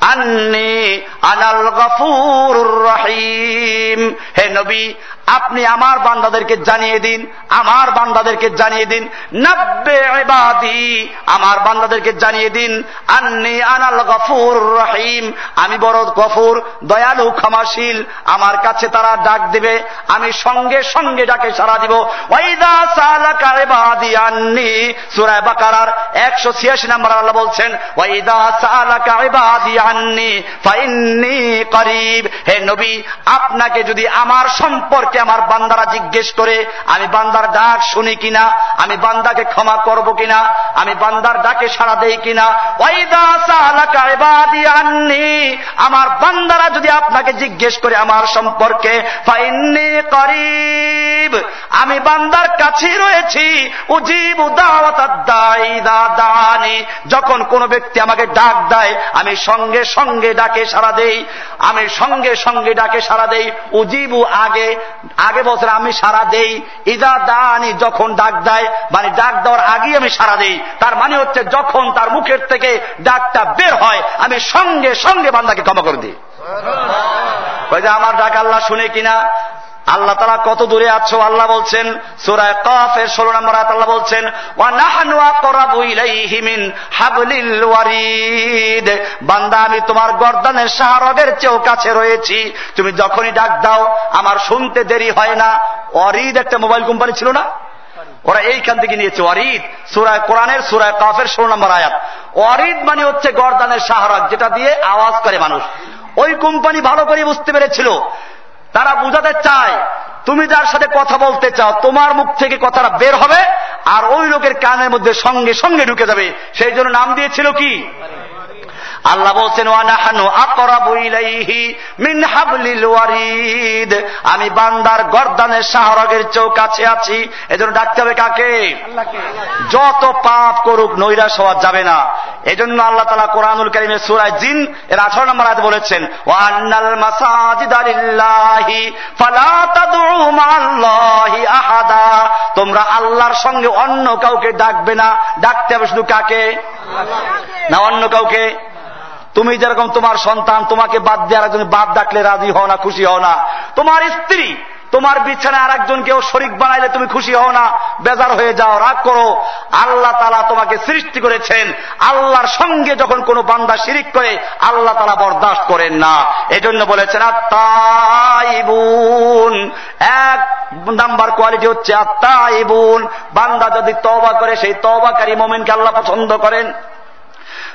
আন্নি 0.00 1.02
আনাল 1.22 1.70
গফুর 1.70 2.84
রহিম। 2.84 4.14
হে 4.38 4.48
নবী, 4.48 4.94
আপনি 5.26 5.66
আমার 5.66 5.98
বান্দাদেরকে 5.98 6.56
জানিয়ে 6.56 6.98
দিন, 6.98 7.26
আমার 7.48 7.90
বান্দাদেরকে 7.90 8.50
জানিয়ে 8.50 8.86
দিন, 8.86 9.08
নব্বে 9.34 9.96
এবাদি 9.96 11.08
আমার 11.26 11.58
বান্দাদেরকে 11.58 12.12
জানিয়ে 12.12 12.50
দিন, 12.50 12.82
আন্নি 13.08 13.62
আনাল 13.62 14.02
গফুর 14.02 14.76
রহিম। 14.78 15.32
আমি 15.56 15.78
বড় 15.78 16.04
গফুর, 16.04 16.62
দয়ালু, 16.84 17.30
ক্ষমাশীল, 17.30 18.04
আমার 18.24 18.56
কাছে 18.56 18.88
তারা 18.88 19.16
ডাক 19.16 19.50
দিবে, 19.50 19.82
আমি 20.08 20.32
সঙ্গে 20.32 20.82
সঙ্গে 20.82 21.26
ডাকে 21.26 21.52
সারা 21.52 21.78
দিব। 21.78 21.92
ওয়াইদা 22.28 22.86
সালাকা 22.94 23.62
ইবাদি 23.62 24.16
আন্নি, 24.16 24.94
সূরা 25.16 25.40
বাকারার 25.40 25.88
186 26.14 26.84
নম্বর 26.84 27.10
আল্লাহ 27.10 27.44
বলছেন, 27.44 27.76
ওয়াইদা 27.96 28.52
সালাকা 28.60 29.24
ইবাদি 29.24 29.78
আন্নি 29.88 30.30
ফাইন্নি 30.64 31.38
করিব। 31.74 32.24
হে 32.48 32.56
নবী, 32.60 32.92
আপনাকে 33.38 33.80
যদি 33.82 34.04
আমার 34.22 34.46
সম্পর্কে 34.58 35.18
আমার 35.20 35.40
বান্দারা 35.50 35.84
জিজ্ঞেস 35.92 36.28
করে, 36.32 36.56
আমি 36.86 37.06
বান্দার 37.06 37.46
ডাক 37.52 37.78
শুনি 37.92 38.14
কিনা, 38.14 38.44
আমি 38.78 38.96
বান্দাকে 38.96 39.44
ক্ষমা 39.44 39.76
করব 39.84 40.06
কিনা, 40.12 40.40
আমি 40.74 40.94
বান্দার 40.94 41.36
ডাকে 41.42 41.66
সাড়া 41.68 41.94
দেই 41.94 42.16
কিনা 42.16 42.46
আমার 45.86 46.08
বান্দারা 46.22 46.66
যদি 46.70 46.88
আপনাকে 46.90 47.32
জিজ্ঞেস 47.32 47.74
করে 47.82 47.94
আমার 47.96 48.24
সম্পর্কে 48.26 48.94
করিব। 50.12 51.32
আমি 51.70 51.96
বান্দার 52.00 52.48
কাছে 52.58 52.90
রয়েছি, 52.98 53.46
উজিব 53.88 54.38
দানি 56.18 56.76
যখন 57.06 57.38
কোন 57.44 57.62
ব্যক্তি 57.66 57.98
আমাকে 58.00 58.24
ডাক 58.38 58.56
দেয়, 58.68 58.92
আমি 59.12 59.32
সঙ্গে 59.48 59.77
সঙ্গে 59.84 60.08
সঙ্গে 60.08 60.34
ডাকে 60.34 60.64
সারা 60.64 60.92
দেই। 60.92 61.24
আমি 61.58 61.88
সঙ্গে 61.88 62.36
সঙ্গে 62.36 62.74
ডাকে 62.74 63.00
সারা 63.00 63.26
দেই। 63.26 63.50
উজিবু 63.72 64.24
আগে 64.24 64.76
আগে 65.16 65.42
বছর 65.42 65.68
আমি 65.68 65.92
সারা 65.92 66.24
দেই। 66.24 66.62
ইদা 66.86 67.18
দানি 67.26 67.72
যখন 67.72 68.16
ডাক 68.16 68.42
দেয় 68.42 68.64
মানে 68.92 69.10
ডাক 69.10 69.42
দেওয়ার 69.42 69.64
আগেই 69.64 69.96
আমি 69.96 70.10
সারা 70.10 70.36
দেই। 70.36 70.60
তার 70.80 70.96
মানে 70.96 71.16
হচ্ছে 71.16 71.44
যখন 71.44 71.92
তার 71.92 72.10
মুখের 72.10 72.46
থেকে 72.46 72.80
ডাকটা 73.00 73.44
বের 73.44 73.74
হয় 73.74 74.02
আমি 74.18 74.40
সঙ্গে 74.40 74.94
সঙ্গে 74.94 75.30
বান্দাকে 75.30 75.62
ক্ষমা 75.62 75.82
করে 75.82 75.96
দিই। 75.96 76.14
আমার 77.86 78.16
ডাক 78.16 78.36
আল্লাহ 78.36 78.60
শুনে 78.60 78.88
কিনা? 78.88 79.34
আল্লাহ 79.94 80.14
তারা 80.14 80.36
কত 80.44 80.60
দূরে 80.62 80.88
আছো? 80.90 81.16
আল্লাহ 81.20 81.46
বলছেন 81.46 81.86
সুরায় 82.24 82.56
কফের 82.66 83.08
ষোলো 83.08 83.30
নম্বর 83.32 83.54
আল্লাহ 83.54 83.90
বলছেন 83.96 84.24
বান্দা, 89.22 89.58
আমি 89.58 89.78
তোমার 89.86 90.10
গর্দানের 90.12 90.68
শাহরগের 90.68 91.30
চেয়েও 91.40 91.58
কাছে 91.58 91.90
রয়েছি। 91.92 92.38
তুমি 92.76 92.90
যখনই 92.92 93.32
ডাক 93.32 93.52
দাও, 93.62 93.82
আমার 94.12 94.36
শুনতে 94.38 94.80
দেরি 94.84 95.10
হয় 95.10 95.34
না। 95.34 95.50
অরিদ 96.06 96.34
একটা 96.36 96.56
মোবাইল 96.58 96.82
কোম্পানি 96.84 97.12
ছিল 97.12 97.28
না? 97.38 97.44
ওরা 98.24 98.40
এইখান 98.52 98.76
থেকে 98.80 98.94
নিয়েছে 98.96 99.22
অরিদ 99.22 99.62
সুরায় 99.94 100.22
কোরআনের 100.28 100.60
সুরায় 100.62 100.94
কাফের 101.02 101.28
ষোলো 101.34 101.48
নম্বর 101.48 101.70
আয়াত। 101.70 101.94
অরিদ 102.50 102.78
মানে 102.88 103.02
হচ্ছে 103.04 103.28
গর্দানের 103.32 103.82
শাহরগ, 103.88 104.22
যেটা 104.30 104.48
দিয়ে 104.56 104.70
আওয়াজ 104.92 105.14
করে 105.24 105.38
মানুষ। 105.38 105.62
ওই 106.22 106.30
কোম্পানি 106.44 106.78
ভালো 106.80 107.02
করে 107.04 107.20
বুঝতে 107.24 107.50
পেরেছিল 107.52 107.88
তারা 108.78 108.94
বুঝাতে 108.94 109.32
চায়, 109.32 109.76
তুমি 110.26 110.46
যার 110.46 110.64
সাথে 110.64 110.86
কথা 110.94 111.18
বলতে 111.18 111.50
চাও, 111.50 111.80
তোমার 111.82 112.14
মুখ 112.14 112.28
থেকে 112.38 112.56
কথাটা 112.60 112.88
বের 112.88 113.14
হবে, 113.16 113.40
আর 113.84 114.02
ওই 114.04 114.28
লোকের 114.28 114.54
কানের 114.54 114.90
মধ্যে 114.90 115.12
সঙ্গে 115.14 115.54
সঙ্গে 115.54 115.84
ঢুকে 115.86 116.06
যাবে। 116.06 116.32
সেই 116.54 116.72
জন্য 116.72 116.88
নাম 116.88 117.14
দিয়েছিল 117.14 117.52
কি? 117.52 117.72
আল্লাহ 119.04 119.32
বলছেন 119.32 119.68
আমি 124.24 124.50
বান্দার 124.50 125.04
গর্দানের 125.04 125.62
শাহরগের 125.62 126.30
চৌ 126.30 126.48
কাছে 126.48 126.86
আছি। 126.86 127.28
এজন্য 127.48 127.72
ডাকতে 127.72 128.02
হবে 128.02 128.14
কাকে? 128.14 128.74
যত 129.70 130.12
পাপ 130.24 130.64
করুক 130.64 130.92
নৈরাশ 130.98 131.40
হওয়া 131.40 131.54
যাবে 131.54 131.84
না। 131.84 132.14
এজন্য 132.44 132.82
আল্লাহ 132.82 133.04
তালা 133.04 133.26
কোরআনুল 133.26 133.68
করিমের 133.68 133.98
সুরায় 133.98 134.30
জিন 134.30 134.74
এর 134.88 134.98
আঠারো 134.98 135.26
নম্বর 135.26 135.46
আয়াত 135.46 135.60
বলেছেন 135.60 136.06
ও 136.26 136.30
আন্নাল 136.30 136.96
আহাদা। 141.46 142.36
তোমরা 142.54 142.80
আল্লাহর 142.80 143.34
সঙ্গে 143.34 143.66
অন্য 143.66 144.16
কাউকে 144.16 144.52
ডাকবে 144.52 144.94
না। 144.94 145.16
ডাকতে 145.40 145.76
হবে 145.76 145.86
শুধু 145.86 146.02
কাকে? 146.02 146.56
না 147.70 147.78
অন্য 147.78 148.08
কাউকে? 148.08 148.68
তুমি 149.38 149.58
যেরকম 149.58 149.88
তোমার 149.88 150.16
সন্তান, 150.16 150.64
তোমাকে 150.64 150.98
বাদ 150.98 151.26
দিয়ে 151.26 151.40
আরেকজন 151.40 151.64
বাদ 151.64 151.94
ডাকলে 151.94 152.22
রাজি 152.22 152.50
হও 152.50 152.66
না, 152.66 152.76
খুশি 152.76 153.04
হও 153.04 153.18
না। 153.18 153.44
তোমার 153.76 154.10
স্ত্রী, 154.10 154.56
তোমার 154.90 155.20
বিছানায় 155.20 155.62
আর 155.62 155.70
একজনকেও 155.70 156.22
শরিক 156.22 156.58
বানাইলে 156.58 156.88
তুমি 156.88 157.06
খুশি 157.06 157.34
হও 157.34 157.50
না। 157.50 157.70
বেজার 158.00 158.32
হয়ে 158.32 158.54
যাও, 158.54 158.78
রাগ 158.78 158.96
করো। 159.04 159.44
আল্লাহ 159.72 160.12
তালা 160.12 160.44
তোমাকে 160.48 160.78
সৃষ্টি 160.78 161.20
করেছেন। 161.20 161.72
আল্লাহর 161.98 162.46
সঙ্গে 162.46 162.96
যখন 162.96 163.22
কোনো 163.22 163.42
বান্দা 163.42 163.76
শিরিক 163.76 164.12
করে, 164.12 164.38
আল্লাহ 164.60 164.94
তালা 164.94 165.14
বরদাস্ত 165.14 165.62
করেন 165.68 165.94
না। 165.94 166.24
এজন্য 166.48 166.84
বলেছেন 166.84 167.22
আত্মাইবুন 167.22 169.70
এক 170.00 170.70
নাম্বার 170.90 171.30
কোয়ালিটি 171.30 171.66
হচ্ছে 171.66 171.94
আত্মাইবুন 171.94 173.08
বান্দা 173.34 173.70
যদি 173.70 173.94
তবা 174.02 174.40
করে, 174.40 174.56
সেই 174.56 174.74
তবাকারী 174.74 175.36
মোমেনকে 175.36 175.72
আল্লাহ 175.72 176.02
পছন্দ 176.02 176.36
করেন। 176.36 176.72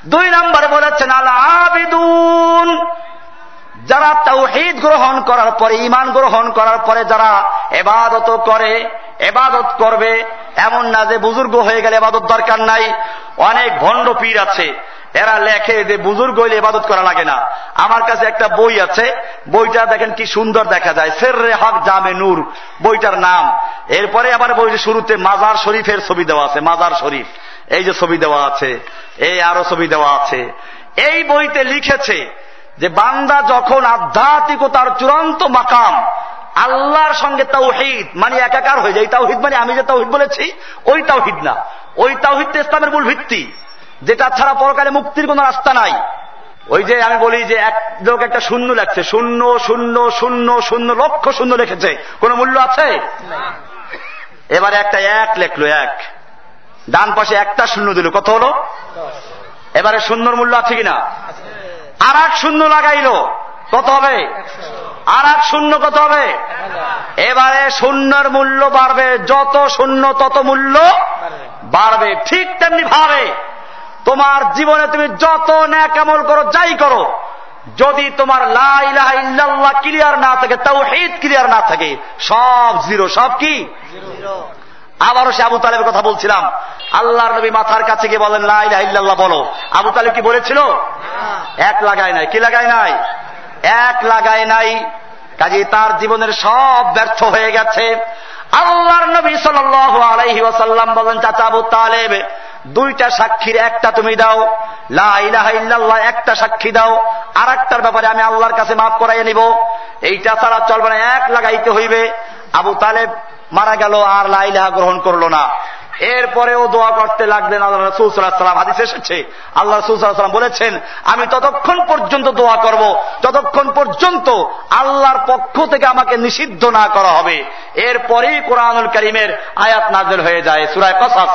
দুই 0.06 0.30
নম্বরে 0.30 0.68
বলেছেন 0.68 1.12
আল 1.12 1.28
আবিদুন 1.66 2.88
যারা 3.86 4.14
তাওহিদ 4.26 4.82
গ্রহণ 4.82 5.22
করার 5.22 5.52
পরে 5.52 5.76
ইমান 5.76 6.12
গ্রহণ 6.12 6.52
করার 6.52 6.78
পরে 6.86 7.06
যারা 7.06 7.44
এবাদত 7.72 8.30
করে, 8.46 8.90
এবাদত 9.20 9.66
করবে, 9.78 10.24
এমন 10.56 10.86
না 10.86 11.06
যে 11.06 11.18
বুজুর্গ 11.18 11.56
হয়ে 11.56 11.82
গেলে 11.82 11.96
এবাদত 11.96 12.24
দরকার 12.24 12.62
নাই। 12.62 12.94
অনেক 13.38 13.80
ভণ্ড 13.80 14.14
পীর 14.14 14.40
আছে, 14.40 14.74
এরা 15.14 15.40
লেখে 15.40 15.84
যে 15.84 15.98
বুজুর্গ 15.98 16.40
হইলে 16.40 16.58
ইবাদত 16.58 16.86
করা 16.88 17.04
লাগে 17.04 17.26
না। 17.26 17.46
আমার 17.76 18.04
কাছে 18.04 18.26
একটা 18.26 18.48
বই 18.48 18.82
আছে, 18.82 19.16
বইটা 19.50 19.86
দেখেন 19.86 20.12
কি 20.14 20.26
সুন্দর 20.26 20.64
দেখা 20.66 20.94
যায় 20.94 21.12
সের 21.12 21.42
রে 21.42 21.54
হক 21.54 21.84
জামে 21.84 22.14
নূর, 22.14 22.52
বইটার 22.82 23.20
নাম। 23.20 23.44
এরপরে 23.88 24.34
আবার 24.34 24.54
বইটি 24.54 24.78
শুরুতে 24.78 25.18
মাজার 25.18 25.56
শরীফের 25.56 26.00
ছবি 26.08 26.26
দেওয়া 26.26 26.46
আছে, 26.46 26.60
মাজার 26.60 26.92
শরীফ। 26.92 27.28
এই 27.74 27.84
যে 27.84 27.94
ছবি 27.94 28.18
দেওয়া 28.18 28.40
আছে 28.46 28.80
এই 29.18 29.42
আরও 29.42 29.64
ছবি 29.70 29.88
দেওয়া 29.88 30.10
আছে। 30.10 30.40
এই 30.98 31.24
বইতে 31.24 31.64
লিখেছে 31.64 32.18
যে 32.78 32.90
বান্দা 32.90 33.42
যখন 33.50 33.86
আধ্যাত্মিকতার 33.86 34.88
চূড়ান্ত 35.00 35.44
মাকাম 35.44 35.94
আল্লাহর 36.56 37.14
সঙ্গে 37.14 37.44
তাওহিদ 37.44 38.08
মানে 38.16 38.38
একাকার 38.38 38.80
হয়ে 38.80 38.94
যায়। 38.94 39.06
তাওহিদ 39.06 39.40
মানে 39.40 39.56
আমি 39.56 39.74
যে 39.74 39.84
তাওহিদ 39.84 40.08
বলেছি 40.08 40.52
ওই 40.86 41.02
তাওহিদ 41.02 41.36
না। 41.44 41.56
ওই 41.98 42.16
তাওহিদ 42.16 42.56
ইসলামের 42.56 42.92
মূল 42.92 43.04
ভিত্তি। 43.04 43.52
যেটা 44.02 44.30
ছাড়া 44.30 44.54
পরকালে 44.54 44.90
মুক্তির 44.90 45.28
কোন 45.28 45.40
রাস্তা 45.40 45.74
নাই। 45.74 45.94
ওই 46.68 46.84
যে 46.84 47.04
আমি 47.04 47.18
বলি 47.18 47.44
যে 47.44 47.56
এক 47.56 47.98
লোক 48.02 48.22
একটা 48.22 48.40
শূন্য 48.40 48.74
লেখছে 48.74 49.04
শূন্য 49.04 49.60
শূন্য 49.60 50.12
শূন্য 50.12 50.62
শূন্য 50.62 50.94
লক্ষ 50.94 51.30
শূন্য 51.30 51.56
লিখেছে। 51.56 51.98
কোন 52.20 52.34
মূল্য 52.34 52.60
আছে? 52.60 53.00
এবারে 54.50 54.76
একটা 54.76 55.00
এক 55.00 55.30
লেখলো 55.38 55.66
এক। 55.66 56.02
ডান 56.90 57.14
পাশে 57.14 57.36
একটা 57.36 57.68
শূন্য 57.68 57.94
দিল। 57.94 58.10
কত 58.10 58.30
হলো? 58.30 58.66
এবারে 59.74 60.00
শূন্যর 60.00 60.36
মূল্য 60.36 60.58
আছে 60.58 60.76
কিনা? 60.76 61.12
আর 62.00 62.16
এক 62.26 62.38
শূন্য 62.38 62.66
লাগাইলো। 62.66 63.34
কত 63.72 63.90
হবে? 63.90 64.44
আর 65.06 65.26
এক 65.38 65.44
শূন্য 65.44 65.78
কত 65.78 65.98
হবে? 65.98 66.38
এবারে 67.18 67.72
শূন্যর 67.72 68.30
মূল্য 68.30 68.66
বাড়বে। 68.66 69.18
যত 69.18 69.68
শূন্য, 69.68 70.14
তত 70.14 70.38
মূল্য 70.38 70.80
বাড়বে। 71.64 72.16
ঠিক 72.26 72.60
তেমনি 72.60 72.84
ভাবে 72.84 73.28
তোমার 74.06 74.54
জীবনে 74.54 74.88
তুমি 74.88 75.08
যত 75.08 75.50
ন্যাকামল 75.52 76.24
করো, 76.24 76.44
যাই 76.44 76.74
করো, 76.74 77.20
যদি 77.78 78.12
তোমার 78.18 78.48
লাইল্লাহ 78.48 79.72
ক্লিয়ার 79.82 80.20
না 80.20 80.36
থাকে 80.36 80.56
তাও 80.56 80.84
হিদ 80.84 81.12
ক্লিয়ার 81.20 81.50
না 81.50 81.62
থাকে, 81.62 81.98
সব 82.20 82.76
জিরো 82.88 83.10
সব 83.10 83.38
কি? 83.40 83.68
আবারও 85.10 85.32
সে 85.32 85.44
আবু 85.44 85.58
তালেবের 85.58 85.90
কথা 85.90 86.02
বলছিলাম। 86.02 86.52
আল্লাহর 86.92 87.34
নবী 87.34 87.50
মাথার 87.50 87.84
কাছে 87.84 88.08
গিয়ে 88.08 88.20
বলেন 88.20 88.42
লাইল্লাহ 88.42 89.16
বলো। 89.16 89.54
আবু 89.72 89.92
তালেব 89.92 90.14
কি 90.14 90.22
বলেছিল? 90.22 90.58
এক 91.58 91.84
লাগায় 91.84 92.14
নাই। 92.14 92.28
কি 92.28 92.40
লাগায় 92.40 92.68
নাই? 92.68 92.94
এক 93.64 94.06
লাগায় 94.06 94.46
নাই। 94.46 94.84
কাজে 95.40 95.64
তার 95.64 95.98
জীবনের 95.98 96.34
সব 96.34 96.86
ব্যর্থ 96.94 97.24
হয়ে 97.24 97.52
গেছে। 97.52 97.96
আল্লাহর 98.52 99.06
নবী 99.06 99.36
সাল 99.36 99.58
আলাইহি 100.02 100.42
বলেন, 100.42 101.20
চাচা 101.20 101.46
আবু 101.46 101.62
তালেব, 101.62 102.22
দুইটা 102.68 103.10
সাক্ষীর 103.10 103.56
একটা 103.56 103.92
তুমি 103.92 104.16
দাও। 104.16 104.58
লাহ 104.92 105.96
একটা 105.96 106.36
সাক্ষী 106.36 106.72
দাও। 106.72 107.14
আর 107.36 107.60
একটার 107.60 107.82
ব্যাপারে 107.82 108.08
আমি 108.08 108.22
আল্লাহর 108.22 108.54
কাছে 108.54 108.76
মাফ 108.76 108.94
করাইয়ে 109.00 109.24
নিব। 109.24 109.66
এইটা 110.02 110.36
ছাড়া 110.36 110.60
চলবে 110.68 110.90
না। 110.90 110.96
এক 110.96 111.32
লাগাইতে 111.32 111.70
হইবে। 111.70 112.12
আবু 112.54 112.74
তালেব 112.74 113.10
মারা 113.54 113.76
গেল 113.76 113.94
আর 114.18 114.26
লাইলাহা 114.30 114.70
গ্রহণ 114.70 114.98
করল 115.00 115.24
না। 115.28 115.44
এরপরেও 116.18 116.64
দোয়া 116.68 116.92
করতে 116.92 117.24
লাগলেন 117.26 117.62
আল্লাহ 117.62 117.82
রসুল 117.82 118.08
সাল্লাম 118.12 118.58
হাদিস 118.58 118.80
এসেছে, 118.80 119.18
আল্লাহ 119.56 119.78
রসুল 119.78 119.96
সাল্লাম 119.98 120.38
বলেছেন, 120.40 120.74
আমি 121.04 121.26
ততক্ষণ 121.28 121.78
পর্যন্ত 121.88 122.28
দোয়া 122.40 122.56
করব, 122.56 122.84
ততক্ষণ 123.22 123.68
পর্যন্ত 123.72 124.28
আল্লাহর 124.82 125.20
পক্ষ 125.28 125.56
থেকে 125.66 125.86
আমাকে 125.86 126.16
নিষিদ্ধ 126.18 126.64
না 126.78 126.86
করা 126.88 127.12
হবে। 127.18 127.38
এরপরেই 127.88 128.38
কোরআনুল 128.50 128.88
করিমের 128.88 129.30
আয়াত 129.56 129.86
নাজল 129.92 130.20
হয়ে 130.22 130.42
যায়, 130.42 130.64
সুরায় 130.74 130.98
কসাস। 131.02 131.32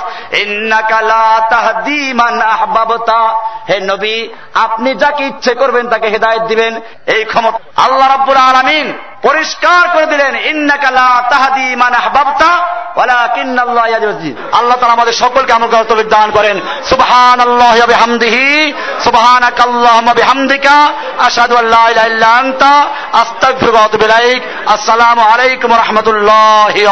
হে 3.68 3.76
নবী, 3.80 4.16
আপনি 4.66 4.90
যাকে 4.94 5.22
ইচ্ছে 5.26 5.52
করবেন 5.54 5.84
তাকে 5.88 6.06
হেদায়ত 6.08 6.42
দিবেন, 6.42 6.72
এই 7.06 7.22
ক্ষমতা 7.24 7.58
আল্লাহ 7.84 8.06
রাব্বুল 8.08 8.40
আলমিন 8.48 8.86
পরিষ্কার 9.22 9.88
করে 9.92 10.06
দিলেন 10.06 10.34
ইন্নাকালা 10.36 11.08
তাহাদি 11.30 11.76
মান 11.76 11.94
বাবতা 12.14 12.52
আল্লাহ 14.58 14.76
তালা 14.80 14.92
আমাদের 14.92 15.12
সকলকে 15.12 15.52
আমল 15.52 15.68
করার 15.68 15.84
তবে 15.84 16.04
দান 16.04 16.30
করেন। 16.30 16.60
সুবহান 16.88 17.40
আল্লাহ 17.40 17.74
সুবহান 17.74 18.62
সুবহানাক 19.04 19.60
আল্লাহুম্মা 19.60 20.14
বিহামদিকা, 20.14 20.76
আশহাদু 21.18 21.56
আল্লা 21.56 21.90
ইলাহা 21.90 22.06
ইল্লা 22.06 22.26
আনতা, 22.26 22.72
আস্তাগফিরুকা 23.12 23.78
ওয়া 23.78 23.88
আতুবু 23.88 24.04
ইলাইক। 24.04 24.42
আসসালামু 24.66 25.22
আলাইকুম 25.22 25.70
রাহমাতুল্লাহি 25.72 26.86